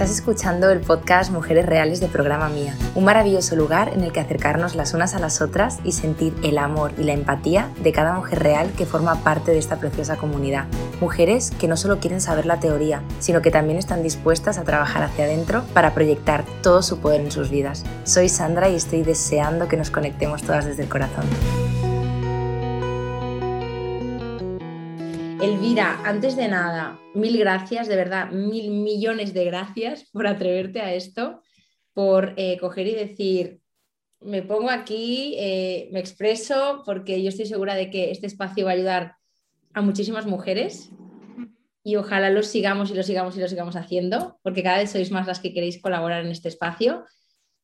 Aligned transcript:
Estás 0.00 0.16
escuchando 0.16 0.70
el 0.70 0.80
podcast 0.80 1.30
Mujeres 1.30 1.66
Reales 1.66 2.00
de 2.00 2.08
Programa 2.08 2.48
Mía, 2.48 2.74
un 2.94 3.04
maravilloso 3.04 3.54
lugar 3.54 3.90
en 3.92 4.02
el 4.02 4.12
que 4.12 4.20
acercarnos 4.20 4.74
las 4.74 4.94
unas 4.94 5.14
a 5.14 5.18
las 5.18 5.42
otras 5.42 5.78
y 5.84 5.92
sentir 5.92 6.34
el 6.42 6.56
amor 6.56 6.92
y 6.96 7.02
la 7.02 7.12
empatía 7.12 7.68
de 7.82 7.92
cada 7.92 8.14
mujer 8.14 8.42
real 8.42 8.72
que 8.78 8.86
forma 8.86 9.16
parte 9.16 9.50
de 9.50 9.58
esta 9.58 9.76
preciosa 9.76 10.16
comunidad. 10.16 10.64
Mujeres 11.02 11.50
que 11.50 11.68
no 11.68 11.76
solo 11.76 11.98
quieren 11.98 12.22
saber 12.22 12.46
la 12.46 12.60
teoría, 12.60 13.02
sino 13.18 13.42
que 13.42 13.50
también 13.50 13.78
están 13.78 14.02
dispuestas 14.02 14.56
a 14.56 14.64
trabajar 14.64 15.02
hacia 15.02 15.26
adentro 15.26 15.64
para 15.74 15.92
proyectar 15.92 16.46
todo 16.62 16.80
su 16.80 17.00
poder 17.00 17.20
en 17.20 17.30
sus 17.30 17.50
vidas. 17.50 17.84
Soy 18.04 18.30
Sandra 18.30 18.70
y 18.70 18.76
estoy 18.76 19.02
deseando 19.02 19.68
que 19.68 19.76
nos 19.76 19.90
conectemos 19.90 20.42
todas 20.42 20.64
desde 20.64 20.84
el 20.84 20.88
corazón. 20.88 21.26
Elvira, 25.42 26.02
antes 26.04 26.36
de 26.36 26.48
nada, 26.48 27.00
mil 27.14 27.38
gracias, 27.38 27.88
de 27.88 27.96
verdad, 27.96 28.30
mil 28.30 28.70
millones 28.70 29.32
de 29.32 29.46
gracias 29.46 30.04
por 30.12 30.26
atreverte 30.26 30.82
a 30.82 30.92
esto, 30.92 31.40
por 31.94 32.34
eh, 32.36 32.58
coger 32.60 32.86
y 32.88 32.94
decir, 32.94 33.60
me 34.20 34.42
pongo 34.42 34.68
aquí, 34.68 35.36
eh, 35.38 35.88
me 35.92 36.00
expreso, 36.00 36.82
porque 36.84 37.22
yo 37.22 37.30
estoy 37.30 37.46
segura 37.46 37.74
de 37.74 37.88
que 37.88 38.10
este 38.10 38.26
espacio 38.26 38.66
va 38.66 38.72
a 38.72 38.74
ayudar 38.74 39.14
a 39.72 39.80
muchísimas 39.80 40.26
mujeres 40.26 40.90
y 41.82 41.96
ojalá 41.96 42.28
lo 42.28 42.42
sigamos 42.42 42.90
y 42.90 42.94
lo 42.94 43.02
sigamos 43.02 43.34
y 43.38 43.40
lo 43.40 43.48
sigamos 43.48 43.76
haciendo, 43.76 44.38
porque 44.42 44.62
cada 44.62 44.76
vez 44.76 44.90
sois 44.90 45.10
más 45.10 45.26
las 45.26 45.40
que 45.40 45.54
queréis 45.54 45.80
colaborar 45.80 46.22
en 46.22 46.32
este 46.32 46.48
espacio. 46.48 47.06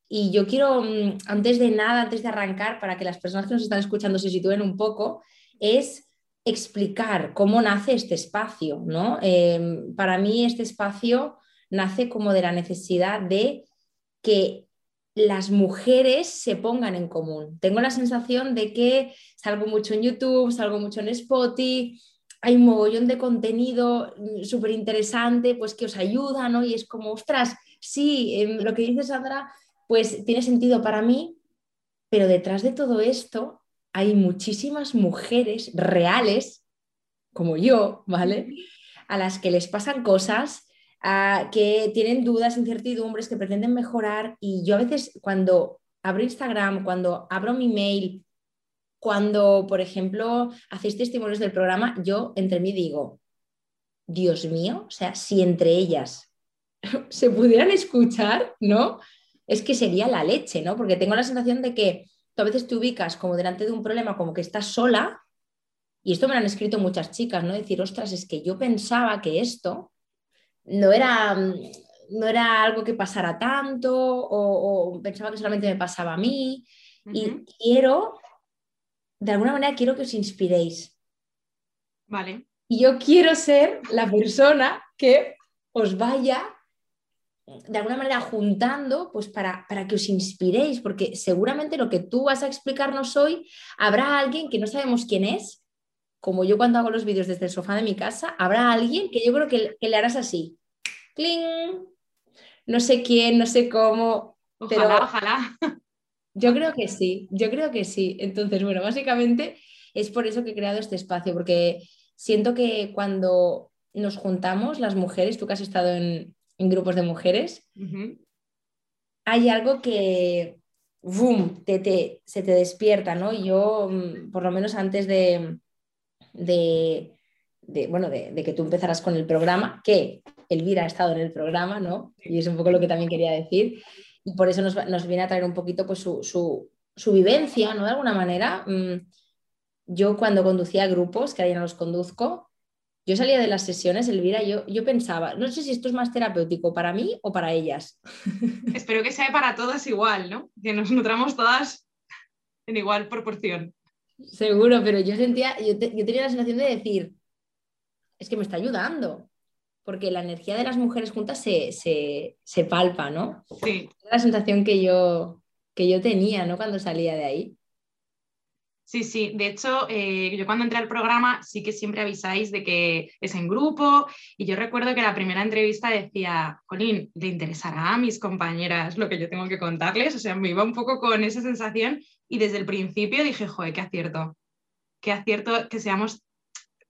Y 0.09 0.31
yo 0.31 0.47
quiero, 0.47 0.81
mm, 0.81 1.19
antes 1.27 1.59
de 1.59 1.69
nada, 1.69 2.01
antes 2.01 2.23
de 2.23 2.29
arrancar, 2.29 2.79
para 2.79 2.97
que 2.97 3.05
las 3.05 3.19
personas 3.19 3.45
que 3.45 3.53
nos 3.53 3.61
están 3.61 3.79
escuchando 3.79 4.17
se 4.17 4.31
sitúen 4.31 4.63
un 4.63 4.77
poco, 4.77 5.21
es 5.59 6.06
explicar 6.49 7.33
cómo 7.33 7.61
nace 7.61 7.93
este 7.93 8.15
espacio, 8.15 8.83
¿no? 8.85 9.19
Em, 9.21 9.95
para 9.95 10.17
mí 10.17 10.45
este 10.45 10.63
espacio 10.63 11.37
nace 11.69 12.09
como 12.09 12.33
de 12.33 12.41
la 12.41 12.51
necesidad 12.51 13.21
de 13.21 13.65
que 14.21 14.65
las 15.15 15.49
mujeres 15.49 16.27
se 16.27 16.55
pongan 16.55 16.95
en 16.95 17.07
común. 17.07 17.59
Tengo 17.59 17.81
la 17.81 17.89
sensación 17.89 18.55
de 18.55 18.73
que 18.73 19.13
salgo 19.35 19.65
mucho 19.65 19.93
en 19.93 20.03
YouTube, 20.03 20.51
salgo 20.51 20.79
mucho 20.79 20.99
en 20.99 21.09
Spotify, 21.09 21.99
hay 22.41 22.55
un 22.55 22.65
mogollón 22.65 23.07
de 23.07 23.17
contenido 23.17 24.13
súper 24.43 24.71
interesante, 24.71 25.55
pues 25.55 25.73
que 25.73 25.85
os 25.85 25.97
ayuda, 25.97 26.49
¿no? 26.49 26.63
Y 26.63 26.73
es 26.73 26.87
como, 26.87 27.11
ostras, 27.11 27.55
sí, 27.79 28.39
em, 28.41 28.59
lo 28.59 28.73
que 28.73 28.83
dice 28.83 29.03
Sandra, 29.03 29.51
pues 29.87 30.23
tiene 30.25 30.41
sentido 30.41 30.81
para 30.81 31.01
mí, 31.01 31.37
pero 32.09 32.27
detrás 32.27 32.61
de 32.61 32.71
todo 32.71 32.99
esto 32.99 33.61
hay 33.97 34.13
muchísimas 34.13 34.93
mujeres 34.93 35.71
reales, 35.73 36.63
como 37.33 37.57
yo, 37.57 38.03
¿vale? 38.05 38.47
A 39.07 39.17
las 39.17 39.39
que 39.39 39.49
les 39.49 39.67
pasan 39.67 40.03
cosas, 40.03 40.67
que 41.51 41.89
tienen 41.95 42.23
dudas, 42.23 42.57
incertidumbres, 42.57 43.27
que 43.27 43.37
pretenden 43.37 43.73
mejorar. 43.73 44.37
Y 44.39 44.63
yo 44.63 44.75
a 44.75 44.83
veces 44.83 45.17
cuando 45.19 45.79
abro 46.03 46.21
Instagram, 46.21 46.83
cuando 46.83 47.25
abro 47.31 47.55
mi 47.55 47.69
mail, 47.69 48.23
cuando, 48.99 49.65
por 49.67 49.81
ejemplo, 49.81 50.51
hacéis 50.69 50.95
testimonios 50.95 51.39
del 51.39 51.51
programa, 51.51 51.95
yo 52.03 52.33
entre 52.35 52.59
mí 52.59 52.73
digo, 52.73 53.19
Dios 54.05 54.45
mío, 54.45 54.85
o 54.87 54.91
sea, 54.91 55.15
si 55.15 55.41
entre 55.41 55.71
ellas 55.71 56.31
se 57.09 57.31
pudieran 57.31 57.71
escuchar, 57.71 58.53
¿no? 58.59 58.99
Es 59.47 59.63
que 59.63 59.73
sería 59.73 60.07
la 60.07 60.23
leche, 60.23 60.61
¿no? 60.61 60.75
Porque 60.75 60.97
tengo 60.97 61.15
la 61.15 61.23
sensación 61.23 61.63
de 61.63 61.73
que 61.73 62.05
tú 62.37 62.43
a 62.43 62.45
veces 62.45 62.67
te 62.67 62.75
ubicas 62.75 63.17
como 63.17 63.35
delante 63.35 63.65
de 63.65 63.71
un 63.71 63.81
problema, 63.81 64.15
como 64.15 64.31
que 64.31 64.41
estás 64.41 64.67
sola, 64.67 65.23
y 66.03 66.13
esto 66.13 66.27
me 66.27 66.35
lo 66.35 66.39
han 66.39 66.45
escrito 66.45 66.77
muchas 66.77 67.09
chicas, 67.09 67.43
¿no? 67.43 67.51
Decir, 67.51 67.81
ostras, 67.81 68.11
es 68.13 68.27
que 68.27 68.43
yo 68.43 68.59
pensaba 68.59 69.19
que 69.21 69.41
esto 69.41 69.91
no 70.65 70.91
era, 70.91 71.33
no 71.33 72.27
era 72.27 72.61
algo 72.61 72.83
que 72.83 72.93
pasara 72.93 73.39
tanto, 73.39 73.91
o, 73.91 75.01
pensaba 75.01 75.31
que 75.31 75.37
solamente 75.37 75.67
me 75.67 75.77
pasaba 75.77 76.13
a 76.13 76.17
mí, 76.17 76.63
y 77.11 77.43
quiero, 77.57 78.19
de 79.19 79.31
alguna 79.31 79.53
manera, 79.53 79.75
quiero 79.75 79.95
que 79.95 80.03
os 80.03 80.13
inspiréis. 80.13 80.95
Vale. 82.05 82.47
Y 82.67 82.83
yo 82.83 82.99
quiero 82.99 83.33
ser 83.33 83.81
la 83.89 84.11
persona 84.11 84.83
que 84.95 85.37
os 85.71 85.97
vaya 85.97 86.43
de 87.47 87.77
alguna 87.77 87.95
manera 87.95 88.19
juntando 88.19 89.09
pues 89.11 89.29
para, 89.29 89.65
para, 89.69 89.87
que 89.87 89.95
os 89.95 90.09
inspiréis, 90.09 90.81
porque 90.81 91.15
seguramente 91.15 91.77
lo 91.77 91.89
que 91.89 91.99
tú 91.99 92.25
vas 92.25 92.43
a 92.43 92.47
explicarnos 92.47 93.15
hoy, 93.15 93.49
habrá 93.77 94.19
alguien 94.19 94.49
que 94.49 94.59
no 94.59 94.67
sabemos 94.67 95.05
quién 95.05 95.23
es, 95.23 95.63
como 96.19 96.43
yo 96.43 96.57
cuando 96.57 96.79
hago 96.79 96.89
los 96.89 97.05
vídeos 97.05 97.27
desde 97.27 97.45
el 97.45 97.51
sofá 97.51 97.75
de 97.75 97.83
mi 97.83 97.95
casa, 97.95 98.35
habrá 98.37 98.71
alguien 98.71 99.09
que 99.09 99.25
yo 99.25 99.33
creo 99.33 99.47
que, 99.47 99.77
le 99.79 99.95
harás 99.95 100.17
así, 100.17 100.57
¡cling! 101.15 101.85
No 102.65 102.81
sé 102.81 103.01
quién, 103.01 103.37
no 103.37 103.45
sé 103.45 103.69
cómo. 103.69 104.37
Ojalá, 104.59 105.03
ojalá. 105.03 105.57
Yo 106.33 106.53
creo 106.53 106.73
que 106.73 106.89
sí, 106.89 107.29
yo 107.31 107.49
creo 107.49 107.71
que 107.71 107.85
sí. 107.85 108.17
Entonces, 108.19 108.61
bueno, 108.61 108.81
básicamente 108.81 109.57
es 109.93 110.11
por 110.11 110.27
eso 110.27 110.43
que 110.43 110.51
he 110.51 110.55
creado 110.55 110.79
este 110.79 110.95
espacio, 110.95 111.33
porque 111.33 111.81
siento 112.15 112.53
que 112.53 112.91
cuando 112.93 113.71
nos 113.93 114.17
juntamos, 114.17 114.79
las 114.79 114.95
mujeres, 114.95 115.37
tú 115.37 115.47
que 115.47 115.53
has 115.53 115.61
estado 115.61 115.89
en, 115.89 116.35
en 116.57 116.69
grupos 116.69 116.95
de 116.95 117.03
mujeres, 117.03 117.69
hay 119.25 119.49
algo 119.49 119.81
que, 119.81 120.59
boom, 121.01 121.63
te, 121.65 122.21
se 122.25 122.43
te 122.43 122.51
despierta, 122.51 123.15
¿no? 123.15 123.33
Yo, 123.33 123.89
mm, 123.89 124.31
por 124.31 124.43
lo 124.43 124.51
menos 124.51 124.75
antes 124.75 125.07
de, 125.07 125.59
de, 126.33 127.87
bueno, 127.87 128.09
de, 128.09 128.43
que 128.43 128.53
tú 128.53 128.63
empezaras 128.63 129.01
con 129.01 129.15
el 129.15 129.25
programa, 129.25 129.81
que 129.83 130.21
Elvira 130.49 130.83
ha 130.83 130.87
estado 130.87 131.13
en 131.13 131.19
el 131.19 131.33
programa, 131.33 131.79
¿no? 131.79 132.13
Y 132.19 132.39
es 132.39 132.47
un 132.47 132.57
poco 132.57 132.71
lo 132.71 132.79
que 132.79 132.87
también 132.87 133.09
quería 133.09 133.31
decir. 133.31 133.83
Y 134.23 134.33
por 134.33 134.49
eso 134.49 134.61
nos, 134.61 135.07
viene 135.07 135.23
a 135.23 135.27
traer 135.27 135.43
un 135.43 135.53
poquito 135.53 135.85
pues, 135.85 135.99
su, 135.99 136.21
su, 136.23 137.11
vivencia, 137.11 137.73
¿no? 137.73 137.83
De 137.83 137.91
alguna 137.91 138.13
manera. 138.13 138.63
Mm, 138.65 139.07
yo 139.89 140.17
cuando 140.17 140.43
conducía 140.43 140.87
grupos, 140.87 141.33
que 141.33 141.41
ahora 141.41 141.49
ya 141.49 141.55
no 141.55 141.61
los 141.61 141.73
conduzco, 141.73 142.46
yo 143.07 143.15
salía 143.15 143.39
de 143.39 143.47
las 143.47 143.65
sesiones, 143.65 144.09
Elvira, 144.09 144.43
yo, 144.43 144.67
yo 144.67 144.83
pensaba, 144.83 145.33
no 145.35 145.49
sé 145.49 145.63
si 145.63 145.71
esto 145.71 145.87
es 145.87 145.93
más 145.93 146.11
terapéutico 146.11 146.73
para 146.73 146.91
mí 146.91 147.17
o 147.23 147.31
para 147.31 147.53
ellas. 147.53 148.01
Espero 148.73 149.01
que 149.01 149.13
sea 149.13 149.31
para 149.31 149.55
todas 149.55 149.87
igual, 149.87 150.29
¿no? 150.29 150.51
Que 150.61 150.73
nos 150.73 150.91
nutramos 150.91 151.37
todas 151.37 151.87
en 152.67 152.75
igual 152.75 153.07
proporción. 153.07 153.73
Seguro, 154.25 154.81
pero 154.83 154.99
yo 154.99 155.15
sentía, 155.15 155.57
yo, 155.57 155.79
tenía 155.79 156.23
la 156.23 156.29
sensación 156.29 156.57
de 156.57 156.75
decir, 156.75 157.13
es 158.19 158.27
que 158.27 158.35
me 158.35 158.43
está 158.43 158.57
ayudando, 158.57 159.29
porque 159.85 160.11
la 160.11 160.21
energía 160.21 160.57
de 160.57 160.65
las 160.65 160.75
mujeres 160.75 161.11
juntas 161.11 161.41
se, 161.41 162.37
palpa, 162.69 163.09
¿no? 163.09 163.45
Sí. 163.63 163.89
la 164.11 164.19
sensación 164.19 164.65
que 164.65 164.83
yo, 164.83 165.41
que 165.73 165.87
yo 165.87 166.01
tenía, 166.01 166.45
¿no? 166.45 166.57
Cuando 166.57 166.77
salía 166.77 167.15
de 167.15 167.23
ahí. 167.23 167.56
Sí, 168.87 169.03
sí. 169.03 169.33
De 169.35 169.47
hecho, 169.47 169.85
eh, 169.89 170.33
yo 170.37 170.45
cuando 170.45 170.63
entré 170.63 170.79
al 170.79 170.87
programa 170.87 171.43
sí 171.43 171.61
que 171.61 171.73
siempre 171.73 171.99
avisáis 171.99 172.51
de 172.51 172.63
que 172.63 173.11
es 173.19 173.35
en 173.35 173.49
grupo 173.49 174.07
y 174.37 174.45
yo 174.45 174.55
recuerdo 174.55 174.95
que 174.95 175.01
la 175.01 175.13
primera 175.13 175.41
entrevista 175.41 175.89
decía, 175.89 176.61
Jolín, 176.67 177.11
¿le 177.13 177.27
interesará 177.27 177.95
a 177.95 177.97
mis 177.97 178.17
compañeras 178.17 178.97
lo 178.97 179.09
que 179.09 179.19
yo 179.19 179.27
tengo 179.27 179.49
que 179.49 179.59
contarles? 179.59 180.15
O 180.15 180.19
sea, 180.19 180.35
me 180.35 180.51
iba 180.51 180.63
un 180.63 180.73
poco 180.73 181.01
con 181.01 181.21
esa 181.25 181.41
sensación 181.41 181.99
y 182.29 182.37
desde 182.37 182.59
el 182.59 182.65
principio 182.65 183.25
dije, 183.25 183.45
joder, 183.45 183.73
qué 183.73 183.81
acierto. 183.81 184.37
Qué 185.01 185.11
acierto 185.11 185.67
que 185.67 185.81
seamos 185.81 186.23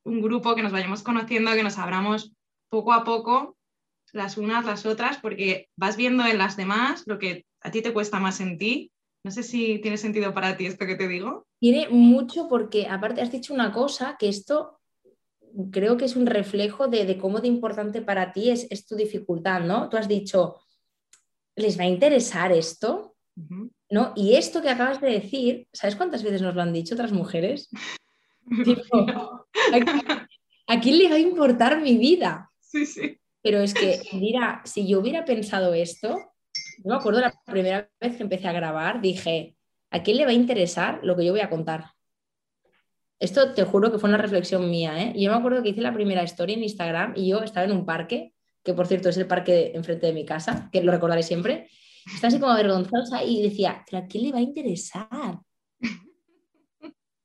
un 0.04 0.22
grupo, 0.22 0.54
que 0.54 0.62
nos 0.62 0.74
vayamos 0.74 1.02
conociendo, 1.02 1.52
que 1.54 1.64
nos 1.64 1.80
abramos 1.80 2.32
poco 2.70 2.94
a 2.94 3.04
poco 3.04 3.58
las 4.14 4.38
unas, 4.38 4.66
las 4.66 4.86
otras, 4.86 5.18
porque 5.18 5.68
vas 5.76 5.98
viendo 5.98 6.28
en 6.28 6.38
las 6.38 6.58
demás 6.58 7.06
lo 7.08 7.18
que 7.18 7.48
a 7.60 7.72
ti 7.72 7.82
te 7.82 7.92
cuesta 7.92 8.20
más 8.20 8.40
en 8.40 8.60
ti 8.60 8.92
no 9.28 9.32
sé 9.32 9.44
si 9.44 9.80
tiene 9.80 9.98
sentido 9.98 10.34
para 10.34 10.56
ti 10.56 10.68
esto 10.68 10.86
que 10.86 10.96
te 10.96 11.06
digo. 11.06 11.46
Tiene 11.60 11.90
mucho 11.90 12.48
porque 12.48 12.88
aparte 12.88 13.20
has 13.20 13.30
dicho 13.30 13.54
una 13.54 13.74
cosa 13.74 14.16
que 14.18 14.30
esto 14.30 14.80
creo 15.70 15.98
que 15.98 16.06
es 16.06 16.16
un 16.16 16.28
reflejo 16.28 16.88
de, 16.88 17.18
cómo 17.18 17.42
de 17.42 17.50
importante 17.50 18.02
para 18.02 18.32
ti 18.32 18.52
es, 18.52 18.86
tu 18.86 18.96
dificultad, 18.96 19.60
¿no? 19.60 19.90
Tú 19.90 19.98
has 19.98 20.08
dicho, 20.08 20.62
¿les 21.58 21.78
va 21.78 21.84
a 21.84 21.88
interesar 21.88 22.54
esto? 22.54 23.18
¿No? 23.90 24.14
Y 24.16 24.36
esto 24.36 24.62
que 24.62 24.70
acabas 24.70 25.02
de 25.02 25.10
decir, 25.10 25.68
¿sabes 25.74 25.98
cuántas 25.98 26.24
veces 26.24 26.42
nos 26.42 26.56
lo 26.56 26.62
han 26.62 26.72
dicho 26.72 26.96
otras 26.96 27.12
mujeres? 27.12 27.70
¿a, 30.68 30.80
quién 30.80 31.00
le 31.00 31.10
va 31.10 31.16
a 31.16 31.20
importar 31.20 31.82
mi 31.82 31.98
vida? 31.98 32.50
Sí, 32.62 32.86
sí. 32.86 33.20
Pero 33.42 33.60
es 33.60 33.74
que, 33.74 34.00
mira, 34.14 34.62
si 34.64 34.88
yo 34.88 35.00
hubiera 35.02 35.26
pensado 35.26 35.74
esto, 35.74 36.18
yo 36.78 36.92
me 36.92 36.96
acuerdo 36.96 37.22
la 37.22 37.34
primera 37.46 37.90
vez 38.00 38.18
que 38.18 38.24
empecé 38.24 38.48
a 38.48 38.54
grabar, 38.54 39.02
dije, 39.02 39.56
¿a 39.90 40.04
quién 40.04 40.18
le 40.18 40.26
va 40.26 40.32
a 40.32 40.36
interesar 40.36 41.00
lo 41.04 41.16
que 41.16 41.26
yo 41.26 41.32
voy 41.32 41.42
a 41.42 41.50
contar? 41.50 41.92
Esto 43.20 43.54
te 43.54 43.64
juro 43.64 43.92
que 43.92 43.98
fue 43.98 44.10
una 44.10 44.20
reflexión 44.20 44.70
mía, 44.70 45.02
¿eh? 45.02 45.14
yo 45.16 45.32
me 45.32 45.38
acuerdo 45.38 45.64
que 45.64 45.70
hice 45.70 45.82
la 45.82 45.94
primera 45.94 46.24
historia 46.24 46.56
en 46.56 46.64
Instagram 46.64 47.14
y 47.16 47.30
yo 47.30 47.42
estaba 47.42 47.66
en 47.66 47.72
un 47.72 47.86
parque, 47.86 48.34
que 48.64 48.74
por 48.74 48.86
cierto 48.86 49.10
es 49.10 49.18
el 49.18 49.26
parque 49.26 49.72
enfrente 49.74 50.08
de 50.08 50.14
mi 50.14 50.26
casa, 50.26 50.70
que 50.72 50.84
lo 50.84 50.92
recordaré 50.92 51.24
siempre. 51.24 51.68
Estaba 52.06 52.30
así 52.30 52.40
como 52.40 52.52
avergonzosa 52.52 53.24
y 53.24 53.42
decía, 53.42 53.84
¿pero 53.90 54.04
a 54.04 54.08
quién 54.08 54.24
le 54.24 54.32
va 54.32 54.38
a 54.38 54.42
interesar? 54.42 55.40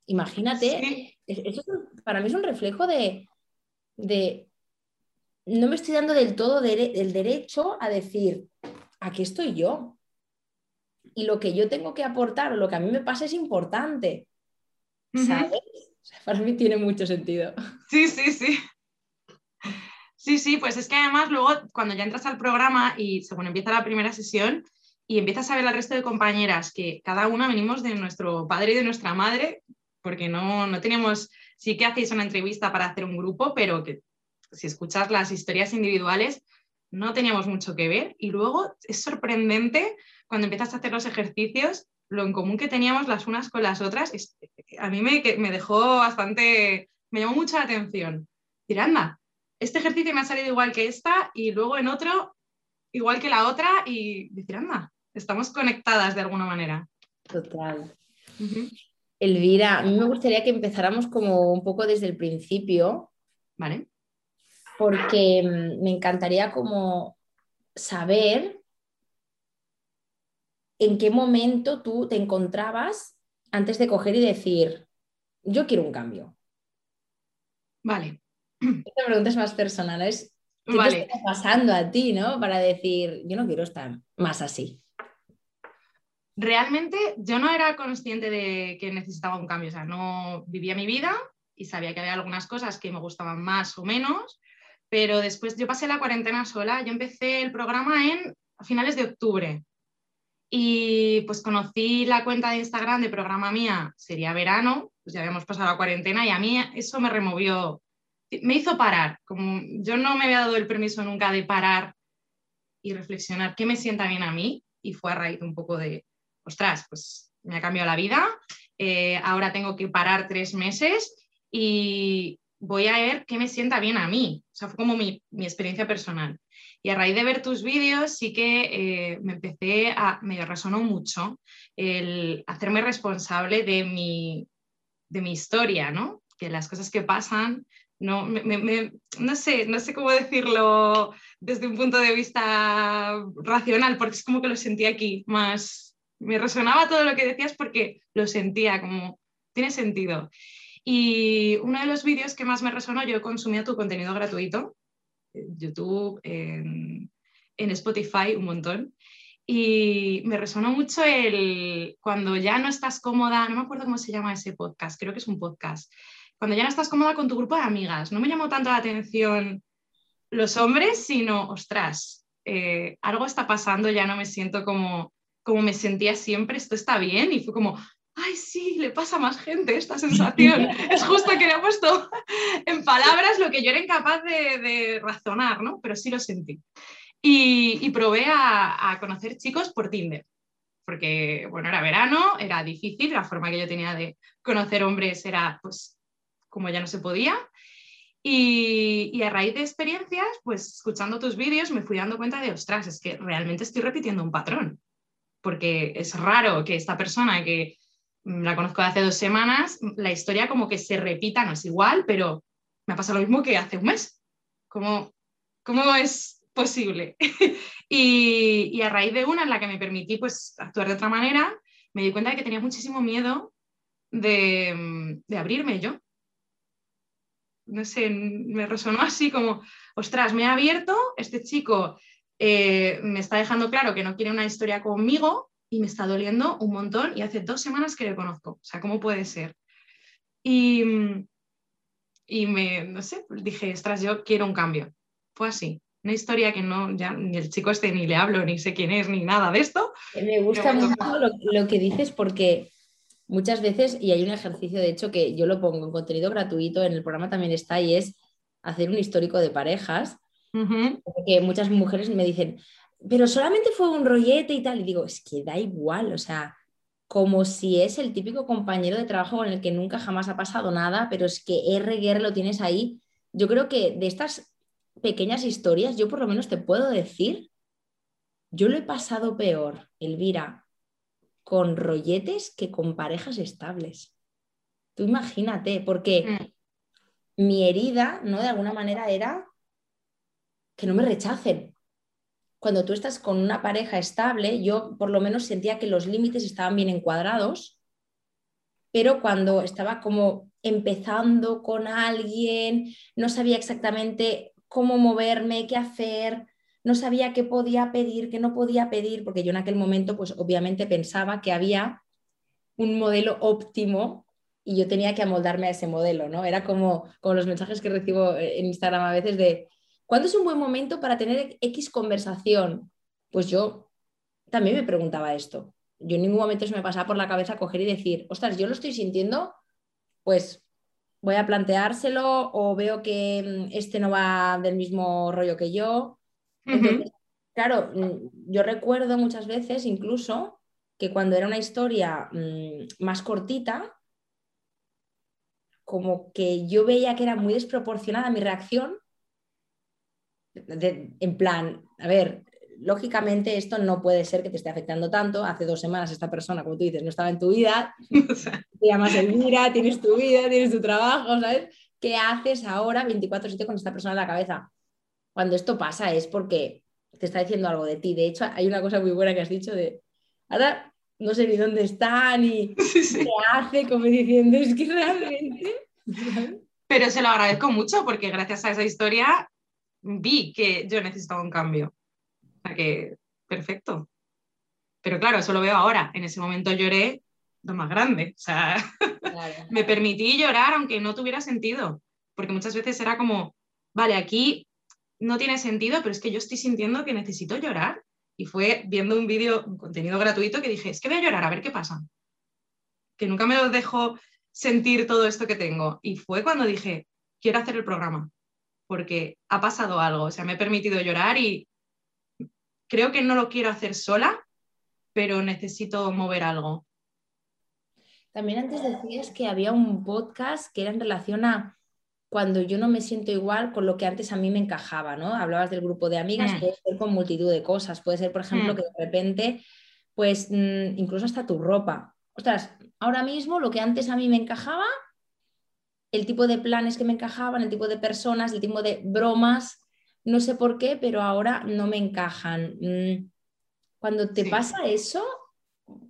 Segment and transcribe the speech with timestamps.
[0.06, 1.62] Imagínate, eso
[2.05, 3.28] para mí es un reflejo de,
[3.96, 4.48] de
[5.46, 8.46] no me estoy dando del todo el derecho a decir,
[9.02, 9.99] aquí estoy yo.
[11.14, 13.32] Y lo que yo tengo que aportar o lo que a mí me pasa es
[13.32, 14.26] importante.
[15.14, 15.60] ¿Sabes?
[16.25, 17.52] para mí tiene mucho sentido.
[17.88, 18.58] Sí, sí, sí.
[20.16, 23.72] Sí, sí, pues es que además luego cuando ya entras al programa y según empieza
[23.72, 24.64] la primera sesión
[25.06, 28.72] y empiezas a ver al resto de compañeras que cada una venimos de nuestro padre
[28.72, 29.62] y de nuestra madre,
[30.00, 31.28] porque no, no tenemos,
[31.58, 34.00] sí que hacéis una entrevista para hacer un grupo, pero que
[34.52, 36.43] si escuchas las historias individuales
[36.92, 38.14] no teníamos mucho que ver.
[38.18, 39.96] Y luego es sorprendente
[40.28, 43.80] cuando empiezas a hacer los ejercicios lo en común que teníamos las unas con las
[43.80, 44.12] otras,
[44.78, 48.28] a mí me, me, dejó bastante, me llamó mucho la atención.
[48.68, 49.18] Decir, anda,
[49.58, 52.36] este ejercicio me ha salido igual que esta y luego en otro
[52.92, 56.86] igual que la otra y decir, anda, estamos conectadas de alguna manera.
[57.22, 57.96] Total.
[59.18, 63.10] Elvira, a mí me gustaría que empezáramos como un poco desde el principio.
[63.56, 63.88] Vale.
[64.82, 67.17] Porque mm, me encantaría como
[67.73, 68.61] saber
[70.81, 73.17] en qué momento tú te encontrabas
[73.52, 74.88] antes de coger y decir,
[75.44, 76.37] yo quiero un cambio.
[77.84, 78.20] Vale.
[78.61, 80.34] Esta pregunta es más personal, es
[80.64, 82.40] ¿qué te está pasando a ti, no?
[82.40, 84.82] Para decir, yo no quiero estar más así.
[86.34, 90.87] Realmente yo no era consciente de que necesitaba un cambio, o sea, no vivía mi
[90.87, 91.14] vida
[91.55, 94.40] y sabía que había algunas cosas que me gustaban más o menos,
[94.92, 99.04] pero después yo pasé la cuarentena sola, yo empecé el programa en a finales de
[99.04, 99.64] octubre,
[100.50, 105.46] y pues conocí la cuenta de Instagram de programa mía, sería verano, pues ya habíamos
[105.46, 107.80] pasado la cuarentena y a mí eso me removió,
[108.42, 111.94] me hizo parar, como yo no me había dado el permiso nunca de parar
[112.82, 116.04] y reflexionar qué me sienta bien a mí y fue a raíz un poco de,
[116.44, 118.28] ostras, pues me ha cambiado la vida,
[118.76, 121.14] eh, ahora tengo que parar tres meses
[121.50, 124.44] y voy a ver qué me sienta bien a mí.
[124.46, 126.38] O sea, fue como mi, mi experiencia personal.
[126.82, 130.80] Y a raíz de ver tus vídeos sí que eh, me empecé a, me resonó
[130.80, 131.40] mucho
[131.76, 134.46] el hacerme responsable de mi,
[135.08, 136.22] de mi historia, ¿no?
[136.38, 137.66] Que las cosas que pasan,
[137.98, 144.24] no, no, sé, no sé cómo decirlo desde un punto de vista racional, porque es
[144.24, 148.80] como que lo sentía aquí más, me resonaba todo lo que decías porque lo sentía
[148.80, 149.18] como,
[149.52, 150.30] tiene sentido.
[150.84, 154.75] Y uno de los vídeos que más me resonó, yo consumía tu contenido gratuito
[155.34, 157.11] YouTube, en,
[157.56, 158.94] Spotify, un montón.
[159.46, 164.12] Y me resonó mucho el cuando ya no estás cómoda, no me acuerdo cómo se
[164.12, 165.93] llama ese podcast, creo que es un podcast,
[166.38, 168.12] cuando ya no estás cómoda con tu grupo de amigas.
[168.12, 169.62] No me llamó tanto la atención
[170.31, 175.12] los hombres, sino, ostras, eh, algo está pasando, ya no me siento como,
[175.43, 177.32] como me sentía siempre, esto está bien.
[177.32, 177.79] Y fue como,
[178.14, 180.68] ay, sí, le pasa a más gente esta sensación.
[180.90, 182.10] es justo que le he puesto
[182.66, 185.80] en palabras lo que yo era incapaz de, razonar, ¿no?
[185.80, 186.60] Pero sí lo sentí.
[187.24, 190.26] Y, probé a, conocer chicos por Tinder,
[190.84, 195.60] porque, bueno, era verano, era difícil, la forma que yo tenía de conocer hombres era,
[195.62, 195.96] pues,
[196.48, 197.34] como ya no se podía.
[198.24, 202.52] Y, y, a raíz de experiencias, pues escuchando tus vídeos me fui dando cuenta de,
[202.52, 204.80] ostras, es que realmente estoy repitiendo un patrón,
[205.40, 207.78] porque es raro que esta persona que
[208.24, 212.04] la conozco de hace dos semanas, la historia como que se repita, no es igual,
[212.06, 212.44] pero
[212.86, 214.20] me ha pasado lo mismo que hace un mes.
[214.69, 215.12] ¿Cómo,
[215.62, 217.16] cómo es posible?
[217.88, 221.52] y, a raíz de una en la que me permití pues, actuar de otra manera,
[221.94, 223.52] me di cuenta de que tenía muchísimo miedo
[224.10, 225.98] de, abrirme yo.
[227.67, 229.62] No sé, me resonó así como,
[229.94, 231.98] ostras, me he abierto, este chico
[232.38, 236.58] eh, me está dejando claro que no quiere una historia conmigo, y me está doliendo
[236.58, 238.50] un montón y hace dos semanas que le conozco.
[238.50, 239.56] O sea, ¿cómo puede ser?
[240.43, 240.84] Y,
[242.26, 244.93] y me, no sé, dije, ostras, yo quiero un cambio.
[245.34, 245.81] Fue así.
[246.05, 248.91] Una historia que no, ya ni el chico este ni le hablo, ni sé quién
[248.91, 249.94] es, ni nada de esto.
[250.14, 250.94] Me gusta mucho
[251.41, 252.70] lo, que dices porque
[253.26, 256.82] muchas veces, y hay un ejercicio de hecho que yo lo pongo en contenido gratuito,
[256.82, 258.14] en el programa también está, y es
[258.60, 260.19] hacer un histórico de parejas.
[260.52, 262.60] Porque muchas mujeres me dicen,
[263.08, 264.80] pero solamente fue un rollete y tal.
[264.80, 266.56] Y digo, es que da igual, o sea,
[267.06, 270.70] como si es el típico compañero de trabajo con el que nunca jamás ha pasado
[270.70, 273.00] nada, pero es que R lo tienes ahí.
[273.32, 274.52] Yo creo que de estas
[275.00, 277.50] pequeñas historias, yo por lo menos te puedo decir,
[278.50, 280.66] yo lo he pasado peor, Elvira,
[281.44, 284.14] con rolletes que con parejas estables.
[284.94, 286.52] Tú imagínate, porque
[287.36, 287.42] mm.
[287.44, 288.40] mi herida, ¿no?
[288.40, 289.46] De alguna manera era
[290.76, 291.71] que no me rechacen
[292.62, 296.44] cuando tú estás con una pareja estable, yo por lo menos sentía que los límites
[296.44, 297.81] estaban bien encuadrados,
[298.92, 306.46] pero cuando estaba como empezando con alguien, no sabía exactamente cómo moverme, qué hacer,
[306.84, 310.32] no sabía qué podía pedir, qué no podía pedir, porque yo en aquel momento, pues
[310.38, 312.04] obviamente pensaba que había
[312.76, 314.24] un modelo óptimo
[314.62, 316.44] y yo tenía que amoldarme a ese modelo, ¿no?
[316.44, 319.69] Era como, como los mensajes que recibo en Instagram a veces de,
[320.12, 322.92] ¿cuándo es un buen momento para tener X conversación?
[323.31, 323.90] Pues yo
[324.50, 325.74] también me preguntaba esto.
[325.98, 328.66] Yo en ningún momento se me pasaba por la cabeza coger y decir, ostras, yo
[328.66, 329.54] lo estoy sintiendo,
[330.22, 330.62] pues
[331.22, 336.19] voy a planteárselo o veo que mm, este no va del mismo rollo que yo.
[337.54, 340.60] claro, mm, yo recuerdo muchas veces incluso
[340.98, 343.98] que cuando era una historia mm, más cortita,
[345.84, 348.98] como que yo veía que era muy desproporcionada mi reacción,
[350.54, 352.42] en plan, a ver,
[352.82, 355.44] lógicamente esto no puede ser que te esté afectando tanto.
[355.44, 359.14] Hace dos semanas esta persona, como tú dices, no estaba en tu vida, te llamas
[359.14, 361.74] Elvira, tienes tu vida, tienes tu trabajo, ¿sabes?
[362.00, 364.72] ¿Qué haces ahora 24/7 con esta persona en la cabeza?
[365.32, 366.82] Cuando esto pasa es porque
[367.18, 368.14] te está diciendo algo de ti.
[368.14, 370.00] De hecho, hay una cosa muy buena que has dicho de,
[370.48, 375.74] ahora no sé ni dónde está, ni qué hace, como diciendo, es que realmente...
[376.88, 379.48] Pero se lo agradezco mucho porque gracias a esa historia
[380.02, 381.94] vi que yo necesitaba un cambio.
[382.42, 383.16] O sea que,
[383.46, 384.08] perfecto.
[385.00, 386.10] Pero claro, eso lo veo ahora.
[386.14, 387.22] En ese momento lloré
[387.62, 388.34] lo más grande.
[388.36, 388.76] O sea,
[389.70, 392.02] me permití llorar aunque no tuviera sentido.
[392.34, 393.54] Porque muchas veces era como,
[393.94, 394.66] vale, aquí
[395.18, 398.02] no tiene sentido, pero es que yo estoy sintiendo que necesito llorar.
[398.36, 401.44] Y fue viendo un vídeo, un contenido gratuito, que dije, es que voy a llorar,
[401.44, 402.00] a ver qué pasa.
[403.16, 404.18] Que nunca me lo dejo
[404.50, 406.00] sentir todo esto que tengo.
[406.02, 407.06] Y fue cuando dije,
[407.40, 408.30] quiero hacer el programa,
[408.93, 410.25] porque ha pasado algo.
[410.25, 411.67] O sea, me he permitido llorar y
[412.89, 414.39] creo que no lo quiero hacer sola,
[415.15, 416.84] pero necesito mover algo.
[418.32, 421.79] También antes decías que había un podcast que era en relación a
[422.29, 425.34] cuando yo no me siento igual con lo que antes a mí me encajaba, ¿no?
[425.34, 426.61] Hablabas del grupo de amigas, mm.
[426.61, 428.77] puede ser con multitud de cosas, puede ser, por ejemplo, mm.
[428.77, 429.65] que de repente,
[430.15, 432.15] pues mm, incluso hasta tu ropa.
[432.34, 434.84] Ostras, ahora mismo lo que antes a mí me encajaba,
[436.12, 439.81] el tipo de planes que me encajaban, el tipo de personas, el tipo de bromas,
[440.24, 442.76] no sé por qué, pero ahora no me encajan.
[442.81, 443.31] Mm,
[443.98, 445.24] cuando te pasa eso,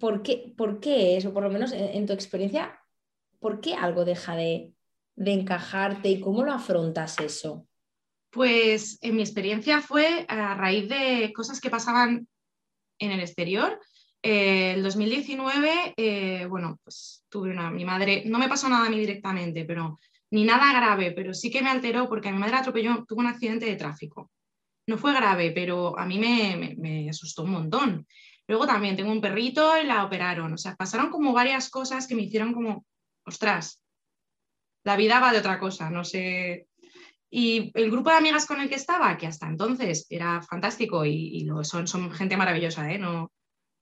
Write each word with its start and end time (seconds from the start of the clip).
¿por 0.00 0.23
qué, 0.23 0.52
¿por 0.56 0.80
qué 0.80 1.16
es? 1.16 1.25
O 1.25 1.32
por 1.32 1.44
lo 1.44 1.50
menos 1.50 1.73
en, 1.73 2.06
tu 2.06 2.12
experiencia, 2.12 2.80
¿por 3.38 3.61
qué 3.61 3.75
algo 3.75 4.04
deja 4.04 4.35
de, 4.35 4.73
encajarte 5.16 6.09
y 6.09 6.21
cómo 6.21 6.42
lo 6.42 6.52
afrontas 6.52 7.18
eso? 7.21 7.66
Pues 8.30 8.99
en 9.02 9.16
mi 9.16 9.23
experiencia 9.23 9.80
fue 9.80 10.25
a 10.28 10.54
raíz 10.54 10.88
de 10.88 11.32
cosas 11.35 11.61
que 11.61 11.71
pasaban 11.71 12.26
en 12.99 13.11
el 13.12 13.21
exterior. 13.21 13.78
Eh, 14.23 14.75
el 14.75 14.83
2019, 14.85 15.95
eh, 15.97 16.47
bueno, 16.47 16.79
pues 16.85 17.25
tuve 17.29 17.50
una, 17.50 17.71
mi 17.71 17.85
madre, 17.85 18.23
no 18.26 18.38
me 18.38 18.49
pasó 18.49 18.69
nada 18.69 18.87
a 18.87 18.91
mí 18.91 18.99
directamente, 19.00 19.64
pero 19.64 19.99
ni 20.31 20.45
nada 20.45 20.73
grave, 20.73 21.12
pero 21.12 21.35
sí 21.35 21.50
que 21.50 21.61
me 21.61 21.71
alteró 21.71 22.09
porque 22.09 22.31
mi 22.31 22.38
madre 22.38 22.57
atropelló, 22.57 23.05
tuvo 23.07 23.21
un 23.21 23.26
accidente 23.26 23.67
de 23.67 23.76
tráfico. 23.76 24.31
No 24.87 24.97
fue 24.97 25.12
grave, 25.12 25.52
pero 25.52 25.99
a 25.99 26.07
mí 26.07 26.19
me, 26.19 27.09
asustó 27.11 27.43
un 27.45 27.50
montón. 27.50 28.07
Luego 28.47 28.67
también 28.67 28.97
tengo 28.97 29.12
un 29.12 29.21
perrito 29.21 29.76
y 29.81 29.87
la 29.87 30.05
operaron. 30.05 30.52
O 30.52 30.59
sea, 30.59 30.75
pasaron 30.76 31.11
como 31.11 31.33
varias 31.33 31.69
cosas 31.71 32.07
que 32.07 32.14
me 32.14 32.23
hicieron 32.23 32.55
como, 32.55 32.85
ostras, 33.25 33.83
la 34.85 34.97
vida 34.97 35.21
va 35.21 35.33
de 35.33 35.38
otra 35.38 35.59
cosa, 35.59 35.91
no 35.91 36.05
sé. 36.05 36.67
Y 37.31 37.71
el 37.75 37.91
grupo 37.91 38.11
de 38.11 38.17
amigas 38.17 38.47
con 38.47 38.61
el 38.61 38.69
que 38.69 38.75
estaba, 38.76 39.17
que 39.17 39.26
hasta 39.26 39.49
entonces 39.49 40.07
era 40.11 40.43
fantástico 40.43 41.05
y, 41.05 41.45
lo 41.45 41.64
son, 41.64 41.87
son 41.87 42.11
gente 42.11 42.37
maravillosa, 42.37 42.91
¿eh? 42.93 42.99
No, 42.99 43.31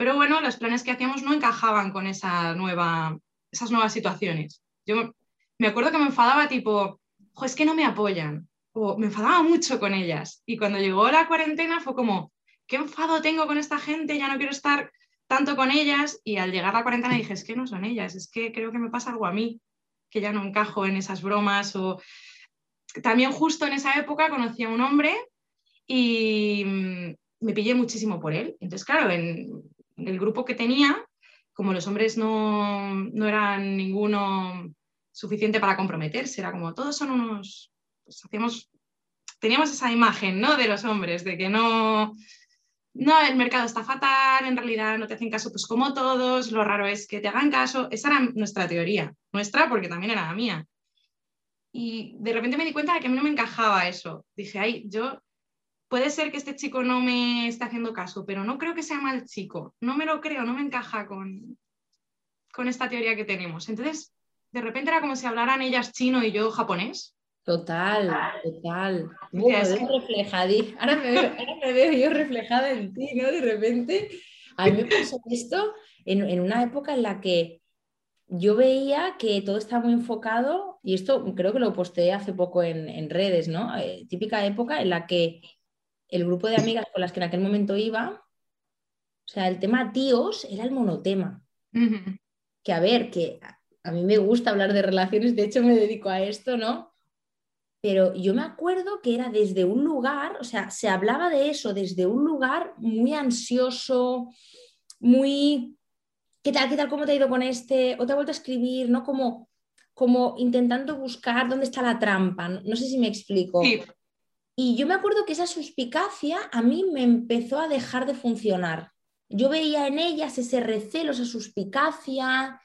pero 0.01 0.17
bueno, 0.17 0.41
los 0.41 0.57
planes 0.57 0.83
que 0.83 0.93
hacíamos 0.93 1.23
no 1.23 1.35
encajaban 1.35 1.93
con 1.93 2.07
esa 2.07 2.55
nueva, 2.55 3.19
esas 3.53 3.71
nuevas 3.71 3.93
situaciones. 3.93 4.63
Yo 4.87 5.13
me 5.59 5.67
acuerdo 5.67 5.91
que 5.91 5.99
me 5.99 6.07
enfadaba 6.07 6.49
tipo, 6.49 7.03
es 7.45 7.55
que 7.55 7.67
no 7.67 7.75
me 7.75 7.85
apoyan, 7.85 8.49
o 8.73 8.97
me 8.97 9.09
enfadaba 9.09 9.43
mucho 9.43 9.79
con 9.79 9.93
ellas. 9.93 10.43
Y 10.47 10.57
cuando 10.57 10.79
llegó 10.79 11.11
la 11.11 11.29
cuarentena 11.29 11.81
fue 11.81 11.95
como, 11.95 12.33
¿qué 12.67 12.77
enfado 12.77 13.21
tengo 13.21 13.47
con 13.47 13.59
esta 13.59 13.79
gente? 13.79 14.17
Ya 14.17 14.29
no 14.29 14.39
quiero 14.39 14.53
estar 14.53 14.91
tanto 15.27 15.55
con 15.55 15.71
ellas. 15.71 16.19
Y 16.25 16.39
al 16.39 16.51
llegar 16.51 16.73
la 16.73 16.83
cuarentena 16.83 17.15
dije, 17.17 17.35
es 17.35 17.45
que 17.45 17.55
no 17.55 17.67
son 17.67 17.85
ellas, 17.85 18.15
es 18.15 18.31
que 18.31 18.53
creo 18.53 18.73
que 18.73 18.79
me 18.79 18.89
pasa 18.89 19.11
algo 19.11 19.27
a 19.27 19.33
mí, 19.33 19.61
que 20.09 20.23
ya 20.23 20.33
no 20.33 20.43
encajo 20.43 20.87
en 20.87 20.97
esas 20.97 21.21
bromas. 21.21 21.77
O 21.77 22.01
también 23.03 23.33
justo 23.33 23.67
en 23.67 23.75
esa 23.75 23.93
época 24.01 24.31
conocí 24.31 24.63
a 24.63 24.71
un 24.71 24.81
hombre 24.81 25.15
y 25.87 26.65
mm, 26.65 27.15
me 27.41 27.53
pillé 27.53 27.75
muchísimo 27.75 28.19
por 28.19 28.33
él. 28.33 28.57
Entonces, 28.61 28.87
claro, 28.87 29.11
en 29.11 29.70
el 30.07 30.19
grupo 30.19 30.45
que 30.45 30.55
tenía, 30.55 31.05
como 31.53 31.73
los 31.73 31.87
hombres 31.87 32.17
no, 32.17 32.95
no 32.95 33.29
eran 33.29 33.77
ninguno 33.77 34.73
suficiente 35.13 35.61
para 35.61 35.77
comprometerse, 35.77 36.41
era 36.41 36.53
como 36.53 36.73
todos 36.75 36.97
son 36.97 37.11
unos, 37.11 37.73
pues 38.05 38.25
hacíamos, 38.25 38.71
teníamos 39.39 39.71
esa 39.71 39.93
imagen, 39.93 40.41
¿no? 40.41 40.57
De 40.57 40.69
los 40.69 40.85
hombres, 40.85 41.25
de 41.25 41.37
que 41.37 41.49
no, 41.49 42.15
no, 42.95 43.21
el 43.21 43.37
mercado 43.37 43.67
está 43.67 43.85
fatal, 43.85 44.47
en 44.47 44.57
realidad 44.57 44.99
no 44.99 45.07
te 45.07 45.15
hacen 45.15 45.31
caso, 45.31 45.51
pues 45.51 45.67
como 45.67 45.95
todos, 45.95 46.51
lo 46.53 46.65
raro 46.65 46.87
es 46.87 47.07
que 47.07 47.21
te 47.21 47.29
hagan 47.29 47.51
caso, 47.51 47.89
esa 47.91 48.09
era 48.09 48.21
nuestra 48.35 48.67
teoría, 48.67 49.15
nuestra 49.33 49.69
porque 49.69 49.89
también 49.89 50.13
era 50.13 50.27
la 50.27 50.35
mía. 50.35 50.67
Y 51.73 52.17
de 52.19 52.33
repente 52.33 52.57
me 52.57 52.65
di 52.65 52.73
cuenta 52.73 52.95
de 52.95 53.01
que 53.01 53.07
a 53.07 53.11
mí 53.11 53.17
no 53.17 53.23
me 53.23 53.31
encajaba 53.31 53.87
eso. 53.87 54.27
Dije, 54.35 54.59
ay, 54.59 54.85
yo, 54.89 55.23
puede 55.91 56.09
ser 56.11 56.31
que 56.31 56.39
este 56.39 56.55
chico 56.55 56.85
no 56.85 57.01
me 57.01 57.49
esté 57.49 57.65
haciendo 57.65 57.93
caso, 57.93 58.25
pero 58.25 58.45
no 58.45 58.59
creo 58.59 58.75
que 58.77 58.85
sea 58.85 59.01
mal 59.01 59.25
chico, 59.27 59.75
no 59.81 59.97
me 59.97 60.07
lo 60.07 60.21
creo, 60.21 60.45
no 60.45 60.55
me 60.55 60.63
encaja 60.63 61.07
con, 61.07 61.59
con 62.53 62.69
esta 62.69 62.89
teoría 62.89 63.17
que 63.17 63.25
tenemos. 63.25 63.69
Entonces 63.69 64.15
de 64.53 64.61
repente 64.61 64.91
era 64.91 65.01
como 65.01 65.17
si 65.17 65.27
hablaran 65.27 65.63
ellas 65.63 65.93
chino 65.93 66.23
y 66.23 66.31
yo 66.31 66.53
japonés. 66.53 67.17
Total, 67.43 68.09
total. 68.45 69.11
Ahora, 70.79 70.97
me 70.97 71.73
veo, 71.73 71.93
yo 71.93 72.11
reflejada 72.11 72.71
en 72.71 72.95
ti, 72.95 73.09
¿no? 73.17 73.33
De 73.33 73.41
repente, 73.41 74.11
a 74.57 74.67
mí 74.67 74.73
me 74.73 74.85
pasó 74.85 75.19
esto 75.29 75.75
en, 76.05 76.41
una 76.41 76.63
época 76.63 76.95
en 76.95 77.03
la 77.03 77.21
que 77.21 77.63
yo 78.29 78.55
veía 78.55 79.17
que 79.19 79.43
todo 79.43 79.57
estaba 79.59 79.85
muy 79.85 79.95
enfocado, 79.95 80.79
y 80.85 80.95
esto 80.95 81.35
creo 81.35 81.53
que 81.53 81.59
lo 81.59 81.73
posteé 81.73 82.13
hace 82.13 82.33
poco 82.33 82.63
en, 82.63 83.11
redes, 83.11 83.49
¿no? 83.49 83.77
Eh, 83.77 84.07
típica 84.09 84.47
época 84.47 84.81
en 84.81 84.91
la 84.91 85.09
que 85.09 85.41
el 86.11 86.25
grupo 86.25 86.49
de 86.49 86.57
amigas 86.57 86.87
con 86.93 87.01
las 87.01 87.13
que 87.13 87.21
en 87.21 87.25
aquel 87.25 87.41
momento 87.41 87.77
iba, 87.77 88.25
o 89.31 89.33
sea, 89.33 89.49
el 89.49 89.61
tema 89.61 89.93
tíos 89.93 90.45
era 90.51 90.65
el 90.65 90.73
monotema. 90.73 91.43
Que 92.65 92.73
a 92.73 92.81
ver, 92.81 93.11
que 93.11 93.41
a 93.85 93.93
mí 93.93 94.03
me 94.05 94.19
gusta 94.19 94.51
hablar 94.51 94.73
de 94.73 94.83
relaciones, 94.83 95.37
de 95.37 95.45
hecho 95.45 95.63
me 95.63 95.77
dedico 95.77 96.09
a 96.09 96.21
esto, 96.21 96.57
¿no? 96.57 96.93
Pero 97.81 98.15
yo 98.15 98.35
me 98.35 98.43
acuerdo 98.43 99.01
que 99.01 99.15
era 99.15 99.31
desde 99.31 99.65
un 99.65 99.85
lugar, 99.85 100.37
o 100.41 100.45
sea, 100.45 100.71
se 100.71 100.89
hablaba 100.89 101.31
de 101.31 101.49
eso 101.49 101.73
desde 101.73 102.07
un 102.07 102.25
lugar 102.25 102.75
muy 102.77 103.15
ansioso, 103.15 104.29
muy, 104.99 105.79
¿qué 106.43 106.53
tal, 106.53 106.69
qué 106.69 106.77
tal, 106.77 106.91
cómo 106.91 107.07
te 107.07 107.13
ha 107.13 107.15
ido 107.15 107.29
con 107.29 107.43
este? 107.43 107.97
O 107.99 108.07
te 108.07 108.13
ha 108.13 108.17
vuelto 108.17 108.33
a 108.33 108.35
escribir, 108.35 108.91
¿no? 108.91 109.03
Como, 109.03 109.49
como 109.95 110.35
intentando 110.39 110.97
buscar 110.97 111.49
dónde 111.49 111.65
está 111.65 111.81
la 111.83 111.99
trampa, 111.99 112.49
no, 112.49 112.77
sé 112.77 112.85
si 112.85 112.99
me 112.99 113.07
explico. 113.07 113.63
Y 114.63 114.77
yo 114.77 114.87
me 114.87 114.93
acuerdo 114.93 115.25
que 115.25 115.33
esa 115.33 115.47
suspicacia 115.47 116.39
a 116.53 116.61
mí 116.61 116.85
me 116.93 117.03
empezó 117.03 117.59
a 117.59 117.67
dejar 117.67 118.05
de 118.05 118.13
funcionar. 118.13 118.93
Yo 119.31 119.49
veía 119.49 119.87
en 119.87 119.99
ellas 119.99 120.37
ese 120.37 120.61
recelo, 120.61 121.13
esa 121.13 121.25
suspicacia, 121.25 122.61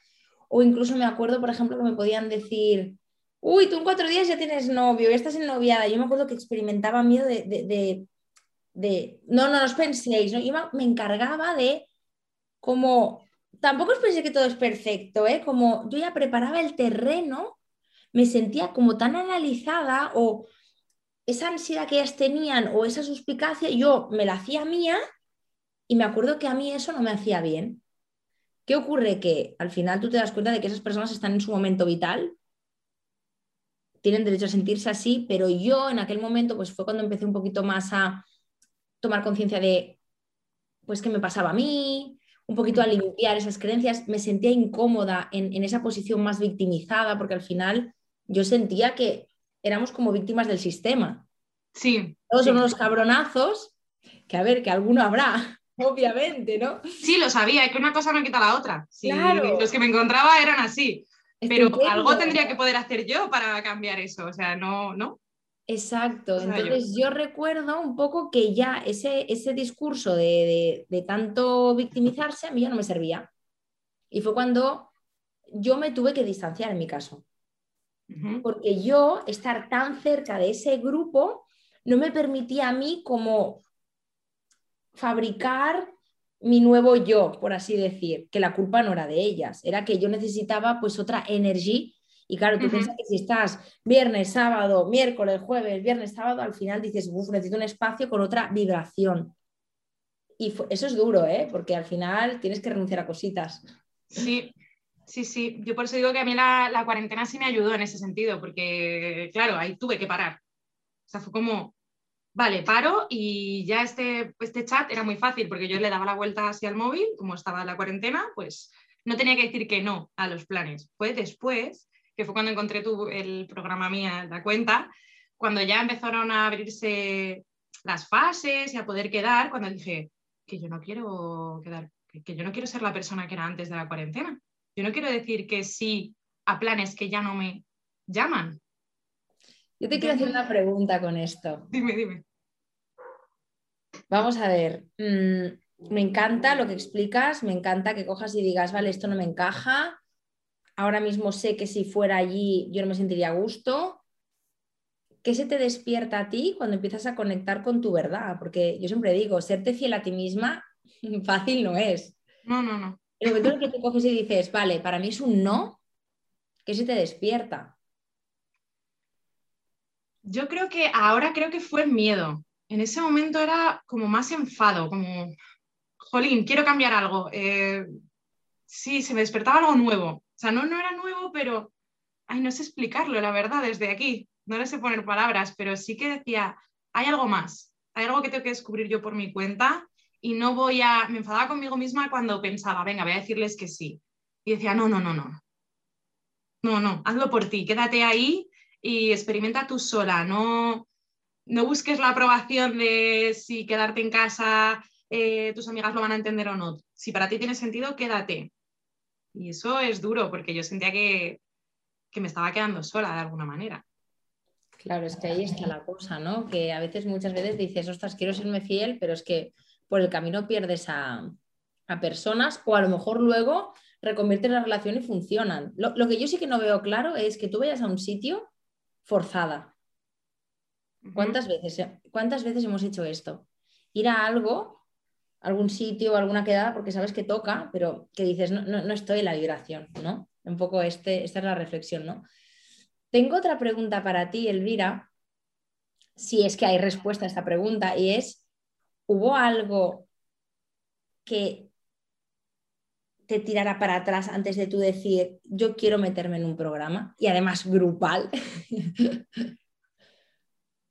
o 0.50 0.62
incluso 0.62 0.94
me 0.94 1.06
acuerdo, 1.06 1.40
por 1.40 1.48
ejemplo, 1.48 1.78
que 1.78 1.84
me 1.84 1.96
podían 1.96 2.28
decir, 2.28 2.98
uy, 3.40 3.70
tú 3.70 3.78
en 3.78 3.84
cuatro 3.84 4.06
días 4.08 4.28
ya 4.28 4.36
tienes 4.36 4.68
novio, 4.68 5.08
ya 5.08 5.16
estás 5.16 5.38
noviada. 5.38 5.88
Yo 5.88 5.96
me 5.96 6.04
acuerdo 6.04 6.26
que 6.26 6.34
experimentaba 6.34 7.02
miedo 7.02 7.24
de, 7.24 8.06
de, 8.74 9.20
no, 9.26 9.48
no, 9.48 9.64
os 9.64 9.72
penséis, 9.72 10.34
¿no? 10.34 10.38
yo 10.38 10.52
me 10.74 10.84
encargaba 10.84 11.56
de 11.56 11.88
como, 12.60 13.24
tampoco 13.58 13.92
os 13.92 14.00
pensé 14.00 14.22
que 14.22 14.30
todo 14.30 14.44
es 14.44 14.56
perfecto, 14.56 15.26
¿eh? 15.26 15.40
como 15.42 15.88
yo 15.88 15.96
ya 15.96 16.12
preparaba 16.12 16.60
el 16.60 16.76
terreno, 16.76 17.56
me 18.12 18.26
sentía 18.26 18.74
como 18.74 18.98
tan 18.98 19.16
analizada 19.16 20.12
o 20.14 20.44
esa 21.26 21.48
ansiedad 21.48 21.88
que 21.88 21.96
ellas 21.96 22.16
tenían 22.16 22.70
o 22.74 22.84
esa 22.84 23.02
suspicacia, 23.02 23.68
yo 23.70 24.08
me 24.10 24.24
la 24.24 24.34
hacía 24.34 24.64
mía 24.64 24.96
y 25.88 25.96
me 25.96 26.04
acuerdo 26.04 26.38
que 26.38 26.46
a 26.46 26.54
mí 26.54 26.72
eso 26.72 26.92
no 26.92 27.02
me 27.02 27.10
hacía 27.10 27.40
bien. 27.40 27.82
¿Qué 28.64 28.76
ocurre? 28.76 29.20
Que 29.20 29.56
al 29.58 29.70
final 29.70 30.00
tú 30.00 30.08
te 30.08 30.16
das 30.16 30.32
cuenta 30.32 30.52
de 30.52 30.60
que 30.60 30.68
esas 30.68 30.80
personas 30.80 31.10
están 31.12 31.32
en 31.32 31.40
su 31.40 31.50
momento 31.50 31.84
vital, 31.84 32.32
tienen 34.00 34.24
derecho 34.24 34.44
a 34.44 34.48
sentirse 34.48 34.88
así, 34.88 35.26
pero 35.28 35.48
yo 35.48 35.90
en 35.90 35.98
aquel 35.98 36.20
momento 36.20 36.56
pues 36.56 36.72
fue 36.72 36.84
cuando 36.84 37.02
empecé 37.02 37.24
un 37.24 37.32
poquito 37.32 37.64
más 37.64 37.92
a 37.92 38.24
tomar 39.00 39.22
conciencia 39.22 39.58
de, 39.58 39.98
pues, 40.84 41.02
qué 41.02 41.08
me 41.08 41.20
pasaba 41.20 41.50
a 41.50 41.54
mí, 41.54 42.18
un 42.46 42.56
poquito 42.56 42.80
a 42.80 42.86
limpiar 42.86 43.36
esas 43.36 43.58
creencias, 43.58 44.06
me 44.08 44.20
sentía 44.20 44.50
incómoda 44.50 45.28
en, 45.32 45.52
en 45.52 45.64
esa 45.64 45.82
posición 45.82 46.22
más 46.22 46.38
victimizada, 46.38 47.18
porque 47.18 47.34
al 47.34 47.42
final 47.42 47.94
yo 48.26 48.44
sentía 48.44 48.94
que 48.94 49.28
éramos 49.66 49.92
como 49.92 50.12
víctimas 50.12 50.48
del 50.48 50.58
sistema. 50.58 51.26
Sí. 51.74 52.16
Todos 52.28 52.46
son 52.46 52.56
unos 52.56 52.74
cabronazos, 52.74 53.74
que 54.28 54.36
a 54.36 54.42
ver, 54.42 54.62
que 54.62 54.70
alguno 54.70 55.02
habrá, 55.02 55.60
obviamente, 55.76 56.58
¿no? 56.58 56.80
Sí, 56.84 57.18
lo 57.18 57.30
sabía, 57.30 57.70
que 57.70 57.78
una 57.78 57.92
cosa 57.92 58.12
no 58.12 58.22
quita 58.22 58.40
la 58.40 58.56
otra. 58.56 58.88
claro. 59.00 59.60
Los 59.60 59.70
que 59.70 59.78
me 59.78 59.86
encontraba 59.86 60.40
eran 60.40 60.60
así. 60.60 61.06
pero 61.40 61.70
algo 61.88 62.16
tendría 62.16 62.48
que 62.48 62.54
poder 62.54 62.76
hacer 62.76 63.06
yo 63.06 63.30
para 63.30 63.62
cambiar 63.62 64.00
eso, 64.00 64.26
o 64.26 64.32
sea, 64.32 64.56
no, 64.56 64.94
¿no? 64.94 65.20
Exacto, 65.68 66.40
entonces 66.40 66.94
yo... 66.96 67.10
recuerdo 67.10 67.80
un 67.80 67.96
poco 67.96 68.30
que 68.30 68.54
ya 68.54 68.82
ese, 68.86 69.26
ese 69.28 69.52
discurso 69.52 70.14
de, 70.14 70.86
tanto 71.06 71.74
victimizarse 71.74 72.46
a 72.46 72.52
mí 72.52 72.60
ya 72.60 72.68
no 72.68 72.76
me 72.76 72.84
servía. 72.84 73.32
Y 74.08 74.20
fue 74.20 74.32
cuando 74.32 74.92
yo 75.52 75.76
me 75.76 75.90
tuve 75.90 76.14
que 76.14 76.22
distanciar 76.22 76.70
en 76.70 76.78
mi 76.78 76.86
caso. 76.86 77.25
Porque 78.42 78.82
yo 78.82 79.22
estar 79.26 79.68
tan 79.68 80.00
cerca 80.00 80.38
de 80.38 80.50
ese 80.50 80.78
grupo 80.78 81.44
no 81.84 81.96
me 81.96 82.12
permitía 82.12 82.68
a 82.68 82.72
mí 82.72 83.02
como 83.04 83.64
fabricar 84.94 85.92
mi 86.40 86.60
nuevo 86.60 86.96
yo, 86.96 87.32
por 87.40 87.52
así 87.52 87.76
decir, 87.76 88.28
que 88.30 88.40
la 88.40 88.54
culpa 88.54 88.82
no 88.82 88.92
era 88.92 89.06
de 89.06 89.20
ellas, 89.20 89.60
era 89.64 89.84
que 89.84 89.98
yo 89.98 90.08
necesitaba 90.08 90.78
pues 90.80 90.98
otra 90.98 91.24
energía 91.26 91.90
y 92.28 92.36
claro, 92.36 92.58
tú 92.58 92.68
piensas 92.68 92.94
que 92.96 93.04
si 93.04 93.16
estás 93.16 93.58
viernes, 93.84 94.32
sábado, 94.32 94.88
miércoles, 94.88 95.40
jueves, 95.40 95.82
viernes, 95.82 96.14
sábado, 96.14 96.42
al 96.42 96.54
final 96.54 96.82
dices, 96.82 97.08
uff, 97.12 97.30
necesito 97.30 97.56
un 97.56 97.62
espacio 97.62 98.10
con 98.10 98.20
otra 98.20 98.50
vibración. 98.52 99.32
Y 100.38 100.52
eso 100.68 100.86
es 100.86 100.96
duro, 100.96 101.24
¿eh? 101.24 101.48
Porque 101.50 101.76
al 101.76 101.84
final 101.84 102.40
tienes 102.40 102.60
que 102.60 102.70
renunciar 102.70 103.00
a 103.00 103.06
cositas. 103.06 103.64
Sí, 104.08 104.52
sí, 105.06 105.24
sí. 105.24 105.60
Yo 105.64 105.74
por 105.74 105.86
eso 105.86 105.96
digo 105.96 106.12
que 106.12 106.18
a 106.18 106.24
mí 106.24 106.34
la, 106.34 106.82
cuarentena 106.84 107.24
sí 107.26 107.38
me 107.38 107.46
ayudó 107.46 107.74
en 107.74 107.82
ese 107.82 107.98
sentido, 107.98 108.40
porque 108.40 109.30
claro, 109.32 109.56
ahí 109.56 109.76
tuve 109.76 109.98
que 109.98 110.06
parar. 110.06 110.40
O 111.06 111.08
sea, 111.08 111.20
fue 111.20 111.32
como, 111.32 111.74
vale, 112.34 112.62
paro 112.62 113.06
y 113.08 113.64
ya 113.66 113.82
este, 113.82 114.34
este 114.40 114.64
chat 114.64 114.90
era 114.90 115.02
muy 115.02 115.16
fácil 115.16 115.48
porque 115.48 115.68
yo 115.68 115.80
le 115.80 115.90
daba 115.90 116.04
la 116.04 116.14
vuelta 116.14 116.48
así 116.48 116.66
al 116.66 116.76
móvil, 116.76 117.06
como 117.16 117.34
estaba 117.34 117.64
la 117.64 117.76
cuarentena, 117.76 118.26
pues 118.34 118.72
no 119.04 119.16
tenía 119.16 119.36
que 119.36 119.44
decir 119.44 119.68
que 119.68 119.82
no 119.82 120.10
a 120.16 120.28
los 120.28 120.46
planes. 120.46 120.90
Fue 120.96 121.14
después 121.14 121.88
que 122.16 122.24
fue 122.24 122.34
cuando 122.34 122.50
encontré 122.50 122.82
tu, 122.82 123.08
el 123.08 123.46
programa 123.46 123.90
mía, 123.90 124.26
la 124.28 124.42
cuenta, 124.42 124.90
cuando 125.36 125.62
ya 125.62 125.82
empezaron 125.82 126.30
a 126.30 126.46
abrirse 126.46 127.44
las 127.84 128.08
fases 128.08 128.72
y 128.72 128.78
a 128.78 128.86
poder 128.86 129.10
quedar, 129.10 129.50
cuando 129.50 129.70
dije 129.70 130.10
que 130.46 130.58
yo 130.58 130.68
no 130.68 130.80
quiero 130.80 131.60
quedar, 131.62 131.90
que, 132.24 132.34
yo 132.34 132.42
no 132.42 132.52
quiero 132.52 132.66
ser 132.66 132.82
la 132.82 132.92
persona 132.92 133.28
que 133.28 133.34
era 133.34 133.44
antes 133.44 133.68
de 133.68 133.76
la 133.76 133.86
cuarentena. 133.86 134.40
Yo 134.76 134.84
no 134.84 134.92
quiero 134.92 135.10
decir 135.10 135.46
que 135.46 135.64
sí 135.64 136.14
a 136.44 136.60
planes 136.60 136.94
que 136.94 137.08
ya 137.08 137.22
no 137.22 137.34
me 137.34 137.64
llaman. 138.06 138.60
Yo 139.80 139.88
te 139.88 139.98
quiero 139.98 140.14
hacer 140.14 140.28
una 140.28 140.46
pregunta 140.46 141.00
con 141.00 141.16
esto. 141.16 141.66
Dime, 141.70 141.96
dime. 141.96 142.24
Vamos 144.10 144.36
a 144.36 144.48
ver. 144.48 144.84
Mm, 144.98 145.92
me 145.92 146.00
encanta 146.00 146.54
lo 146.54 146.66
que 146.66 146.74
explicas, 146.74 147.42
me 147.42 147.52
encanta 147.52 147.94
que 147.94 148.06
cojas 148.06 148.34
y 148.34 148.42
digas, 148.42 148.72
vale, 148.72 148.90
esto 148.90 149.08
no 149.08 149.16
me 149.16 149.24
encaja, 149.24 150.02
ahora 150.76 151.00
mismo 151.00 151.32
sé 151.32 151.56
que 151.56 151.66
si 151.66 151.84
fuera 151.84 152.18
allí 152.18 152.68
yo 152.70 152.82
no 152.82 152.88
me 152.88 152.94
sentiría 152.94 153.28
a 153.28 153.34
gusto. 153.34 154.02
¿Qué 155.22 155.34
se 155.34 155.46
te 155.46 155.58
despierta 155.58 156.20
a 156.20 156.28
ti 156.28 156.54
cuando 156.56 156.76
empiezas 156.76 157.06
a 157.06 157.14
conectar 157.14 157.64
con 157.64 157.80
tu 157.80 157.92
verdad? 157.92 158.36
Porque 158.38 158.78
yo 158.78 158.88
siempre 158.88 159.12
digo, 159.12 159.40
serte 159.40 159.72
fiel 159.72 159.94
a 159.94 160.02
ti 160.02 160.12
misma 160.12 160.64
fácil 161.24 161.64
no 161.64 161.76
es. 161.76 162.14
No, 162.44 162.62
no, 162.62 162.78
no. 162.78 163.00
El 163.18 163.30
momento 163.30 163.50
en 163.50 163.60
que 163.60 163.68
te 163.68 163.80
coges 163.80 164.04
y 164.04 164.22
dices, 164.22 164.52
vale, 164.52 164.80
para 164.80 164.98
mí 164.98 165.08
es 165.08 165.20
un 165.20 165.42
no, 165.42 165.80
¿qué 166.64 166.74
se 166.74 166.84
te 166.84 166.94
despierta? 166.94 167.76
Yo 170.22 170.48
creo 170.48 170.68
que 170.68 170.90
ahora 170.92 171.32
creo 171.32 171.50
que 171.50 171.60
fue 171.60 171.86
miedo. 171.86 172.44
En 172.68 172.80
ese 172.80 173.00
momento 173.00 173.38
era 173.38 173.82
como 173.86 174.06
más 174.06 174.32
enfado, 174.32 174.88
como, 174.88 175.30
jolín, 175.96 176.44
quiero 176.44 176.64
cambiar 176.64 176.92
algo. 176.92 177.30
Eh, 177.32 177.86
sí, 178.66 179.02
se 179.02 179.14
me 179.14 179.20
despertaba 179.20 179.58
algo 179.60 179.76
nuevo. 179.76 180.08
O 180.08 180.22
sea, 180.34 180.50
no, 180.50 180.66
no 180.66 180.78
era 180.78 180.92
nuevo, 180.92 181.32
pero, 181.32 181.72
ay, 182.26 182.40
no 182.40 182.50
sé 182.50 182.64
explicarlo, 182.64 183.20
la 183.20 183.30
verdad, 183.30 183.62
desde 183.62 183.90
aquí. 183.90 184.28
No 184.44 184.58
le 184.58 184.66
sé 184.66 184.78
poner 184.78 185.04
palabras, 185.04 185.54
pero 185.56 185.76
sí 185.76 185.96
que 185.96 186.18
decía, 186.18 186.56
hay 186.92 187.06
algo 187.06 187.26
más, 187.26 187.72
hay 187.94 188.06
algo 188.06 188.22
que 188.22 188.28
tengo 188.28 188.44
que 188.44 188.50
descubrir 188.50 188.88
yo 188.88 189.00
por 189.00 189.14
mi 189.14 189.32
cuenta 189.32 189.88
y 190.20 190.34
no 190.34 190.54
voy 190.54 190.82
a, 190.82 191.08
me 191.08 191.18
enfadaba 191.18 191.48
conmigo 191.48 191.76
misma 191.76 192.10
cuando 192.10 192.42
pensaba, 192.42 192.84
venga, 192.84 193.04
voy 193.04 193.12
a 193.12 193.20
decirles 193.20 193.56
que 193.56 193.68
sí. 193.68 194.00
Y 194.44 194.52
decía, 194.52 194.74
no, 194.74 194.88
no, 194.88 195.00
no, 195.00 195.14
no. 195.14 195.40
No, 196.62 196.80
no, 196.80 197.02
hazlo 197.04 197.30
por 197.30 197.48
ti, 197.48 197.64
quédate 197.64 198.02
ahí 198.02 198.48
y 198.80 199.12
experimenta 199.12 199.66
tú 199.66 199.78
sola, 199.78 200.24
no, 200.24 200.88
no 201.46 201.64
busques 201.64 201.98
la 201.98 202.10
aprobación 202.10 202.76
de 202.78 203.34
si 203.34 203.66
quedarte 203.66 204.00
en 204.00 204.10
casa, 204.10 204.84
eh, 205.08 205.52
tus 205.54 205.68
amigas 205.68 205.94
lo 205.94 206.00
van 206.00 206.12
a 206.12 206.16
entender 206.16 206.48
o 206.48 206.56
no. 206.56 206.78
Si 206.92 207.12
para 207.12 207.28
ti 207.28 207.38
tiene 207.38 207.54
sentido, 207.54 207.94
quédate. 207.94 208.52
Y 209.32 209.50
eso 209.50 209.78
es 209.78 210.00
duro 210.00 210.30
porque 210.30 210.54
yo 210.54 210.62
sentía 210.62 210.90
que, 210.90 211.40
me 212.16 212.28
estaba 212.28 212.50
quedando 212.50 212.82
sola 212.82 213.12
de 213.12 213.20
alguna 213.20 213.44
manera. 213.44 213.84
Claro, 214.78 215.04
es 215.06 215.16
que 215.16 215.26
ahí 215.26 215.44
está 215.44 215.66
la 215.66 215.84
cosa, 215.84 216.18
¿no? 216.18 216.46
Que 216.46 216.72
a 216.72 216.80
veces, 216.80 217.04
muchas 217.04 217.34
veces 217.34 217.58
dices, 217.58 217.86
ostras, 217.90 218.16
quiero 218.16 218.32
serme 218.32 218.62
fiel, 218.62 218.96
pero 218.98 219.12
es 219.12 219.22
que 219.22 219.52
por 219.88 220.00
el 220.00 220.10
camino 220.10 220.46
pierdes 220.46 220.88
a, 220.88 221.30
personas 222.00 222.60
o 222.64 222.74
a 222.74 222.82
lo 222.82 222.88
mejor 222.88 223.20
luego 223.20 223.72
reconviertes 224.02 224.50
la 224.50 224.62
relación 224.62 224.96
y 224.96 225.00
funcionan. 225.00 225.72
Lo, 225.76 225.94
lo, 225.96 226.08
que 226.08 226.18
yo 226.18 226.26
sí 226.26 226.36
que 226.36 226.48
no 226.48 226.58
veo 226.58 226.82
claro 226.82 227.14
es 227.14 227.38
que 227.38 227.46
tú 227.46 227.60
vayas 227.60 227.80
a 227.80 227.86
un 227.86 227.98
sitio 227.98 228.50
forzada. 229.02 229.76
¿Cuántas 231.14 231.46
veces, 231.46 231.86
¿Cuántas 232.10 232.42
veces 232.42 232.64
hemos 232.64 232.82
hecho 232.82 233.04
esto? 233.04 233.46
Ir 233.92 234.08
a 234.08 234.26
algo 234.26 234.76
algún 235.40 235.70
sitio 235.70 236.12
o 236.12 236.16
alguna 236.16 236.44
quedada 236.44 236.74
porque 236.74 236.92
sabes 236.92 237.12
que 237.12 237.22
toca, 237.22 237.70
pero 237.72 238.08
que 238.14 238.24
dices, 238.24 238.50
no, 238.50 238.62
no, 238.62 238.92
estoy 238.94 239.20
en 239.20 239.26
la 239.26 239.34
vibración, 239.34 239.88
¿no? 240.02 240.28
Un 240.44 240.56
poco 240.56 240.82
este, 240.82 241.24
esta 241.24 241.38
es 241.38 241.44
la 241.44 241.54
reflexión, 241.54 242.04
¿no? 242.04 242.24
Tengo 243.10 243.36
otra 243.36 243.58
pregunta 243.58 244.02
para 244.02 244.30
ti, 244.30 244.48
Elvira, 244.48 245.10
si 246.16 246.44
es 246.44 246.56
que 246.56 246.66
hay 246.66 246.78
respuesta 246.78 247.24
a 247.24 247.28
esta 247.28 247.44
pregunta, 247.44 247.96
y 247.96 248.10
es, 248.10 248.45
¿hubo 249.06 249.34
algo 249.34 250.06
que 251.24 251.68
te 253.26 253.40
tirara 253.40 253.78
para 253.78 253.96
atrás 253.96 254.28
antes 254.28 254.56
de 254.56 254.66
tú 254.66 254.78
decir, 254.78 255.38
yo 255.44 255.74
quiero 255.74 255.98
meterme 255.98 256.36
en 256.36 256.44
un 256.44 256.56
programa 256.56 257.14
y 257.18 257.26
además 257.26 257.66
grupal? 257.66 258.30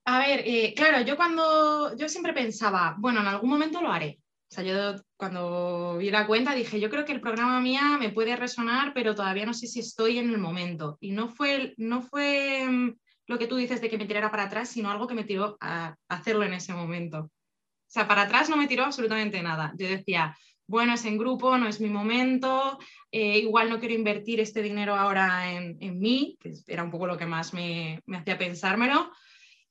A 0.08 0.20
ver, 0.20 0.44
eh, 0.46 0.74
claro, 0.76 1.04
yo 1.04 1.16
cuando, 1.16 1.98
yo 1.98 2.08
siempre 2.08 2.32
pensaba, 2.32 2.96
bueno, 3.00 3.22
en 3.22 3.28
algún 3.28 3.50
momento 3.50 3.82
lo 3.82 3.92
haré, 3.92 4.20
o 4.52 4.54
sea, 4.54 4.64
yo 4.64 5.02
cuando 5.18 5.98
vi 5.98 6.12
la 6.12 6.28
cuenta 6.28 6.54
dije, 6.54 6.80
yo 6.80 6.90
creo 6.90 7.04
que 7.04 7.12
el 7.12 7.22
programa 7.22 7.60
mía 7.60 7.98
me 8.00 8.12
puede 8.12 8.36
resonar, 8.36 8.94
pero 8.94 9.16
todavía 9.16 9.46
no 9.46 9.54
sé 9.54 9.68
si 9.68 9.80
estoy 9.80 10.20
en 10.20 10.30
el 10.30 10.38
momento. 10.38 10.98
Y 11.02 11.12
no 11.12 11.30
fue, 11.30 11.74
no 11.78 12.02
fue 12.02 12.66
mm, 12.68 12.96
lo 13.28 13.40
que 13.40 13.48
tú 13.48 13.56
dices 13.56 13.82
de 13.82 13.90
que 13.90 13.98
me 13.98 14.06
tirara 14.06 14.30
para 14.30 14.44
atrás, 14.44 14.70
sino 14.70 14.92
algo 14.92 15.08
que 15.08 15.16
me 15.16 15.24
tiró 15.24 15.58
a 15.60 15.96
hacerlo 16.08 16.44
en 16.44 16.54
ese 16.54 16.74
momento. 16.74 17.32
Sea, 17.96 18.10
para 18.10 18.24
atrás 18.24 18.50
no 18.50 18.58
me 18.58 18.68
tiró 18.68 18.84
absolutamente 18.84 19.42
nada. 19.42 19.74
Yo 19.78 19.88
decía, 19.88 20.38
bueno, 20.68 20.96
es 20.96 21.06
en 21.06 21.18
grupo, 21.18 21.58
no 21.58 21.66
es 21.66 21.80
mi 21.80 21.90
momento, 21.90 22.78
eh, 23.10 23.38
igual 23.38 23.70
no 23.70 23.80
quiero 23.80 23.96
invertir 23.96 24.42
este 24.42 24.62
dinero 24.62 24.98
ahora 24.98 25.50
en, 25.54 25.98
mí, 25.98 26.38
que 26.42 26.52
era 26.68 26.84
un 26.84 26.92
poco 26.92 27.08
lo 27.08 27.18
que 27.18 27.26
más 27.26 27.54
me, 27.54 28.02
hacía 28.14 28.38
pensármelo. 28.38 29.14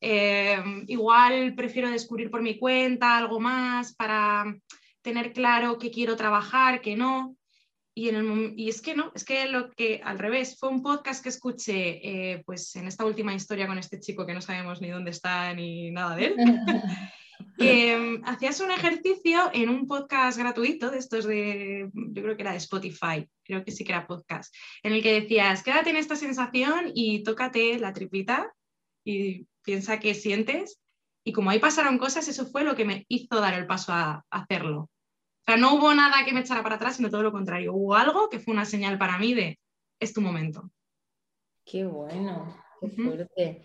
eh, 0.00 0.56
igual 0.86 1.54
prefiero 1.54 1.90
descubrir 1.90 2.30
por 2.30 2.40
mi 2.40 2.58
cuenta 2.58 3.18
algo 3.18 3.40
más 3.40 3.94
para 3.94 4.56
tener 5.02 5.34
claro 5.34 5.76
qué 5.76 5.90
quiero 5.90 6.16
trabajar, 6.16 6.80
qué 6.80 6.96
no. 6.96 7.36
Y 7.94 8.70
es 8.70 8.80
que 8.80 8.94
no, 8.94 9.12
es 9.14 9.22
que 9.26 9.48
lo 9.48 9.70
que 9.70 10.00
al 10.02 10.18
revés, 10.18 10.56
fue 10.58 10.70
un 10.70 10.82
podcast 10.82 11.22
que 11.22 11.28
escuché 11.28 12.32
eh, 12.32 12.42
pues 12.46 12.74
en 12.76 12.86
esta 12.86 13.04
última 13.04 13.34
historia 13.34 13.66
con 13.66 13.76
este 13.76 14.00
chico 14.00 14.24
que 14.24 14.32
no 14.32 14.40
sabemos 14.40 14.80
ni 14.80 14.88
dónde 14.88 15.10
está 15.10 15.52
ni 15.52 15.90
nada 15.90 16.16
de 16.16 16.24
él. 16.24 16.36
que 17.58 17.96
mm, 17.96 18.28
hacías 18.28 18.60
un 18.60 18.70
ejercicio 18.70 19.50
en 19.52 19.68
un 19.68 19.86
podcast 19.86 20.38
gratuito 20.38 20.90
de 20.90 20.98
estos 20.98 21.24
de, 21.24 21.90
yo 21.92 22.22
creo 22.22 22.36
que 22.36 22.42
era 22.42 22.52
de 22.52 22.58
Spotify, 22.58 23.28
creo 23.42 23.64
que 23.64 23.70
sí 23.70 23.84
que 23.84 23.92
era 23.92 24.06
podcast, 24.06 24.54
en 24.82 24.92
el 24.92 25.02
que 25.02 25.20
decías, 25.20 25.62
quédate 25.62 25.90
en 25.90 25.96
esta 25.96 26.16
sensación 26.16 26.90
y 26.94 27.22
tócate 27.22 27.78
la 27.78 27.92
tripita 27.92 28.52
y 29.04 29.46
piensa 29.62 30.00
qué 30.00 30.14
sientes. 30.14 30.80
Y 31.24 31.32
como 31.32 31.50
ahí 31.50 31.58
pasaron 31.58 31.98
cosas, 31.98 32.28
eso 32.28 32.46
fue 32.46 32.64
lo 32.64 32.76
que 32.76 32.84
me 32.84 33.06
hizo 33.08 33.40
dar 33.40 33.54
el 33.54 33.66
paso 33.66 33.92
a, 33.92 34.24
hacerlo. 34.30 34.80
O 34.82 35.44
sea, 35.46 35.56
no 35.56 35.74
hubo 35.74 35.94
nada 35.94 36.24
que 36.24 36.32
me 36.32 36.40
echara 36.40 36.62
para 36.62 36.76
atrás, 36.76 36.96
sino 36.96 37.10
todo 37.10 37.22
lo 37.22 37.32
contrario. 37.32 37.74
Hubo 37.74 37.94
algo 37.94 38.28
que 38.28 38.40
fue 38.40 38.52
una 38.52 38.64
señal 38.64 38.98
para 38.98 39.18
mí 39.18 39.34
de, 39.34 39.58
es 40.00 40.12
tu 40.12 40.20
momento. 40.20 40.70
Qué 41.64 41.86
bueno, 41.86 42.54
qué 42.80 42.88
fuerte. 42.88 43.62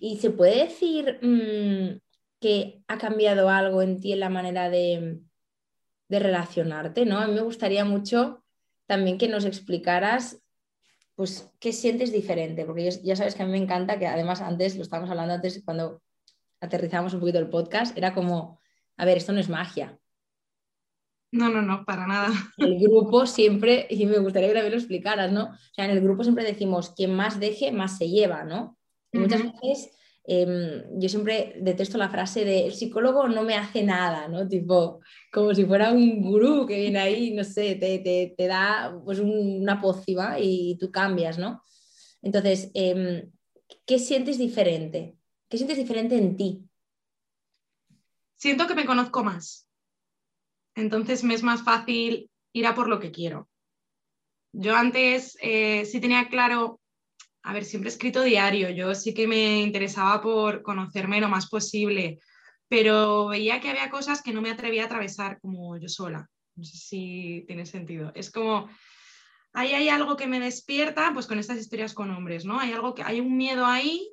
¿Y 0.00 0.16
se 0.16 0.30
puede 0.30 0.64
decir 0.64 1.18
mm, 1.20 2.03
que 2.44 2.82
ha 2.88 2.98
cambiado 2.98 3.48
algo 3.48 3.80
en 3.80 3.98
ti 4.02 4.12
en 4.12 4.20
la 4.20 4.28
manera 4.28 4.68
de, 4.68 5.20
de 6.10 6.18
relacionarte? 6.18 7.06
¿no? 7.06 7.18
A 7.18 7.26
mí 7.26 7.32
me 7.32 7.40
gustaría 7.40 7.86
mucho 7.86 8.44
también 8.86 9.16
que 9.16 9.28
nos 9.28 9.46
explicaras 9.46 10.44
pues, 11.14 11.50
¿qué 11.58 11.72
sientes 11.72 12.12
diferente? 12.12 12.66
Porque 12.66 12.90
ya 13.02 13.16
sabes 13.16 13.34
que 13.34 13.42
a 13.42 13.46
mí 13.46 13.52
me 13.52 13.62
encanta, 13.62 13.98
que 13.98 14.06
además 14.06 14.42
antes, 14.42 14.76
lo 14.76 14.82
estábamos 14.82 15.10
hablando 15.10 15.32
antes, 15.32 15.62
cuando 15.64 16.02
aterrizamos 16.60 17.14
un 17.14 17.20
poquito 17.20 17.38
el 17.38 17.48
podcast, 17.48 17.96
era 17.96 18.12
como, 18.12 18.60
a 18.98 19.04
ver, 19.06 19.16
esto 19.16 19.32
no 19.32 19.40
es 19.40 19.48
magia. 19.48 19.98
No, 21.30 21.48
no, 21.48 21.62
no, 21.62 21.84
para 21.86 22.06
nada. 22.06 22.28
El 22.58 22.78
grupo 22.78 23.26
siempre, 23.26 23.86
y 23.88 24.06
me 24.06 24.18
gustaría 24.18 24.48
que 24.48 24.54
también 24.54 24.72
lo 24.72 24.78
explicaras, 24.78 25.32
¿no? 25.32 25.44
O 25.44 25.74
sea, 25.74 25.84
en 25.86 25.92
el 25.92 26.00
grupo 26.00 26.22
siempre 26.22 26.44
decimos, 26.44 26.90
quien 26.90 27.14
más 27.14 27.40
deje, 27.40 27.72
más 27.72 27.96
se 27.96 28.08
lleva, 28.08 28.44
¿no? 28.44 28.76
Y 29.12 29.18
muchas 29.18 29.42
veces 29.42 29.90
Em, 30.26 30.82
yo 30.98 31.08
siempre 31.10 31.54
detesto 31.60 31.98
la 31.98 32.08
frase 32.08 32.46
de 32.46 32.66
el 32.66 32.74
psicólogo 32.74 33.28
no 33.28 33.42
me 33.42 33.56
hace 33.56 33.82
nada, 33.82 34.26
¿no? 34.26 34.48
Tipo, 34.48 35.00
como 35.30 35.54
si 35.54 35.66
fuera 35.66 35.92
un 35.92 36.22
gurú 36.22 36.66
que 36.66 36.80
viene 36.80 36.98
ahí, 36.98 37.34
no 37.34 37.44
sé, 37.44 37.74
te, 37.74 38.46
da 38.46 38.98
pues 39.04 39.18
una 39.18 39.80
pócima 39.80 40.36
y 40.40 40.78
tú 40.78 40.90
cambias, 40.90 41.38
¿no? 41.38 41.62
Entonces, 42.22 42.70
em, 42.72 43.30
¿qué 43.84 43.98
sientes 43.98 44.38
diferente? 44.38 45.16
¿Qué 45.48 45.58
sientes 45.58 45.76
diferente 45.76 46.16
en 46.16 46.36
ti? 46.36 46.64
Siento 48.36 48.66
que 48.66 48.74
me 48.74 48.86
conozco 48.86 49.22
más. 49.22 49.68
Entonces 50.74 51.22
me 51.22 51.34
es 51.34 51.42
más 51.42 51.62
fácil 51.62 52.30
ir 52.52 52.66
a 52.66 52.74
por 52.74 52.88
lo 52.88 52.98
que 52.98 53.12
quiero. 53.12 53.48
Yo 54.52 54.74
antes 54.74 55.36
eh, 55.42 55.84
sí 55.84 56.00
tenía 56.00 56.28
claro 56.28 56.80
a 57.44 57.52
ver, 57.52 57.64
siempre 57.64 57.90
he 57.90 57.92
escrito 57.92 58.22
diario, 58.22 58.70
yo 58.70 58.94
sí 58.94 59.12
que 59.12 59.28
me 59.28 59.60
interesaba 59.60 60.22
por 60.22 60.62
conocerme 60.62 61.20
lo 61.20 61.28
más 61.28 61.48
posible, 61.50 62.18
pero 62.68 63.28
veía 63.28 63.60
que 63.60 63.68
había 63.68 63.90
cosas 63.90 64.22
que 64.22 64.32
no 64.32 64.40
me 64.40 64.50
atrevía 64.50 64.84
a 64.84 64.86
atravesar 64.86 65.38
como 65.40 65.76
yo 65.76 65.88
sola. 65.88 66.26
No 66.56 66.64
sé 66.64 66.78
si 66.78 67.44
tiene 67.46 67.66
sentido. 67.66 68.12
Es 68.14 68.30
como, 68.30 68.70
ahí 69.52 69.74
hay 69.74 69.90
algo 69.90 70.16
que 70.16 70.26
me 70.26 70.40
despierta, 70.40 71.10
pues 71.12 71.26
con 71.26 71.38
estas 71.38 71.58
historias 71.58 71.92
con 71.92 72.10
hombres, 72.10 72.46
¿no? 72.46 72.58
Hay 72.58 72.72
algo 72.72 72.94
que, 72.94 73.02
hay 73.02 73.20
un 73.20 73.36
miedo 73.36 73.66
ahí, 73.66 74.10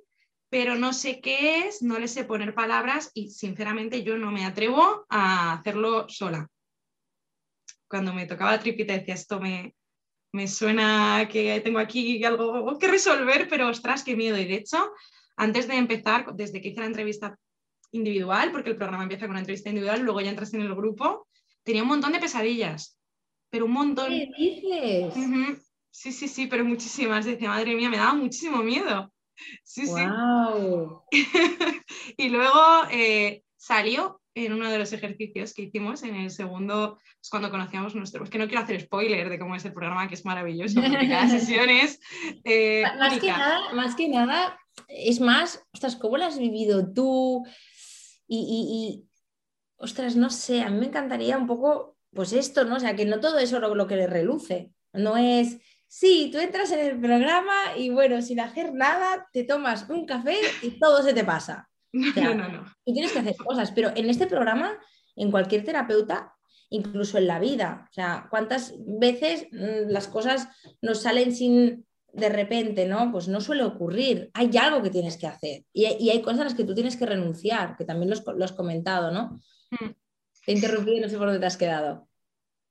pero 0.49 0.75
no 0.75 0.91
sé 0.91 1.21
qué 1.21 1.67
es, 1.67 1.81
no 1.81 1.99
le 1.99 2.09
sé 2.09 2.25
poner 2.25 2.53
palabras 2.53 3.11
y 3.13 3.29
sinceramente 3.29 4.03
yo 4.03 4.17
no 4.17 4.31
me 4.31 4.43
atrevo 4.43 5.05
a 5.07 5.53
hacerlo 5.53 6.09
sola. 6.09 6.49
Cuando 7.87 8.13
me 8.13 8.25
tocaba 8.25 8.59
tripita 8.59 8.91
decía, 8.91 9.13
esto 9.13 9.39
me, 9.39 9.73
me 10.33 10.47
suena 10.47 11.27
que 11.29 11.59
tengo 11.61 11.79
aquí 11.79 12.23
algo 12.23 12.77
que 12.77 12.87
resolver, 12.87 13.47
pero 13.49 13.67
ostras, 13.67 14.03
qué 14.03 14.15
miedo. 14.15 14.37
Y 14.37 14.45
de 14.45 14.55
hecho, 14.55 14.91
antes 15.35 15.67
de 15.67 15.75
empezar, 15.75 16.33
desde 16.35 16.61
que 16.61 16.69
hice 16.69 16.79
la 16.79 16.85
entrevista 16.85 17.37
individual, 17.91 18.51
porque 18.51 18.69
el 18.69 18.77
programa 18.77 19.03
empieza 19.03 19.25
con 19.25 19.31
una 19.31 19.39
entrevista 19.39 19.69
individual, 19.69 20.01
luego 20.01 20.21
ya 20.21 20.29
entras 20.29 20.53
en 20.53 20.61
el 20.61 20.73
grupo, 20.73 21.27
tenía 21.63 21.83
un 21.83 21.89
montón 21.89 22.13
de 22.13 22.19
pesadillas, 22.19 22.97
pero 23.49 23.65
un 23.65 23.73
montón. 23.73 24.07
¿Qué 24.07 24.29
dices? 24.37 25.67
Sí, 25.91 26.13
sí, 26.13 26.29
sí, 26.29 26.47
pero 26.47 26.63
muchísimas. 26.63 27.25
Decía, 27.25 27.49
madre 27.49 27.75
mía, 27.75 27.89
me 27.89 27.97
daba 27.97 28.13
muchísimo 28.13 28.63
miedo. 28.63 29.11
Sí, 29.63 29.85
wow. 29.87 31.03
sí. 31.11 31.27
y 32.17 32.29
luego 32.29 32.61
eh, 32.91 33.43
salió 33.57 34.20
en 34.33 34.53
uno 34.53 34.71
de 34.71 34.79
los 34.79 34.93
ejercicios 34.93 35.53
que 35.53 35.63
hicimos 35.63 36.03
en 36.03 36.15
el 36.15 36.31
segundo, 36.31 36.97
pues 37.19 37.29
cuando 37.29 37.51
conocíamos 37.51 37.95
nuestro, 37.95 38.23
es 38.23 38.29
que 38.29 38.37
no 38.37 38.47
quiero 38.47 38.63
hacer 38.63 38.79
spoiler 38.79 39.29
de 39.29 39.39
cómo 39.39 39.55
es 39.55 39.65
el 39.65 39.73
programa, 39.73 40.07
que 40.07 40.15
es 40.15 40.25
maravilloso, 40.25 40.81
porque 40.81 41.07
cada 41.09 41.29
sesión 41.29 41.69
es... 41.69 41.99
Eh, 42.43 42.83
más, 42.97 43.19
que 43.19 43.27
nada, 43.27 43.73
más 43.73 43.95
que 43.95 44.07
nada, 44.07 44.59
es 44.87 45.19
más, 45.19 45.63
ostras, 45.73 45.95
¿cómo 45.95 46.17
lo 46.17 46.25
has 46.25 46.37
vivido 46.37 46.93
tú? 46.93 47.45
Y, 48.27 49.03
ostras, 49.75 50.15
no 50.15 50.29
sé, 50.29 50.61
a 50.61 50.69
mí 50.69 50.79
me 50.79 50.85
encantaría 50.85 51.37
un 51.37 51.47
poco, 51.47 51.97
pues 52.13 52.31
esto, 52.31 52.63
¿no? 52.63 52.77
O 52.77 52.79
sea, 52.79 52.95
que 52.95 53.05
no 53.05 53.19
todo 53.19 53.39
es 53.39 53.51
oro 53.51 53.75
lo 53.75 53.87
que 53.87 53.97
le 53.97 54.07
reluce, 54.07 54.71
no 54.93 55.17
es... 55.17 55.57
Sí, 55.93 56.29
tú 56.31 56.37
entras 56.37 56.71
en 56.71 56.79
el 56.79 57.01
programa 57.01 57.75
y 57.75 57.89
bueno, 57.89 58.21
sin 58.21 58.39
hacer 58.39 58.73
nada, 58.73 59.27
te 59.33 59.43
tomas 59.43 59.89
un 59.89 60.05
café 60.05 60.37
y 60.61 60.79
todo 60.79 61.03
se 61.03 61.13
te 61.13 61.25
pasa. 61.25 61.69
no, 62.15 62.33
no, 62.35 62.47
no. 62.47 62.63
Tú 62.85 62.93
tienes 62.93 63.11
que 63.11 63.19
hacer 63.19 63.35
cosas, 63.35 63.71
pero 63.71 63.91
en 63.95 64.09
este 64.09 64.27
programa, 64.27 64.77
en 65.15 65.31
cualquier 65.31 65.63
terapeuta, 65.63 66.33
incluso 66.69 67.17
en 67.17 67.27
la 67.27 67.39
vida, 67.39 67.87
o 67.89 67.93
sea, 67.93 68.27
¿cuántas 68.29 68.73
veces 68.77 69.47
mm, 69.51 69.89
las 69.89 70.07
cosas 70.07 70.47
nos 70.81 71.01
salen 71.01 71.35
sin 71.35 71.85
de 72.13 72.29
repente, 72.29 72.85
¿no? 72.85 73.11
Pues 73.11 73.27
no 73.27 73.39
suele 73.39 73.63
ocurrir. 73.63 74.29
Hay 74.33 74.55
algo 74.57 74.81
que 74.81 74.89
tienes 74.89 75.17
que 75.17 75.27
hacer 75.27 75.63
y, 75.71 75.85
hay 75.85 76.21
cosas 76.21 76.41
a 76.41 76.43
las 76.45 76.55
que 76.55 76.63
tú 76.63 76.73
tienes 76.73 76.97
que 76.97 77.05
renunciar, 77.05 77.75
que 77.77 77.85
también 77.85 78.09
lo 78.09 78.45
has 78.45 78.51
comentado, 78.51 79.11
¿no? 79.11 79.39
Hmm. 79.71 79.91
Te 80.45 80.51
interrumpí, 80.51 80.99
no 80.99 81.07
sé 81.07 81.17
por 81.17 81.27
dónde 81.27 81.39
te 81.39 81.45
has 81.45 81.57
quedado. 81.57 82.07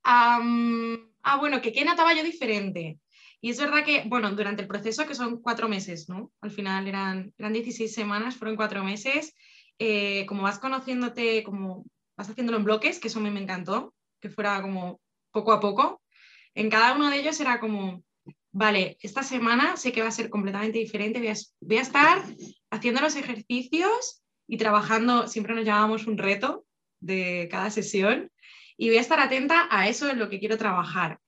ah, 0.05 1.37
bueno, 1.39 1.61
que 1.61 1.73
qué 1.73 1.85
notaba 1.85 2.15
yo 2.15 2.23
diferente. 2.23 2.99
Y 3.41 3.51
es 3.51 3.59
verdad 3.59 3.85
que, 3.85 4.05
bueno, 4.07 4.31
durante 4.33 4.63
el 4.63 4.69
proceso, 4.69 5.07
que 5.07 5.15
son 5.15 5.41
cuatro 5.41 5.69
meses, 5.69 6.09
¿no? 6.09 6.31
Al 6.43 6.51
final 6.51 6.87
eran, 6.87 7.33
eran 7.39 7.53
16 7.53 7.93
semanas, 7.93 8.37
fueron 8.37 8.57
cuatro 8.57 8.85
meses, 8.85 9.35
eh, 9.79 10.27
como 10.27 10.43
vas 10.43 10.59
conociéndote, 10.59 11.43
como 11.43 11.87
vas 12.17 12.29
haciéndolo 12.29 12.59
en 12.59 12.65
bloques, 12.65 13.01
que 13.01 13.09
eso 13.09 13.19
a 13.19 13.23
mí 13.23 13.31
me 13.31 13.41
encantó, 13.41 13.95
que 14.21 14.29
fuera 14.29 14.61
como 14.61 15.01
poco 15.33 15.53
a 15.53 15.61
poco. 15.61 16.03
En 16.55 16.69
cada 16.69 16.95
uno 16.95 17.09
de 17.09 17.19
ellos 17.19 17.41
era 17.41 17.61
como, 17.61 18.03
vale, 18.53 18.99
esta 19.01 19.23
semana 19.23 19.77
sé 19.79 19.93
que 19.93 20.03
va 20.03 20.09
a 20.09 20.13
ser 20.13 20.29
completamente 20.29 20.79
diferente, 20.79 21.19
voy 21.19 21.29
a, 21.29 21.35
voy 21.61 21.79
a 21.79 21.83
estar 21.83 22.23
haciendo 22.71 23.01
los 23.01 23.17
ejercicios 23.17 24.23
y 24.47 24.59
trabajando, 24.59 25.29
siempre 25.29 25.55
nos 25.55 25.65
llamábamos 25.65 26.07
un 26.07 26.19
reto 26.19 26.67
de 27.01 27.49
cada 27.51 27.71
sesión, 27.71 28.31
y 28.77 28.89
voy 28.89 28.99
a 28.99 29.01
estar 29.01 29.21
atenta 29.21 29.69
a 29.71 29.89
eso 29.89 30.11
en 30.11 30.19
lo 30.19 30.29
que 30.29 30.41
quiero 30.41 30.59
trabajar. 30.59 31.21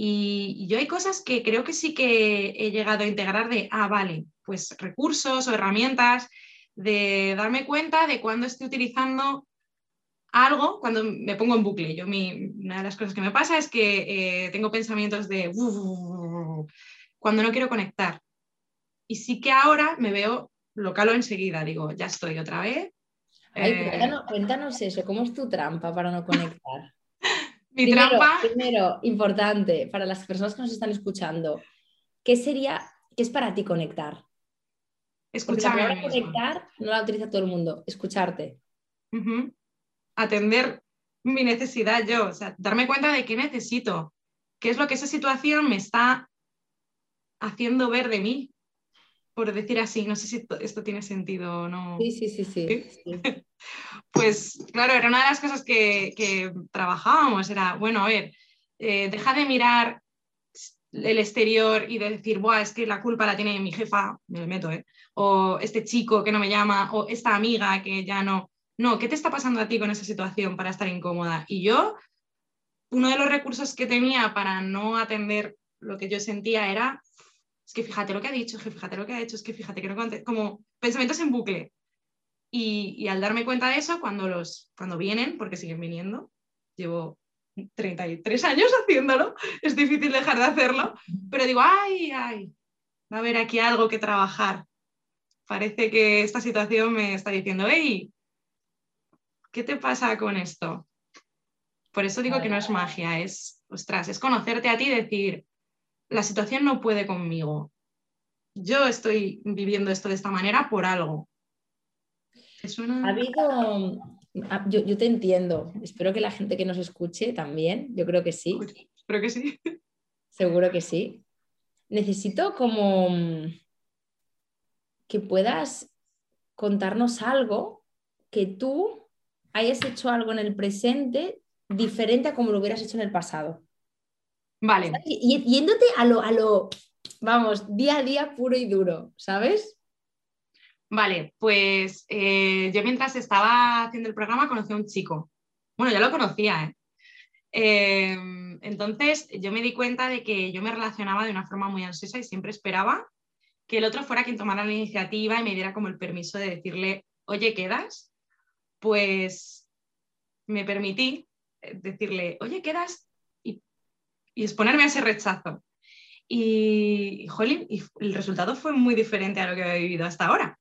Y, 0.00 0.68
yo 0.68 0.78
hay 0.78 0.86
cosas 0.86 1.22
que 1.22 1.42
creo 1.42 1.64
que 1.64 1.72
sí 1.72 1.92
que 1.92 2.50
he 2.50 2.70
llegado 2.70 3.02
a 3.02 3.08
integrar 3.08 3.48
de, 3.48 3.68
ah, 3.72 3.88
vale, 3.88 4.26
pues 4.44 4.76
recursos 4.78 5.48
o 5.48 5.52
herramientas, 5.52 6.28
de 6.76 7.34
darme 7.36 7.66
cuenta 7.66 8.06
de 8.06 8.20
cuando 8.20 8.46
estoy 8.46 8.68
utilizando 8.68 9.44
algo, 10.30 10.78
cuando 10.78 11.02
me 11.02 11.34
pongo 11.34 11.56
en 11.56 11.64
bucle. 11.64 11.96
Yo, 11.96 12.06
una 12.06 12.76
de 12.76 12.82
las 12.84 12.96
cosas 12.96 13.12
que 13.12 13.20
me 13.20 13.32
pasa 13.32 13.58
es 13.58 13.68
que 13.68 14.44
eh, 14.46 14.50
tengo 14.50 14.70
pensamientos 14.70 15.28
de 15.28 15.50
cuando 17.18 17.42
no 17.42 17.50
quiero 17.50 17.68
conectar. 17.68 18.20
Y 19.08 19.16
sí 19.16 19.40
que 19.40 19.50
ahora 19.50 19.96
me 19.98 20.12
veo, 20.12 20.52
lo 20.74 20.94
calo 20.94 21.12
enseguida, 21.12 21.64
digo, 21.64 21.90
ya 21.90 22.06
estoy 22.06 22.38
otra 22.38 22.60
vez. 22.60 22.92
Eh, 23.56 24.00
cuéntanos 24.28 24.80
eso, 24.80 25.04
¿cómo 25.04 25.24
es 25.24 25.34
tu 25.34 25.48
trampa 25.48 25.92
para 25.92 26.12
no 26.12 26.24
conectar? 26.24 26.94
Primero, 27.74 28.98
importante, 29.02 29.88
para 29.90 30.06
las 30.06 30.26
personas 30.26 30.54
que 30.54 30.62
nos 30.62 30.72
están 30.72 30.90
escuchando, 30.90 31.60
¿qué 32.24 32.36
sería, 32.36 32.80
qué 33.16 33.22
es 33.22 33.30
para 33.30 33.54
ti 33.54 33.64
conectar? 33.64 34.24
Escucharme. 35.32 36.02
conectar 36.02 36.68
no 36.78 36.90
la 36.90 37.02
utiliza 37.02 37.28
todo 37.28 37.42
el 37.42 37.48
mundo, 37.48 37.84
escucharte. 37.86 38.58
Atender 40.16 40.82
mi 41.24 41.44
necesidad 41.44 42.04
yo, 42.06 42.28
o 42.28 42.32
sea, 42.32 42.54
darme 42.58 42.86
cuenta 42.86 43.12
de 43.12 43.24
qué 43.24 43.36
necesito, 43.36 44.14
qué 44.58 44.70
es 44.70 44.78
lo 44.78 44.86
que 44.86 44.94
esa 44.94 45.06
situación 45.06 45.68
me 45.68 45.76
está 45.76 46.30
haciendo 47.40 47.90
ver 47.90 48.08
de 48.08 48.20
mí, 48.20 48.52
por 49.38 49.52
decir 49.52 49.78
así. 49.78 50.04
No 50.04 50.16
sé 50.16 50.26
si 50.26 50.44
esto 50.58 50.82
tiene 50.82 51.00
sentido 51.00 51.62
o 51.62 51.68
no. 51.68 51.96
Sí, 52.00 52.10
sí, 52.10 52.28
sí, 52.28 52.44
sí. 52.44 52.84
pues 54.10 54.58
claro, 54.72 54.94
era 54.94 55.06
una 55.06 55.18
de 55.18 55.30
las 55.30 55.38
cosas 55.38 55.62
que, 55.62 56.52
trabajábamos, 56.72 57.48
era, 57.48 57.76
bueno, 57.76 58.04
a 58.04 58.08
ver, 58.08 58.32
eh, 58.80 59.08
deja 59.08 59.34
de 59.34 59.44
mirar 59.44 60.02
el 60.90 61.20
exterior 61.20 61.86
y 61.88 61.98
de 61.98 62.10
decir, 62.10 62.40
Buah, 62.40 62.62
es 62.62 62.72
que 62.72 62.84
la 62.84 63.00
culpa 63.00 63.26
la 63.26 63.36
tiene 63.36 63.60
mi 63.60 63.70
jefa, 63.70 64.18
me 64.26 64.40
lo 64.40 64.48
meto, 64.48 64.72
¿eh? 64.72 64.84
O 65.14 65.60
este 65.60 65.84
chico 65.84 66.24
que 66.24 66.32
no 66.32 66.40
me 66.40 66.48
llama, 66.48 66.90
o 66.92 67.06
esta 67.06 67.36
amiga 67.36 67.80
que 67.80 68.04
ya 68.04 68.24
no. 68.24 68.50
No, 68.76 68.98
¿qué 68.98 69.06
te 69.06 69.14
está 69.14 69.30
pasando 69.30 69.60
a 69.60 69.68
ti 69.68 69.78
con 69.78 69.92
esa 69.92 70.02
situación 70.02 70.56
para 70.56 70.70
estar 70.70 70.88
incómoda? 70.88 71.44
Y 71.46 71.62
yo, 71.62 71.94
uno 72.90 73.08
de 73.08 73.16
los 73.16 73.28
recursos 73.28 73.76
que 73.76 73.86
tenía 73.86 74.34
para 74.34 74.62
no 74.62 74.96
atender 74.96 75.56
lo 75.78 75.96
que 75.96 76.08
yo 76.08 76.18
sentía 76.18 76.72
era, 76.72 77.00
es 77.68 77.74
que 77.74 77.84
fíjate 77.84 78.14
lo 78.14 78.22
que 78.22 78.28
ha 78.28 78.32
dicho, 78.32 78.56
es 78.56 78.62
que 78.62 78.70
fíjate 78.70 78.96
lo 78.96 79.04
que 79.04 79.12
ha 79.12 79.20
hecho, 79.20 79.36
es 79.36 79.42
que 79.42 79.52
fíjate 79.52 79.82
que 79.82 79.88
no 79.90 80.24
como 80.24 80.64
pensamientos 80.80 81.20
en 81.20 81.30
bucle. 81.30 81.70
Y, 82.50 82.94
y, 82.96 83.08
al 83.08 83.20
darme 83.20 83.44
cuenta 83.44 83.68
de 83.68 83.76
eso, 83.76 84.00
cuando, 84.00 84.26
los, 84.26 84.72
cuando 84.74 84.96
vienen, 84.96 85.36
porque 85.36 85.58
siguen 85.58 85.78
viniendo, 85.78 86.30
llevo 86.76 87.18
33 87.74 88.44
años 88.44 88.72
haciéndolo, 88.82 89.34
es 89.60 89.76
difícil 89.76 90.10
dejar 90.12 90.38
de 90.38 90.44
hacerlo, 90.44 90.94
pero 91.30 91.44
digo, 91.44 91.60
ay, 91.62 92.10
ay, 92.10 92.46
va 93.12 93.18
a 93.18 93.20
haber 93.20 93.36
aquí 93.36 93.58
algo 93.58 93.86
que 93.86 93.98
trabajar. 93.98 94.64
Parece 95.46 95.90
que 95.90 96.22
esta 96.22 96.40
situación 96.40 96.94
me 96.94 97.12
está 97.12 97.30
diciendo, 97.30 97.66
hey, 97.68 98.10
¿qué 99.52 99.62
te 99.62 99.76
pasa 99.76 100.16
con 100.16 100.38
esto? 100.38 100.88
Por 101.92 102.06
eso 102.06 102.22
digo 102.22 102.40
que 102.40 102.48
no 102.48 102.56
es 102.56 102.70
magia, 102.70 103.20
es, 103.20 103.62
ostras, 103.68 104.08
es 104.08 104.18
conocerte 104.18 104.70
a 104.70 104.78
ti 104.78 104.86
y 104.86 105.02
decir, 105.02 105.44
la 106.08 106.22
situación 106.22 106.64
no 106.64 106.80
puede 106.80 107.06
conmigo. 107.06 107.72
Yo 108.54 108.86
estoy 108.86 109.40
viviendo 109.44 109.90
esto 109.90 110.08
de 110.08 110.14
esta 110.14 110.30
manera 110.30 110.68
por 110.70 110.84
algo. 110.84 111.28
Ha 113.04 113.08
habido 113.08 114.18
Ah, 114.50 114.64
yo, 114.68 114.96
te 114.96 115.06
entiendo. 115.06 115.72
Espero 115.82 116.12
que 116.12 116.20
la 116.20 116.30
gente 116.30 116.56
que 116.56 116.64
nos 116.64 116.76
escuche 116.76 117.32
también. 117.32 117.94
Yo 117.94 118.06
creo 118.06 118.22
que 118.22 118.32
sí. 118.32 118.58
Espero 118.96 119.20
que 119.20 119.30
sí. 119.30 119.60
Seguro 120.28 120.70
que 120.70 120.80
sí. 120.80 121.24
Necesito 121.88 122.54
como 122.54 123.10
mm, 123.10 123.60
que 125.06 125.20
puedas 125.20 125.90
contarnos 126.54 127.22
algo 127.22 127.84
que 128.30 128.46
tú 128.46 129.08
hayas 129.52 129.82
hecho 129.84 130.10
algo 130.10 130.32
en 130.32 130.38
el 130.38 130.54
presente 130.54 131.40
diferente 131.68 132.28
a 132.28 132.34
como 132.34 132.52
lo 132.52 132.58
hubieras 132.58 132.82
hecho 132.82 132.96
en 132.96 133.02
el 133.02 133.10
pasado. 133.12 133.62
Vale. 134.60 134.92
Y, 135.04 135.42
yéndote 135.44 135.84
a 135.96 136.04
lo, 136.04 136.20
a 136.20 136.32
lo, 136.32 136.70
vamos, 137.20 137.64
día 137.76 137.98
a 137.98 138.02
día 138.02 138.34
puro 138.34 138.56
y 138.56 138.68
duro, 138.68 139.12
¿sabes? 139.16 139.76
Vale, 140.90 141.34
pues 141.38 142.06
eh, 142.08 142.70
yo 142.72 142.82
mientras 142.82 143.14
estaba 143.14 143.84
haciendo 143.84 144.08
el 144.08 144.14
programa 144.14 144.48
conocí 144.48 144.72
a 144.72 144.76
un 144.76 144.86
chico. 144.86 145.30
Bueno, 145.76 145.92
ya 145.92 146.00
lo 146.00 146.10
conocía, 146.10 146.64
¿eh? 146.64 146.74
Em, 147.50 148.58
entonces 148.62 149.28
yo 149.40 149.52
me 149.52 149.62
di 149.62 149.72
cuenta 149.72 150.08
de 150.08 150.22
que 150.22 150.52
yo 150.52 150.60
me 150.60 150.70
relacionaba 150.70 151.24
de 151.24 151.30
una 151.30 151.46
forma 151.46 151.68
muy 151.68 151.82
ansiosa 151.82 152.18
y 152.18 152.24
siempre 152.24 152.50
esperaba 152.50 153.06
que 153.66 153.78
el 153.78 153.84
otro 153.84 154.02
fuera 154.02 154.24
quien 154.24 154.36
tomara 154.36 154.64
la 154.64 154.72
iniciativa 154.72 155.40
y 155.40 155.44
me 155.44 155.54
diera 155.54 155.72
como 155.72 155.88
el 155.88 155.98
permiso 155.98 156.38
de 156.38 156.56
decirle, 156.56 157.04
oye, 157.26 157.54
¿quedas? 157.54 158.12
Pues 158.78 159.66
me 160.46 160.64
permití 160.64 161.28
eh, 161.62 161.74
decirle, 161.74 162.38
oye, 162.40 162.62
¿quedas? 162.62 163.07
Y, 164.38 164.44
exponerme 164.44 164.84
a 164.84 164.86
ese 164.86 165.00
rechazo. 165.00 165.62
Y, 166.28 167.26
y 167.68 167.82
el 168.00 168.14
resultado 168.14 168.54
fue 168.54 168.72
muy 168.72 168.94
diferente 168.94 169.40
a 169.40 169.48
lo 169.48 169.56
que 169.56 169.62
había 169.62 169.82
vivido 169.82 170.06
hasta 170.06 170.26
ahora. 170.26 170.58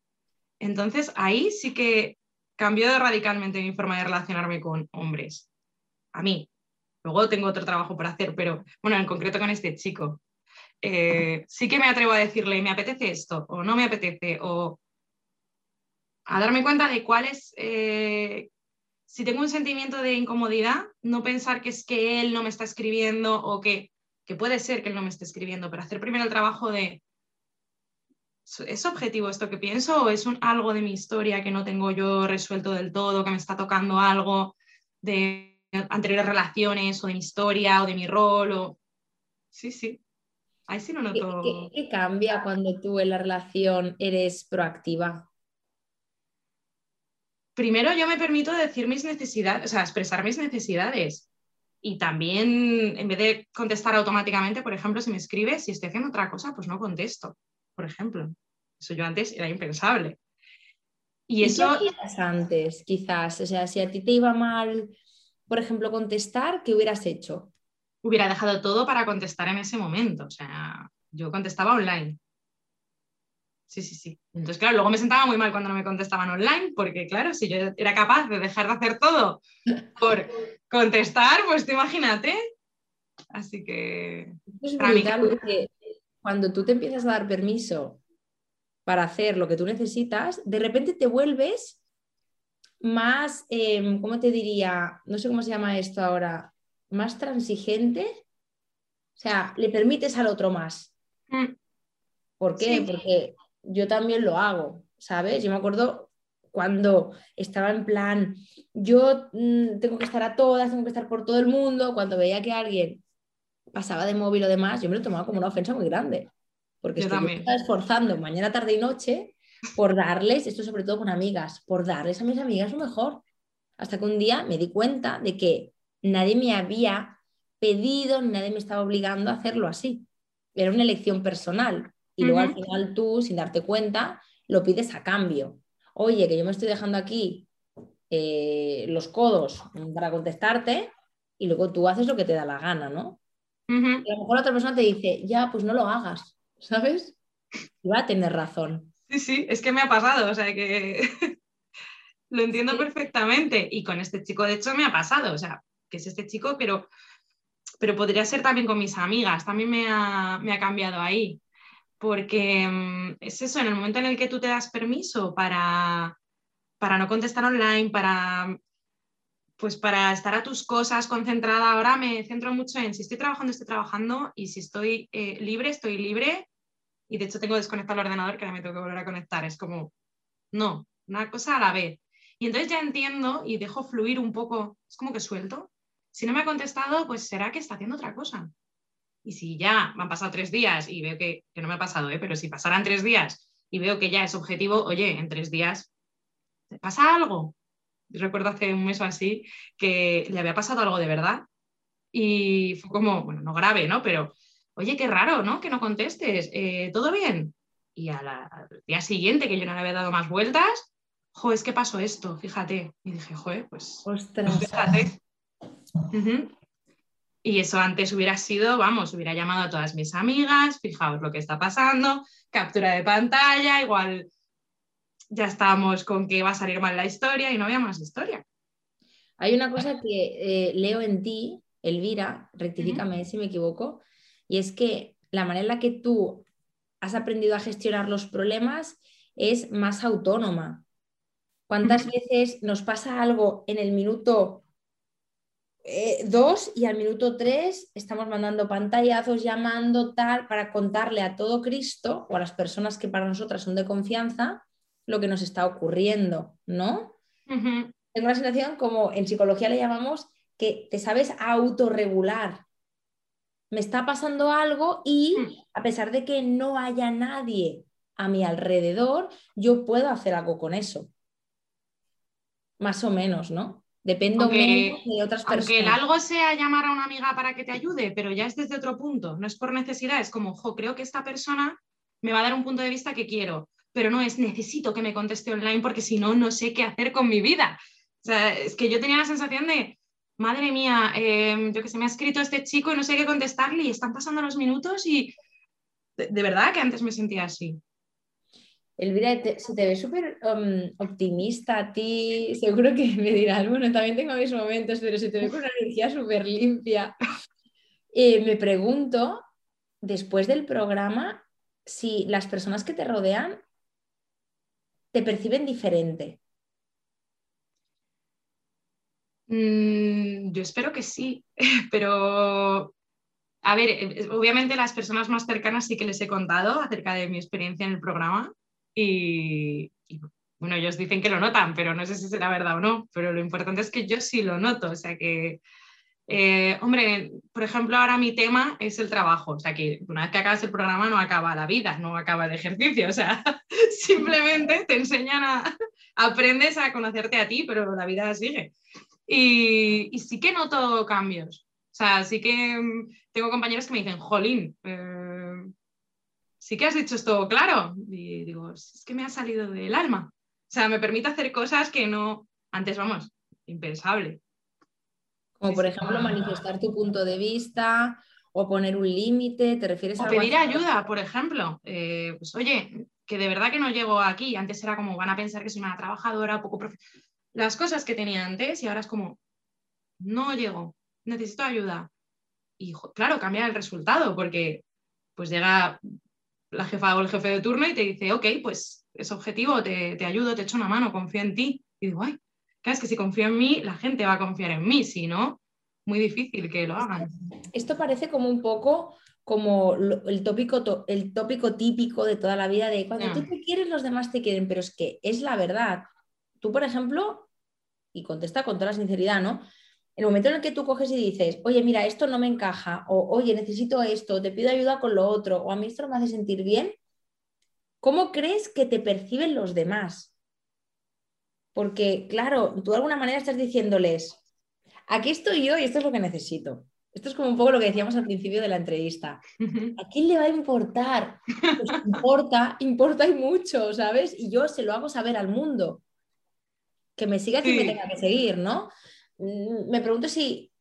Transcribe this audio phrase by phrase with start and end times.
[0.60, 2.18] Entonces ahí sí que
[2.56, 5.50] cambió radicalmente mi forma de relacionarme con hombres.
[6.14, 6.50] A mí.
[7.04, 10.22] Luego tengo otro trabajo por hacer, pero bueno, en concreto con este chico.
[10.82, 14.80] Eh, sí que me atrevo a decirle, me apetece esto o no me apetece, o
[16.26, 18.50] a darme cuenta de cuál es, eh,
[19.08, 22.66] si tengo un sentimiento de incomodidad, no pensar que es que él no me está
[22.66, 23.90] escribiendo o que,
[24.26, 27.02] que puede ser que él no me esté escribiendo, pero hacer primero el trabajo de,
[28.68, 31.90] ¿es objetivo esto que pienso o es un, algo de mi historia que no tengo
[31.92, 34.58] yo resuelto del todo, que me está tocando algo
[35.02, 38.52] de anteriores relaciones o de mi historia o de mi rol?
[38.52, 38.80] O...
[39.50, 40.02] Sí, sí.
[40.66, 41.42] Ahí sí no noto.
[41.42, 45.30] ¿Qué, qué cambia cuando tú en la relación eres proactiva?
[47.58, 51.30] Primero yo me permito decir mis necesidades, o sea, expresar mis necesidades.
[51.82, 56.10] Y también, en vez de contestar automáticamente, por ejemplo, si me escribes, si estoy haciendo
[56.10, 57.36] otra cosa, pues no contesto
[57.78, 58.34] por ejemplo.
[58.80, 60.20] Eso yo antes era impensable.
[61.28, 61.78] Y, eso...
[61.80, 63.40] ¿Qué antes, quizás?
[63.42, 64.90] O sea, si a ti te iba mal,
[65.48, 67.54] por ejemplo, contestar, ¿qué hubieras hecho?
[68.02, 70.26] Hubiera dejado todo para contestar en ese momento.
[70.26, 72.18] O sea, yo contestaba online.
[73.68, 74.20] Sí, sí, sí.
[74.34, 77.50] Entonces, claro, luego me sentaba muy mal cuando no me contestaban online, porque, claro, si
[77.50, 79.42] yo era capaz de dejar de hacer todo
[80.00, 80.26] por
[80.72, 82.34] contestar, pues te imagínate.
[83.30, 84.34] Así que.
[84.62, 84.78] Es
[86.22, 88.02] cuando tú te empiezas a dar permiso
[88.86, 91.82] para hacer lo que tú necesitas, de repente te vuelves
[92.80, 95.02] más, em, ¿cómo te diría?
[95.06, 96.54] No sé cómo se llama esto ahora,
[96.90, 98.06] más transigente.
[99.14, 100.96] O sea, le permites al otro más.
[101.28, 101.56] Mm.
[102.38, 102.84] ¿Por qué?
[102.86, 103.36] Porque
[103.68, 105.44] yo también lo hago, ¿sabes?
[105.44, 106.10] Yo me acuerdo
[106.52, 108.36] cuando estaba en plan,
[108.74, 112.18] yo mm, tengo que estar a todas, tengo que estar por todo el mundo, cuando
[112.18, 113.04] veía que alguien
[113.72, 116.32] pasaba de móvil o demás, yo me lo tomaba como una ofensa muy grande.
[116.82, 119.36] Porque estoy esforzando mañana, tarde y noche
[119.76, 123.24] por darles, esto sobre todo con amigas, por darles a mis amigas lo mejor.
[123.78, 127.20] Hasta que un día me di cuenta de que nadie me había
[127.60, 130.08] pedido, nadie me estaba obligando a hacerlo así.
[130.56, 131.94] Era una elección personal.
[132.18, 135.60] Y luego al final tú, sin darte cuenta, lo pides a cambio.
[135.94, 137.48] Oye, que yo me estoy dejando aquí
[138.10, 140.92] eh, los codos para contestarte
[141.38, 143.20] y luego tú haces lo que te da la gana, ¿no?
[143.70, 147.16] Y a lo mejor otra persona te dice, ya, pues no lo hagas, ¿sabes?
[147.82, 148.94] Y va a tener razón.
[149.10, 151.02] Sí, sí, es que me ha pasado, o sea que
[152.30, 153.68] lo entiendo perfectamente.
[153.72, 156.56] Y con este chico, de hecho, me ha pasado, o sea, que es este chico,
[156.58, 156.90] pero,
[157.80, 161.42] pero podría ser también con mis amigas, también me ha, me ha cambiado ahí.
[162.00, 166.18] Porque mm, es eso, en el momento en el que tú te das permiso para,
[166.78, 168.58] para no contestar online, para
[169.58, 173.52] pues para estar a tus cosas concentrada, ahora me centro mucho en si estoy trabajando,
[173.52, 176.48] estoy trabajando y si estoy eh, libre, estoy libre.
[177.10, 179.44] Y de hecho tengo desconectado el ordenador que ahora me tengo que volver a conectar.
[179.46, 179.94] Es como,
[180.52, 182.00] no, una cosa a la vez.
[182.38, 185.72] Y entonces ya entiendo y dejo fluir un poco, es como que suelto.
[186.12, 188.50] Si no me ha contestado, pues será que está haciendo otra cosa.
[189.28, 191.78] Y si ya me han pasado tres días y veo que, que no me ha
[191.78, 192.18] pasado, ¿eh?
[192.18, 195.92] pero si pasaran tres días y veo que ya es objetivo, oye, en tres días,
[196.70, 197.54] ¿te pasa algo?
[198.10, 201.42] recuerdo hace un mes o así que le había pasado algo de verdad
[202.10, 204.02] y fue como, bueno, no grave, ¿no?
[204.02, 204.34] Pero,
[204.76, 205.60] oye, qué raro, ¿no?
[205.60, 207.54] Que no contestes, eh, ¿todo bien?
[207.96, 208.30] Y al
[208.86, 210.94] día siguiente, que yo no le había dado más vueltas,
[211.32, 212.94] jo, es que pasó esto, fíjate.
[213.04, 215.20] Y dije, joder, pues, pues fíjate.
[217.48, 221.38] Y eso antes hubiera sido, vamos, hubiera llamado a todas mis amigas, fijaos lo que
[221.38, 224.30] está pasando, captura de pantalla, igual
[225.30, 228.46] ya estábamos con que va a salir mal la historia y no había más historia.
[229.38, 230.10] Hay una cosa que
[230.42, 234.02] eh, leo en ti, Elvira, rectifícame si me equivoco,
[234.50, 236.44] y es que la manera en la que tú
[237.00, 239.00] has aprendido a gestionar los problemas
[239.38, 240.84] es más autónoma.
[241.66, 244.66] ¿Cuántas veces nos pasa algo en el minuto
[245.88, 251.62] 2 eh, y al minuto 3 estamos mandando pantallazos, llamando tal, para contarle a todo
[251.62, 254.66] Cristo o a las personas que para nosotras son de confianza
[255.06, 257.16] lo que nos está ocurriendo, ¿no?
[257.48, 262.66] Tengo la sensación, como en psicología le llamamos, que te sabes autorregular.
[263.70, 265.54] Me está pasando algo y mm.
[265.74, 270.74] a pesar de que no haya nadie a mi alrededor, yo puedo hacer algo con
[270.74, 271.10] eso.
[272.80, 273.86] Más o menos, ¿no?
[274.08, 275.68] Dependo de otras personas.
[275.70, 278.56] Aunque el algo sea llamar a una amiga para que te ayude, pero ya es
[278.56, 281.78] desde otro punto, no es por necesidad, es como, ojo, creo que esta persona
[282.22, 285.02] me va a dar un punto de vista que quiero pero no es necesito que
[285.02, 287.80] me conteste online porque si no, no sé qué hacer con mi vida.
[288.24, 289.98] O sea, es que yo tenía la sensación de,
[290.38, 293.26] madre mía, em, yo que se me ha escrito este chico y no sé qué
[293.26, 295.34] contestarle y están pasando los minutos y
[296.16, 297.76] de, verdad que antes me sentía así.
[298.98, 304.16] Elvira, se te ve súper um, optimista a ti, seguro que me dirás, bueno, también
[304.16, 307.16] tengo mis momentos, pero se te ve con una energía súper limpia.
[308.12, 309.40] Eh, me pregunto,
[310.02, 311.44] después del programa,
[311.86, 313.62] si las personas que te rodean
[315.12, 316.40] te perciben diferente?
[319.46, 321.46] Mm, yo espero que sí,
[321.92, 322.96] pero
[323.62, 327.28] a ver, eh, obviamente las personas más cercanas sí que les he contado acerca de
[327.30, 328.52] mi experiencia en el programa
[329.00, 329.92] y,
[330.58, 333.32] bueno, ellos dicen que lo notan, pero no sé si será verdad o no, pero
[333.32, 335.62] lo importante es que yo sí lo noto, o sea que
[336.26, 340.32] eh, hombre, por ejemplo, ahora mi tema es el trabajo, o sea que una vez
[340.32, 343.44] que acabas el programa no acaba la vida, no acaba el ejercicio, o sea,
[344.00, 345.78] simplemente te enseñan a,
[346.16, 348.74] aprendes a conocerte a ti, pero la vida sigue.
[349.28, 354.18] Y, sí que noto cambios, o sea, sí que mm, tengo compañeros que me dicen,
[354.18, 355.17] jolín, eh,
[356.58, 360.32] sí que has dicho esto claro, y digo, es que me ha salido del alma,
[360.34, 363.32] o sea, me permite hacer cosas que no, antes vamos,
[363.66, 364.42] impensable.
[365.60, 370.28] Como por ejemplo manifestar tu punto de vista o poner un límite, ¿te refieres a...
[370.28, 371.80] pedir ayuda, por ejemplo.
[371.84, 374.56] Eh, pues oye, que de verdad que no llego aquí.
[374.56, 376.80] Antes era como, van a pensar que soy una trabajadora, poco
[377.54, 379.40] Las cosas que tenía antes y ahora es como,
[380.20, 382.10] no llego, necesito ayuda.
[382.80, 384.84] Y claro, cambia el resultado porque
[385.36, 386.00] pues llega
[386.72, 390.16] la jefa o el jefe de turno y te dice, ok, pues es objetivo, te,
[390.16, 391.84] te ayudo, te echo una mano, confío en ti.
[392.00, 392.38] Y digo, ay,
[392.92, 395.62] es que si confío en mí, la gente va a confiar en mí, si no,
[396.06, 397.30] muy difícil que lo hagan.
[397.74, 402.90] Esto parece como un poco como el tópico, el tópico típico de toda la vida
[402.90, 406.04] de cuando tú te quieres, los demás te quieren, pero es que es la verdad.
[406.60, 407.50] Tú, por ejemplo,
[408.12, 409.62] y contesta con toda la sinceridad, ¿no?
[410.18, 412.48] En el momento en el que tú coges y dices, oye, mira, esto no me
[412.48, 416.02] encaja, o oye, necesito esto, te pido ayuda con lo otro, o a mí esto
[416.02, 416.92] no me hace sentir bien,
[418.00, 420.36] ¿cómo crees que te perciben los demás?
[421.72, 424.44] Porque, claro, tú de alguna manera estás diciéndoles,
[425.06, 426.84] aquí estoy yo y esto es lo que necesito.
[427.14, 429.40] Esto es como un poco lo que decíamos al principio de la entrevista.
[429.98, 431.42] ¿A quién le va a importar?
[431.46, 434.36] Pues importa, importa y mucho, ¿sabes?
[434.38, 436.02] Y yo se lo hago saber al mundo.
[437.16, 438.90] Que me siga quien me tenga que seguir, ¿no?
[439.38, 440.72] Mm, me pregunto si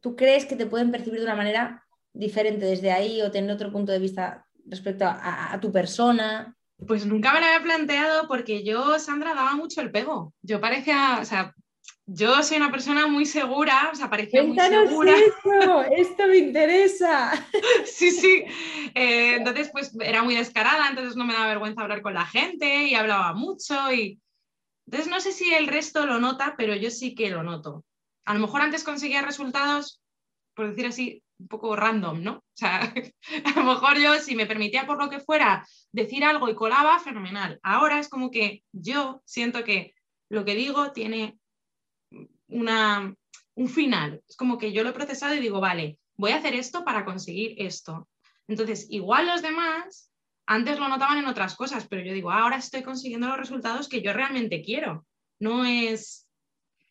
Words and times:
tú 0.00 0.16
crees 0.16 0.46
que 0.46 0.56
te 0.56 0.66
pueden 0.66 0.90
percibir 0.90 1.20
de 1.20 1.26
una 1.26 1.34
manera 1.34 1.84
diferente 2.12 2.66
desde 2.66 2.92
ahí 2.92 3.22
o 3.22 3.30
tener 3.30 3.50
otro 3.50 3.72
punto 3.72 3.92
de 3.92 3.98
vista 3.98 4.46
respecto 4.66 5.04
a 5.06 5.58
tu 5.60 5.72
persona. 5.72 6.56
Pues 6.86 7.06
nunca 7.06 7.32
me 7.32 7.40
lo 7.40 7.46
había 7.46 7.62
planteado 7.62 8.28
porque 8.28 8.62
yo, 8.62 8.98
Sandra, 8.98 9.34
daba 9.34 9.54
mucho 9.56 9.80
el 9.80 9.90
pego. 9.90 10.32
Yo 10.42 10.60
parecía, 10.60 11.18
o 11.20 11.24
sea, 11.24 11.54
yo 12.10 12.42
soy 12.42 12.56
una 12.56 12.70
persona 12.70 13.06
muy 13.06 13.26
segura, 13.26 13.90
o 13.92 13.94
sea, 13.94 14.08
parecía 14.08 14.42
muy 14.42 14.58
segura. 14.58 15.12
Esto, 15.18 15.82
esto 15.82 16.26
me 16.26 16.38
interesa. 16.38 17.32
sí, 17.84 18.10
sí. 18.10 18.44
Eh, 18.94 19.34
entonces, 19.36 19.68
pues 19.70 19.94
era 20.00 20.22
muy 20.22 20.34
descarada, 20.34 20.88
entonces 20.88 21.16
no 21.16 21.26
me 21.26 21.34
da 21.34 21.46
vergüenza 21.46 21.82
hablar 21.82 22.00
con 22.00 22.14
la 22.14 22.24
gente 22.24 22.84
y 22.84 22.94
hablaba 22.94 23.34
mucho. 23.34 23.92
Y... 23.92 24.18
Entonces, 24.86 25.10
no 25.10 25.20
sé 25.20 25.32
si 25.32 25.52
el 25.52 25.66
resto 25.66 26.06
lo 26.06 26.18
nota, 26.18 26.54
pero 26.56 26.74
yo 26.74 26.90
sí 26.90 27.14
que 27.14 27.28
lo 27.28 27.42
noto. 27.42 27.84
A 28.28 28.34
lo 28.34 28.40
mejor 28.40 28.60
antes 28.60 28.84
conseguía 28.84 29.22
resultados, 29.22 30.02
por 30.54 30.68
decir 30.68 30.84
así, 30.84 31.22
un 31.38 31.48
poco 31.48 31.74
random, 31.74 32.22
¿no? 32.22 32.32
O 32.36 32.42
sea, 32.54 32.82
a 33.46 33.58
lo 33.58 33.64
mejor 33.64 33.98
yo, 33.98 34.18
si 34.18 34.36
me 34.36 34.44
permitía 34.44 34.86
por 34.86 35.02
lo 35.02 35.08
que 35.08 35.20
fuera 35.20 35.66
decir 35.92 36.24
algo 36.24 36.50
y 36.50 36.54
colaba, 36.54 36.98
fenomenal. 36.98 37.58
Ahora 37.62 37.98
es 37.98 38.10
como 38.10 38.30
que 38.30 38.64
yo 38.70 39.22
siento 39.24 39.64
que 39.64 39.94
lo 40.28 40.44
que 40.44 40.54
digo 40.54 40.92
tiene 40.92 41.38
una, 42.48 43.14
un 43.54 43.68
final. 43.70 44.22
Es 44.28 44.36
como 44.36 44.58
que 44.58 44.72
yo 44.72 44.82
lo 44.82 44.90
he 44.90 44.92
procesado 44.92 45.34
y 45.34 45.40
digo, 45.40 45.60
vale, 45.60 45.98
voy 46.18 46.32
a 46.32 46.36
hacer 46.36 46.54
esto 46.54 46.84
para 46.84 47.06
conseguir 47.06 47.54
esto. 47.56 48.10
Entonces, 48.46 48.88
igual 48.90 49.26
los 49.26 49.40
demás 49.40 50.12
antes 50.46 50.78
lo 50.78 50.88
notaban 50.88 51.16
en 51.16 51.28
otras 51.28 51.56
cosas, 51.56 51.88
pero 51.88 52.02
yo 52.02 52.12
digo, 52.12 52.30
ahora 52.30 52.58
estoy 52.58 52.82
consiguiendo 52.82 53.28
los 53.28 53.38
resultados 53.38 53.88
que 53.88 54.02
yo 54.02 54.12
realmente 54.12 54.60
quiero. 54.60 55.06
No 55.40 55.64
es 55.64 56.27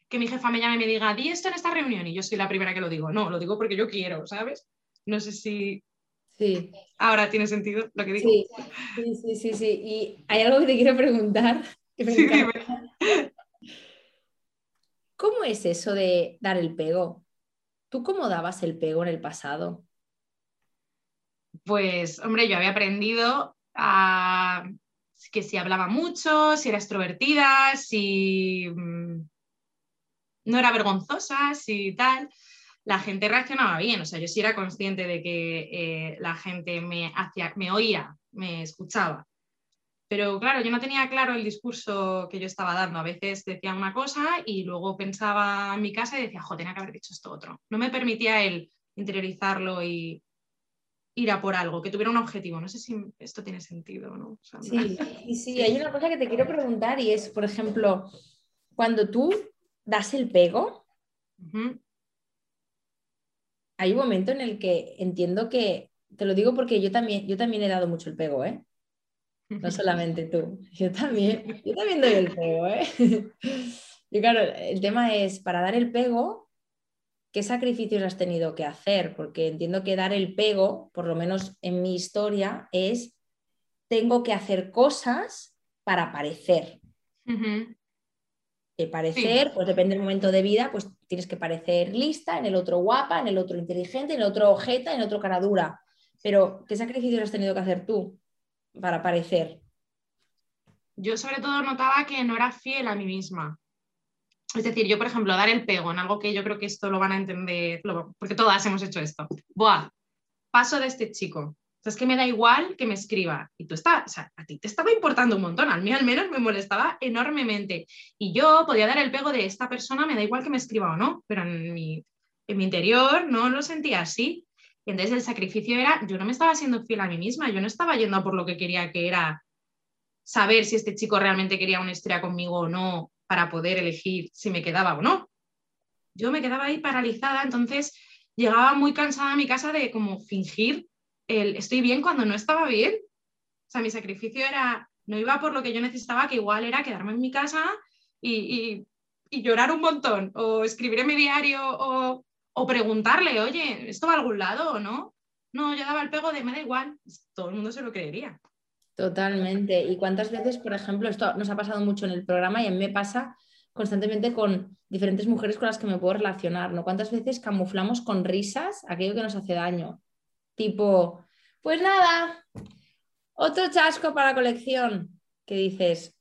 que 0.09 0.19
mi 0.19 0.27
jefa 0.27 0.49
me 0.49 0.59
llame 0.59 0.75
y 0.75 0.79
me 0.79 0.87
diga, 0.87 1.13
di 1.13 1.29
esto 1.29 1.49
en 1.49 1.55
esta 1.55 1.73
reunión 1.73 2.07
y 2.07 2.13
yo 2.13 2.23
soy 2.23 2.37
la 2.37 2.47
primera 2.47 2.73
que 2.73 2.81
lo 2.81 2.89
digo. 2.89 3.11
No, 3.11 3.29
lo 3.29 3.39
digo 3.39 3.57
porque 3.57 3.75
yo 3.75 3.87
quiero, 3.87 4.25
¿sabes? 4.25 4.67
No 5.05 5.19
sé 5.19 5.31
si 5.31 5.83
Sí. 6.37 6.71
Ahora 6.99 7.29
tiene 7.29 7.47
sentido 7.47 7.89
lo 7.93 8.05
que 8.05 8.13
digo. 8.13 8.29
Sí, 8.29 9.15
sí, 9.15 9.35
sí, 9.35 9.53
sí. 9.53 9.81
Y 9.83 10.25
hay 10.27 10.41
algo 10.43 10.59
que 10.59 10.67
te 10.67 10.75
quiero 10.75 10.95
preguntar. 10.95 11.63
¿Cómo 15.15 15.43
es 15.43 15.65
eso 15.65 15.93
de 15.93 16.37
dar 16.39 16.57
el 16.57 16.75
pego? 16.75 17.25
¿Tú 17.89 18.03
cómo 18.03 18.29
dabas 18.29 18.61
el 18.61 18.77
pego 18.77 19.01
en 19.01 19.09
el 19.09 19.19
pasado? 19.19 19.83
Pues, 21.65 22.19
hombre, 22.19 22.47
yo 22.47 22.57
había 22.57 22.69
aprendido 22.69 23.57
a 23.73 24.69
que 25.31 25.41
si 25.41 25.57
hablaba 25.57 25.87
mucho, 25.87 26.55
si 26.55 26.69
era 26.69 26.77
extrovertida, 26.77 27.75
si 27.75 28.69
mm, 28.69 29.27
no 30.47 30.57
era 30.57 30.71
vergonzosa, 30.71 31.53
si 31.53 31.93
tal 31.93 32.29
la 32.85 32.99
gente 32.99 33.27
reaccionaba 33.27 33.77
bien, 33.77 33.99
o 33.99 34.05
sea, 34.05 34.17
yo 34.17 34.29
sí 34.29 34.39
era 34.39 34.55
consciente 34.55 35.05
de 35.05 35.21
que 35.21 35.69
eh, 35.71 36.17
la 36.21 36.35
gente 36.35 36.79
me, 36.79 37.11
hacía, 37.13 37.51
me 37.57 37.69
oía, 37.69 38.15
me 38.31 38.61
escuchaba. 38.61 39.27
Pero 40.07 40.39
claro, 40.39 40.61
yo 40.61 40.71
no 40.71 40.79
tenía 40.79 41.09
claro 41.09 41.33
el 41.33 41.43
discurso 41.43 42.29
que 42.31 42.39
yo 42.39 42.45
estaba 42.45 42.73
dando. 42.73 42.99
A 42.99 43.03
veces 43.03 43.43
decía 43.43 43.75
una 43.75 43.93
cosa 43.93 44.25
y 44.45 44.63
luego 44.63 44.95
pensaba 44.95 45.73
en 45.75 45.81
mi 45.81 45.91
casa 45.91 46.17
y 46.17 46.23
decía, 46.23 46.41
joder, 46.41 46.59
tenía 46.59 46.73
que 46.73 46.79
haber 46.79 46.93
dicho 46.93 47.11
esto 47.11 47.29
otro. 47.29 47.59
No 47.69 47.77
me 47.77 47.89
permitía 47.89 48.41
el 48.41 48.71
interiorizarlo 48.95 49.83
y 49.83 50.23
ir 51.15 51.31
a 51.31 51.41
por 51.41 51.55
algo, 51.55 51.81
que 51.81 51.89
tuviera 51.89 52.09
un 52.09 52.15
objetivo. 52.15 52.61
No 52.61 52.69
sé 52.69 52.79
si 52.79 52.95
esto 53.19 53.43
tiene 53.43 53.59
sentido 53.59 54.15
no. 54.15 54.39
sí, 54.61 54.97
sí, 55.35 55.61
hay 55.61 55.75
una 55.75 55.91
cosa 55.91 56.07
que 56.07 56.17
te 56.17 56.29
quiero 56.29 56.47
preguntar 56.47 57.01
y 57.01 57.11
es, 57.11 57.27
por 57.27 57.43
ejemplo, 57.43 58.09
cuando 58.75 59.09
tú 59.09 59.33
das 59.87 60.13
el 60.13 60.29
pego, 60.29 60.85
hay 63.77 63.91
un 63.91 63.97
momento 63.97 64.31
en 64.31 64.41
el 64.41 64.59
que 64.59 64.95
entiendo 64.99 65.49
que, 65.49 65.91
te 66.15 66.25
lo 66.25 66.35
digo 66.35 66.53
porque 66.53 66.81
yo 66.81 66.91
también, 66.91 67.25
yo 67.27 67.37
también 67.37 67.63
he 67.63 67.67
dado 67.67 67.87
mucho 67.87 68.09
el 68.09 68.15
pego, 68.15 68.43
¿eh? 68.43 68.61
No 69.49 69.71
solamente 69.71 70.25
tú, 70.25 70.59
yo 70.73 70.91
también, 70.91 71.61
yo 71.65 71.73
también 71.73 72.01
doy 72.01 72.13
el 72.13 72.35
pego, 72.35 72.67
¿eh? 72.67 73.31
Y 74.09 74.19
claro, 74.19 74.41
el 74.41 74.79
tema 74.81 75.15
es, 75.15 75.39
para 75.39 75.61
dar 75.61 75.73
el 75.73 75.91
pego, 75.91 76.49
¿qué 77.31 77.43
sacrificios 77.43 78.03
has 78.03 78.17
tenido 78.17 78.55
que 78.55 78.65
hacer? 78.65 79.15
Porque 79.15 79.47
entiendo 79.47 79.83
que 79.83 79.95
dar 79.95 80.13
el 80.13 80.35
pego, 80.35 80.91
por 80.93 81.07
lo 81.07 81.15
menos 81.15 81.57
en 81.61 81.81
mi 81.81 81.95
historia, 81.95 82.67
es, 82.71 83.17
tengo 83.87 84.23
que 84.23 84.33
hacer 84.33 84.71
cosas 84.71 85.57
para 85.83 86.11
parecer 88.85 89.23
parecer, 89.23 89.51
pues 89.55 89.65
depende 89.65 89.95
del 89.95 90.03
momento 90.03 90.31
de 90.31 90.43
vida, 90.43 90.69
pues 90.71 90.87
tienes 91.07 91.25
que 91.25 91.35
parecer 91.35 91.95
lista, 91.95 92.37
en 92.37 92.45
el 92.45 92.55
otro 92.55 92.77
guapa, 92.77 93.19
en 93.19 93.27
el 93.27 93.39
otro 93.39 93.57
inteligente, 93.57 94.13
en 94.13 94.21
el 94.21 94.27
otro 94.27 94.51
ojeta, 94.51 94.93
en 94.93 94.99
el 94.99 95.07
otro 95.07 95.19
cara 95.19 95.39
dura. 95.39 95.81
Pero, 96.21 96.63
¿qué 96.67 96.75
sacrificios 96.75 97.23
has 97.23 97.31
tenido 97.31 97.55
que 97.55 97.61
hacer 97.61 97.87
tú 97.87 98.19
para 98.79 99.01
parecer? 99.01 99.61
Yo 100.95 101.17
sobre 101.17 101.41
todo 101.41 101.63
notaba 101.63 102.05
que 102.05 102.23
no 102.23 102.35
era 102.35 102.51
fiel 102.51 102.87
a 102.87 102.95
mí 102.95 103.05
misma. 103.05 103.57
Es 104.55 104.63
decir, 104.63 104.85
yo, 104.87 104.97
por 104.97 105.07
ejemplo, 105.07 105.35
dar 105.35 105.49
el 105.49 105.65
pego 105.65 105.91
en 105.91 105.99
algo 105.99 106.19
que 106.19 106.33
yo 106.33 106.43
creo 106.43 106.59
que 106.59 106.67
esto 106.67 106.89
lo 106.89 106.99
van 106.99 107.11
a 107.11 107.17
entender, 107.17 107.81
porque 108.19 108.35
todas 108.35 108.65
hemos 108.65 108.83
hecho 108.83 108.99
esto. 108.99 109.27
Buah, 109.55 109.89
paso 110.51 110.79
de 110.79 110.87
este 110.87 111.11
chico, 111.11 111.55
es 111.89 111.95
que 111.95 112.05
me 112.05 112.15
da 112.15 112.25
igual 112.25 112.75
que 112.77 112.85
me 112.85 112.93
escriba. 112.93 113.49
Y 113.57 113.65
tú 113.65 113.75
estás, 113.75 114.03
o 114.05 114.09
sea, 114.09 114.31
a 114.35 114.45
ti 114.45 114.59
te 114.59 114.67
estaba 114.67 114.91
importando 114.91 115.35
un 115.35 115.41
montón, 115.41 115.69
a 115.69 115.77
mí 115.77 115.91
al 115.91 116.05
menos 116.05 116.29
me 116.29 116.39
molestaba 116.39 116.97
enormemente. 117.01 117.87
Y 118.17 118.33
yo 118.33 118.63
podía 118.65 118.87
dar 118.87 118.97
el 118.97 119.11
pego 119.11 119.31
de 119.31 119.45
esta 119.45 119.69
persona, 119.69 120.05
me 120.05 120.15
da 120.15 120.23
igual 120.23 120.43
que 120.43 120.49
me 120.49 120.57
escriba 120.57 120.93
o 120.93 120.97
no, 120.97 121.23
pero 121.27 121.43
en 121.43 121.73
mi, 121.73 122.03
en 122.47 122.57
mi 122.57 122.63
interior 122.63 123.27
no 123.29 123.49
lo 123.49 123.61
sentía 123.61 124.01
así. 124.01 124.45
Y 124.85 124.91
entonces 124.91 125.15
el 125.15 125.21
sacrificio 125.21 125.77
era, 125.77 126.05
yo 126.07 126.17
no 126.17 126.25
me 126.25 126.31
estaba 126.31 126.55
siendo 126.55 126.83
fiel 126.85 127.01
a 127.01 127.07
mí 127.07 127.17
misma, 127.17 127.49
yo 127.49 127.59
no 127.61 127.67
estaba 127.67 127.95
yendo 127.95 128.23
por 128.23 128.33
lo 128.33 128.45
que 128.45 128.57
quería, 128.57 128.91
que 128.91 129.07
era 129.07 129.43
saber 130.23 130.65
si 130.65 130.75
este 130.75 130.95
chico 130.95 131.19
realmente 131.19 131.59
quería 131.59 131.79
una 131.79 131.91
historia 131.91 132.21
conmigo 132.21 132.59
o 132.59 132.69
no, 132.69 133.11
para 133.27 133.49
poder 133.49 133.77
elegir 133.77 134.29
si 134.33 134.49
me 134.49 134.61
quedaba 134.61 134.97
o 134.97 135.01
no. 135.01 135.29
Yo 136.13 136.31
me 136.31 136.41
quedaba 136.41 136.65
ahí 136.65 136.79
paralizada, 136.79 137.43
entonces 137.43 137.93
llegaba 138.35 138.73
muy 138.73 138.93
cansada 138.93 139.33
a 139.33 139.35
mi 139.35 139.47
casa 139.47 139.71
de 139.71 139.91
como 139.91 140.19
fingir 140.21 140.87
estoy 141.27 141.81
bien 141.81 142.01
cuando 142.01 142.25
no 142.25 142.35
estaba 142.35 142.67
bien. 142.67 142.95
O 142.95 143.69
sea, 143.69 143.81
mi 143.81 143.89
sacrificio 143.89 144.45
era, 144.45 144.89
no 145.05 145.17
iba 145.17 145.39
por 145.39 145.53
lo 145.53 145.61
que 145.61 145.73
yo 145.73 145.81
necesitaba, 145.81 146.27
que 146.27 146.35
igual 146.35 146.63
era 146.63 146.83
quedarme 146.83 147.13
en 147.13 147.19
mi 147.19 147.31
casa 147.31 147.63
y, 148.21 148.85
llorar 149.29 149.71
un 149.71 149.81
montón, 149.81 150.31
o 150.35 150.63
escribir 150.63 150.99
en 150.99 151.07
mi 151.07 151.15
diario, 151.15 151.59
o, 151.61 152.67
preguntarle, 152.67 153.39
oye, 153.41 153.89
¿esto 153.89 154.07
va 154.07 154.13
a 154.13 154.15
algún 154.17 154.39
lado 154.39 154.71
o 154.71 154.79
no? 154.79 155.13
No, 155.51 155.75
yo 155.75 155.83
daba 155.83 156.01
el 156.01 156.09
pego 156.09 156.31
de 156.31 156.43
me 156.43 156.53
da 156.53 156.59
igual, 156.59 156.97
todo 157.33 157.49
el 157.49 157.55
mundo 157.55 157.71
se 157.71 157.81
lo 157.81 157.91
creería. 157.91 158.39
Totalmente. 158.95 159.83
¿Y 159.83 159.97
cuántas 159.97 160.31
veces, 160.31 160.57
por 160.57 160.73
ejemplo, 160.73 161.07
esto 161.07 161.33
nos 161.35 161.49
ha 161.49 161.55
pasado 161.55 161.83
mucho 161.85 162.05
en 162.05 162.11
el 162.11 162.25
programa 162.25 162.63
y 162.63 162.67
a 162.67 162.71
mí 162.71 162.77
me 162.77 162.89
pasa 162.89 163.35
constantemente 163.73 164.33
con 164.33 164.77
diferentes 164.89 165.27
mujeres 165.27 165.57
con 165.57 165.67
las 165.67 165.77
que 165.77 165.87
me 165.87 165.99
puedo 165.99 166.13
relacionar, 166.13 166.73
¿no? 166.73 166.83
¿Cuántas 166.83 167.11
veces 167.11 167.39
camuflamos 167.39 168.01
con 168.01 168.25
risas 168.25 168.83
aquello 168.87 169.13
que 169.13 169.21
nos 169.21 169.35
hace 169.35 169.53
daño? 169.53 170.01
Tipo, 170.57 171.23
pues 171.61 171.79
nada, 171.83 172.43
otro 173.35 173.69
chasco 173.69 174.11
para 174.15 174.29
la 174.29 174.35
colección, 174.35 175.21
que 175.45 175.53
dices, 175.53 176.17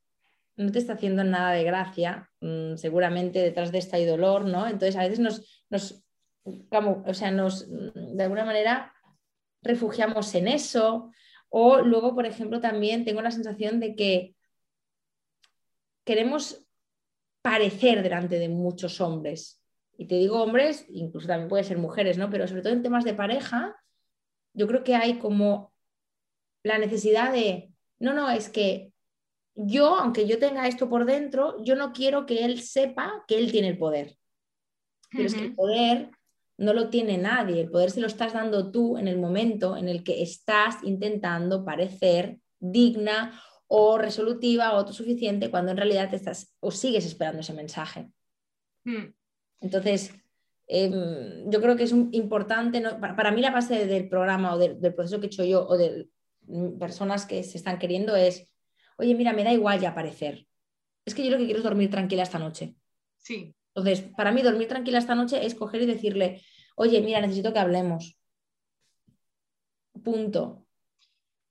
no 0.56 0.70
te 0.70 0.78
está 0.78 0.92
haciendo 0.92 1.24
nada 1.24 1.52
de 1.52 1.64
gracia, 1.64 2.30
mm, 2.42 2.76
seguramente 2.76 3.38
detrás 3.38 3.72
de 3.72 3.78
esta 3.78 3.96
hay 3.96 4.04
dolor, 4.04 4.44
¿no? 4.44 4.66
Entonces 4.66 4.96
a 4.96 5.04
veces 5.04 5.20
nos, 5.20 5.64
nos, 5.70 6.04
o 6.44 7.14
sea, 7.14 7.30
nos, 7.30 7.66
de 7.66 8.22
alguna 8.22 8.44
manera, 8.44 8.92
refugiamos 9.62 10.34
en 10.34 10.48
eso. 10.48 11.10
O 11.48 11.78
luego, 11.80 12.14
por 12.14 12.26
ejemplo, 12.26 12.60
también 12.60 13.06
tengo 13.06 13.22
la 13.22 13.30
sensación 13.30 13.80
de 13.80 13.96
que 13.96 14.36
queremos 16.04 16.62
parecer 17.40 18.02
delante 18.02 18.38
de 18.38 18.50
muchos 18.50 19.00
hombres. 19.00 19.62
Y 19.96 20.06
te 20.06 20.16
digo 20.16 20.42
hombres, 20.42 20.84
incluso 20.90 21.26
también 21.26 21.48
puede 21.48 21.64
ser 21.64 21.78
mujeres, 21.78 22.18
¿no? 22.18 22.28
Pero 22.28 22.46
sobre 22.46 22.60
todo 22.60 22.74
en 22.74 22.82
temas 22.82 23.04
de 23.04 23.14
pareja, 23.14 23.74
yo 24.56 24.66
creo 24.66 24.82
que 24.82 24.96
hay 24.96 25.18
como 25.18 25.72
la 26.64 26.78
necesidad 26.78 27.32
de, 27.32 27.70
no, 28.00 28.14
no, 28.14 28.30
es 28.30 28.48
que 28.48 28.92
yo, 29.54 29.96
aunque 29.96 30.26
yo 30.26 30.38
tenga 30.38 30.66
esto 30.66 30.88
por 30.88 31.04
dentro, 31.04 31.62
yo 31.62 31.76
no 31.76 31.92
quiero 31.92 32.26
que 32.26 32.44
él 32.44 32.60
sepa 32.62 33.24
que 33.28 33.38
él 33.38 33.52
tiene 33.52 33.68
el 33.68 33.78
poder. 33.78 34.16
Pero 35.10 35.24
es 35.24 35.34
que 35.34 35.44
el 35.44 35.54
poder 35.54 36.10
no 36.58 36.72
lo 36.72 36.90
tiene 36.90 37.16
nadie, 37.18 37.60
el 37.60 37.70
poder 37.70 37.90
se 37.90 38.00
lo 38.00 38.06
estás 38.06 38.32
dando 38.32 38.70
tú 38.70 38.98
en 38.98 39.08
el 39.08 39.18
momento 39.18 39.76
en 39.76 39.88
el 39.88 40.02
que 40.02 40.22
estás 40.22 40.82
intentando 40.82 41.64
parecer 41.64 42.38
digna 42.58 43.40
o 43.68 43.98
resolutiva 43.98 44.72
o 44.72 44.78
autosuficiente 44.78 45.50
cuando 45.50 45.70
en 45.70 45.76
realidad 45.76 46.10
te 46.10 46.16
estás 46.16 46.54
o 46.60 46.70
sigues 46.70 47.04
esperando 47.04 47.40
ese 47.40 47.52
mensaje. 47.52 48.08
Hmm. 48.84 49.12
Entonces, 49.60 50.12
Em, 50.68 51.48
yo 51.48 51.60
creo 51.60 51.76
que 51.76 51.84
es 51.84 51.92
importante, 51.92 52.82
para, 53.00 53.30
mí 53.30 53.40
la 53.40 53.52
base 53.52 53.86
del 53.86 54.08
programa 54.08 54.54
o 54.54 54.58
del 54.58 54.94
proceso 54.94 55.20
que 55.20 55.26
he 55.26 55.28
hecho 55.28 55.44
yo 55.44 55.66
o 55.66 55.76
de 55.76 56.08
mm, 56.46 56.78
personas 56.78 57.24
que 57.24 57.42
se 57.44 57.58
están 57.58 57.78
queriendo 57.78 58.16
es, 58.16 58.52
oye, 58.98 59.14
mira, 59.14 59.32
me 59.32 59.44
da 59.44 59.52
igual 59.52 59.80
ya 59.80 59.90
aparecer. 59.90 60.46
Es 61.04 61.14
que 61.14 61.24
yo 61.24 61.30
lo 61.30 61.38
que 61.38 61.44
quiero 61.44 61.58
es 61.58 61.64
dormir 61.64 61.90
tranquila 61.90 62.24
esta 62.24 62.38
noche. 62.38 62.74
Sí. 63.18 63.54
Entonces, 63.74 64.02
para 64.16 64.32
mí 64.32 64.42
dormir 64.42 64.68
tranquila 64.68 64.98
esta 64.98 65.14
noche 65.14 65.44
es 65.46 65.54
coger 65.54 65.82
y 65.82 65.86
decirle, 65.86 66.42
oye, 66.74 67.00
mira, 67.00 67.20
necesito 67.20 67.52
que 67.52 67.58
hablemos. 67.58 68.18
Punto. 70.02 70.65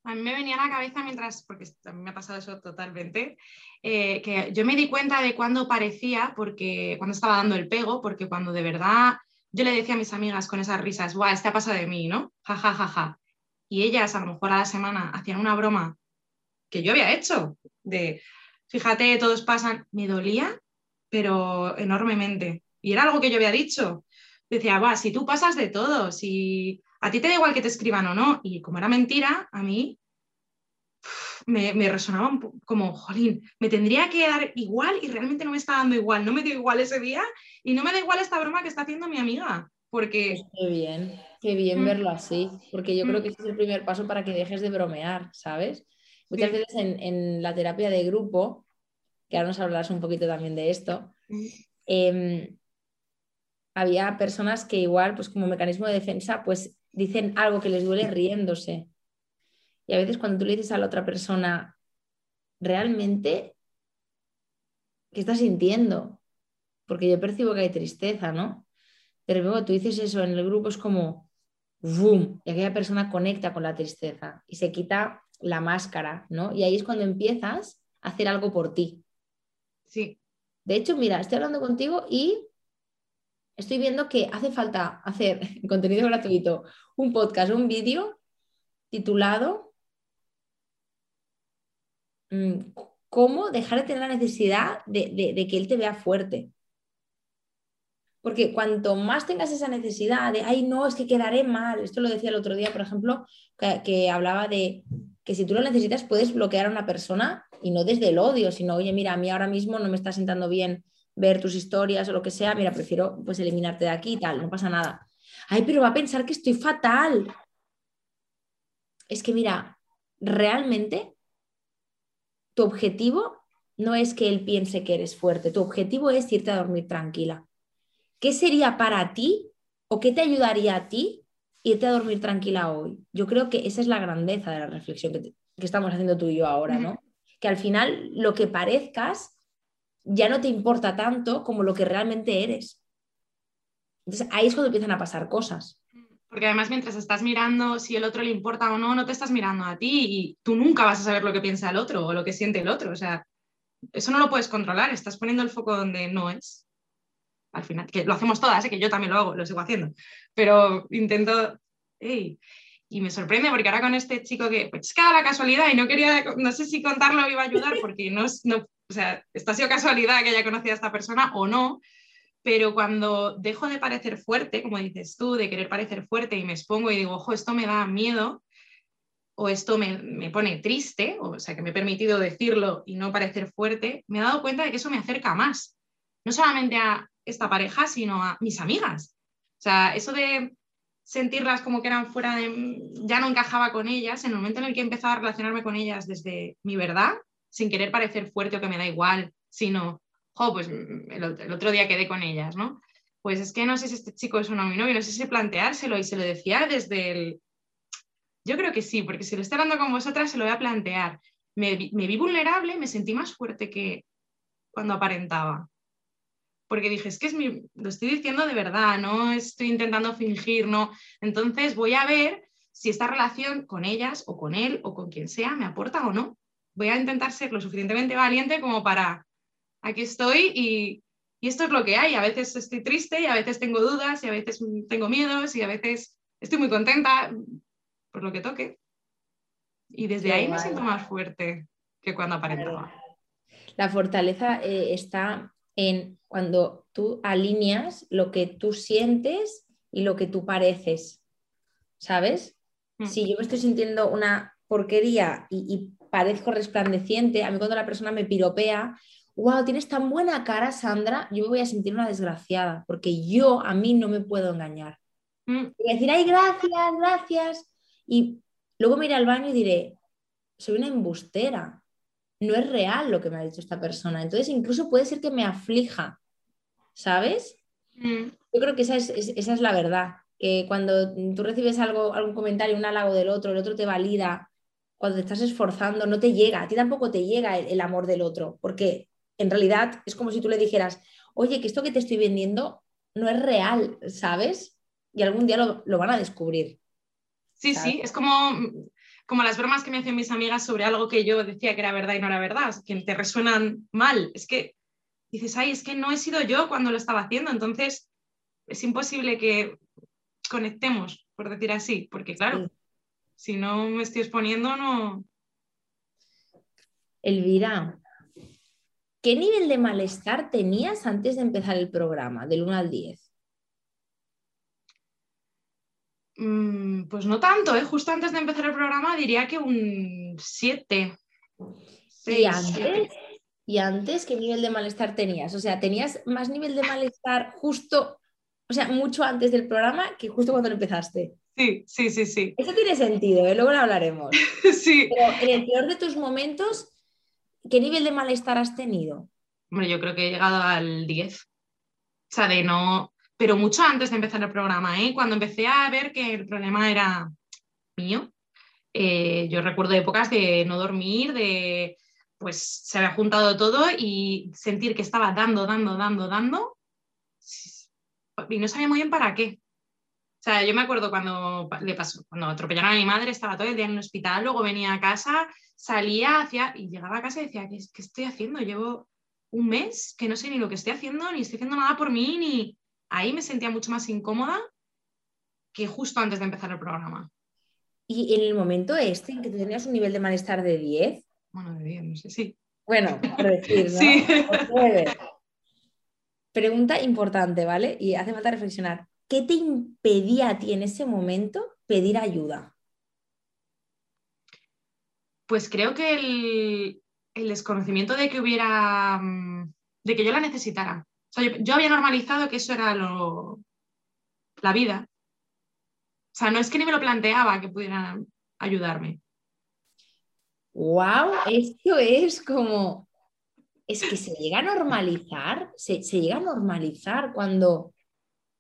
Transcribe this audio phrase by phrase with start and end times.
[0.05, 2.61] A mí me venía a la cabeza mientras, porque a mí me ha pasado eso
[2.61, 3.37] totalmente,
[3.81, 8.01] eh, que yo me di cuenta de cuando parecía, porque cuando estaba dando el pego,
[8.01, 9.17] porque cuando de verdad
[9.51, 12.07] yo le decía a mis amigas con esas risas, guau, este ha pasado de mí,
[12.07, 12.33] ¿no?
[12.43, 13.19] Ja, ja, ja, ja.
[13.67, 15.97] Y ellas a lo mejor a la semana hacían una broma
[16.69, 18.21] que yo había hecho, de,
[18.67, 20.61] fíjate, todos pasan, me dolía,
[21.09, 22.63] pero enormemente.
[22.79, 24.05] Y era algo que yo había dicho.
[24.49, 27.67] Decía, guau, si tú pasas de todo, si a ti te da igual que te
[27.67, 28.39] escriban o no.
[28.43, 29.99] Y como era mentira, a mí
[31.45, 35.95] me, resonaba como, jolín, me tendría que dar igual y realmente no me está dando
[35.95, 36.25] igual.
[36.25, 37.23] No me dio igual ese día
[37.63, 39.71] y no me da igual esta broma que está haciendo mi amiga.
[39.89, 41.19] Porque bien.
[41.39, 41.85] Qué bien Mm.
[41.85, 43.23] verlo así, porque yo creo Mm.
[43.23, 45.85] que ese es el primer paso para que dejes de bromear, ¿sabes?
[46.29, 46.57] Muchas Sí.
[46.57, 48.65] veces en, en la terapia de grupo,
[49.29, 51.13] que ahora nos hablarás un poquito también de esto,
[51.85, 52.57] em,
[53.75, 58.09] había personas que igual, pues como mecanismo de defensa, pues dicen algo que les duele
[58.09, 58.87] riéndose.
[59.87, 61.77] Y a veces cuando tú le dices a la otra persona,
[62.59, 63.55] realmente,
[65.11, 66.19] ¿qué estás sintiendo?
[66.87, 68.65] Porque yo percibo que hay tristeza, ¿no?
[69.25, 71.29] Pero luego tú dices eso en el grupo, es como,
[71.79, 72.41] ¡boom!
[72.45, 76.53] Y aquella persona conecta con la tristeza y se quita la máscara, ¿no?
[76.53, 79.03] Y ahí es cuando empiezas a hacer algo por ti.
[79.87, 80.19] Sí,
[80.63, 82.47] De hecho, mira, estoy hablando contigo y
[83.57, 85.39] estoy viendo que hace falta hacer
[85.69, 86.63] contenido gratuito,
[86.95, 88.19] un podcast, un vídeo
[88.89, 89.73] titulado
[92.29, 92.73] mm,
[93.15, 96.49] ¿Cómo dejar de tener la necesidad de, que él te vea fuerte?
[98.19, 102.09] Porque cuanto más tengas esa necesidad de, ay, no, es que quedaré mal, esto lo
[102.09, 103.25] decía el otro día, por ejemplo,
[103.57, 104.83] que, que hablaba de
[105.23, 108.51] que si tú lo necesitas puedes bloquear a una persona y no desde el odio,
[108.51, 110.83] sino, oye, mira, a mí ahora mismo no me está sentando bien
[111.15, 114.41] ver tus historias o lo que sea, mira, prefiero pues eliminarte de aquí y tal,
[114.41, 115.07] no pasa nada.
[115.49, 117.27] Ay, pero va a pensar que estoy fatal.
[119.07, 119.77] Es que mira,
[120.19, 121.15] realmente
[122.53, 123.37] tu objetivo
[123.77, 127.45] no es que él piense que eres fuerte, tu objetivo es irte a dormir tranquila.
[128.19, 129.51] ¿Qué sería para ti
[129.89, 131.25] o qué te ayudaría a ti
[131.63, 132.97] irte a dormir tranquila hoy?
[133.11, 136.17] Yo creo que esa es la grandeza de la reflexión que, te- que estamos haciendo
[136.17, 137.03] tú y yo ahora, ¿no?
[137.39, 139.34] Que al final lo que parezcas
[140.05, 142.81] ya no te importa tanto como lo que realmente eres.
[144.05, 145.79] Entonces ahí es cuando empiezan a pasar cosas.
[146.29, 149.31] porque además mientras estás mirando si el otro le importa o no, no te estás
[149.31, 152.13] mirando a ti y tú nunca vas a saber lo que piensa el otro o
[152.13, 152.91] lo que siente el otro.
[152.91, 153.25] O sea,
[153.93, 156.67] eso no lo puedes controlar, estás poniendo el foco donde no es.
[157.53, 158.69] Al final, que lo hacemos todas, ¿eh?
[158.69, 159.93] que yo también lo hago, lo sigo haciendo,
[160.33, 161.57] pero intento...
[161.99, 162.37] ey,
[162.89, 165.69] Y me sorprende porque ahora con este chico que, pues es que da la casualidad
[165.71, 169.23] y no quería, no sé si contarlo iba a ayudar porque no, no, o sea,
[169.33, 171.81] esto ha sido casualidad que haya conocido a esta persona o no,
[172.43, 176.53] pero cuando dejo de parecer fuerte, como dices tú, de querer parecer fuerte y me
[176.53, 178.43] expongo y digo, ojo, esto me da miedo
[179.37, 183.11] o esto me, me pone triste, o sea, que me he permitido decirlo y no
[183.11, 185.75] parecer fuerte, me he dado cuenta de que eso me acerca más,
[186.23, 189.17] no solamente a esta pareja, sino a mis amigas.
[189.57, 190.55] O sea, eso de
[191.03, 194.65] sentirlas como que eran fuera de, ya no encajaba con ellas, en el momento en
[194.65, 197.15] el que empezaba a relacionarme con ellas desde mi verdad,
[197.55, 200.01] sin querer parecer fuerte o que me da igual, sino,
[200.33, 202.81] jo, pues mm, el, ot- el otro día quedé con ellas, ¿no?
[203.21, 205.13] Pues es que no sé si este chico es o no mi novio, no sé
[205.13, 207.41] si planteárselo y se lo decía desde el...
[208.45, 210.59] Yo creo que sí, porque si lo estoy hablando con vosotras se lo voy a
[210.59, 211.21] plantear.
[211.55, 214.03] Me, me vi vulnerable, me sentí más fuerte que
[214.71, 215.69] cuando aparentaba.
[216.67, 220.67] Porque dije, es que es mi, lo estoy diciendo de verdad, no estoy intentando fingir,
[220.67, 220.91] no.
[221.21, 225.29] Entonces voy a ver si esta relación con ellas o con él o con quien
[225.29, 226.37] sea me aporta o no.
[226.75, 229.25] Voy a intentar ser lo suficientemente valiente como para,
[229.81, 231.03] aquí estoy y,
[231.39, 232.15] y esto es lo que hay.
[232.15, 235.61] A veces estoy triste y a veces tengo dudas y a veces tengo miedos y
[235.61, 237.33] a veces estoy muy contenta
[238.11, 238.77] por lo que toque.
[239.89, 241.67] Y desde Qué ahí me siento más fuerte
[242.01, 242.93] que cuando aparentaba.
[243.77, 250.27] La fortaleza eh, está en cuando tú alineas lo que tú sientes y lo que
[250.27, 251.21] tú pareces,
[251.97, 252.57] ¿sabes?
[252.97, 253.05] Mm.
[253.05, 257.85] Si yo me estoy sintiendo una porquería y, y parezco resplandeciente, a mí cuando la
[257.85, 258.97] persona me piropea,
[259.35, 263.59] wow, tienes tan buena cara, Sandra, yo me voy a sentir una desgraciada, porque yo
[263.59, 264.97] a mí no me puedo engañar.
[265.45, 267.69] Mm, Y decir, ay, gracias, gracias.
[268.07, 268.39] Y
[268.79, 269.97] luego me iré al baño y diré,
[270.57, 271.81] soy una embustera.
[272.39, 274.21] No es real lo que me ha dicho esta persona.
[274.21, 276.21] Entonces, incluso puede ser que me aflija,
[276.93, 277.57] ¿sabes?
[277.95, 278.27] mm.
[278.53, 280.15] Yo creo que esa es, es- esa es la verdad.
[280.39, 284.49] Que cuando tú recibes algo, algún comentario, un halago del otro, el otro te valida,
[285.05, 288.07] cuando te estás esforzando, no te llega, a ti tampoco te llega el, el amor
[288.07, 290.99] del otro, porque en realidad es como si tú le dijeras,
[291.35, 292.81] oye, que esto que te estoy vendiendo
[293.13, 294.79] no es real, ¿sabes?
[295.13, 296.79] Y algún día lo, lo van a descubrir.
[297.53, 297.91] Sí, ¿sabes?
[297.91, 298.59] sí, es como,
[299.27, 301.91] como las bromas que me hacían mis amigas sobre algo que yo decía que era
[301.91, 304.31] verdad y no era verdad, que te resuenan mal.
[304.33, 304.75] Es que
[305.29, 308.09] dices, ay, es que no he sido yo cuando lo estaba haciendo, entonces
[308.65, 309.77] es imposible que
[310.49, 312.71] conectemos, por decir así, porque claro, Sí.
[313.35, 315.23] Si no me estoy exponiendo, no...
[317.21, 317.99] Elvira,
[319.21, 323.31] ¿qué nivel de malestar tenías antes de empezar el programa, del 1 al 10?
[326.37, 327.83] Mm, pues no tanto, ¿eh?
[327.83, 331.17] justo antes de empezar el programa diría que un 7.
[332.27, 333.09] ¿Y antes?
[333.65, 335.55] ¿Y antes qué nivel de malestar tenías?
[335.55, 338.19] O sea, ¿tenías más nivel de malestar justo
[338.67, 341.35] o sea, mucho antes del programa que justo cuando lo empezaste.
[341.57, 342.53] Sí, sí, sí, sí.
[342.57, 343.55] Eso tiene sentido, ¿eh?
[343.55, 344.29] luego lo hablaremos.
[344.73, 345.09] sí.
[345.09, 346.89] Pero en el peor de tus momentos,
[347.69, 349.29] ¿qué nivel de malestar has tenido?
[349.71, 351.41] Hombre, yo creo que he llegado al 10.
[351.41, 351.47] O
[352.29, 353.13] sea, de no.
[353.37, 355.13] Pero mucho antes de empezar el programa, ¿eh?
[355.13, 357.31] Cuando empecé a ver que el problema era
[357.97, 358.31] mío,
[358.93, 361.97] eh, yo recuerdo épocas de no dormir, de.
[362.37, 366.77] Pues se había juntado todo y sentir que estaba dando, dando, dando, dando.
[368.49, 369.59] Y no sabía muy bien para qué.
[370.45, 373.67] O sea, yo me acuerdo cuando le pasó, cuando atropellaron a mi madre, estaba todo
[373.67, 377.41] el día en el hospital, luego venía a casa, salía hacia y llegaba a casa
[377.41, 378.59] y decía, ¿qué, qué estoy haciendo?
[378.59, 379.07] Llevo
[379.49, 382.11] un mes que no sé ni lo que estoy haciendo, ni estoy haciendo nada por
[382.11, 382.77] mí, ni
[383.09, 384.61] ahí me sentía mucho más incómoda
[385.73, 387.27] que justo antes de empezar el programa.
[388.05, 391.25] Y en el momento este en que tú tenías un nivel de malestar de 10.
[391.53, 392.55] Bueno, de 10, no sé, sí.
[392.85, 393.97] Bueno, por decir, ¿no?
[393.97, 394.25] Sí.
[396.51, 397.97] Pregunta importante, ¿vale?
[397.99, 399.07] Y hace falta reflexionar.
[399.27, 402.75] ¿Qué te impedía a ti en ese momento pedir ayuda?
[405.47, 407.01] Pues creo que el,
[407.35, 409.73] desconocimiento de que hubiera, mm,
[410.03, 411.05] de que yo la necesitara.
[411.61, 413.59] yo, había normalizado que eso era lo,
[414.61, 415.07] la vida.
[415.07, 418.27] O sea, no es que ni me lo planteaba que pudieran
[418.59, 419.21] ayudarme.
[420.73, 421.31] ¡Wow!
[421.45, 423.07] Esto es como.
[423.87, 427.94] Es que se llega a normalizar, se llega a normalizar cuando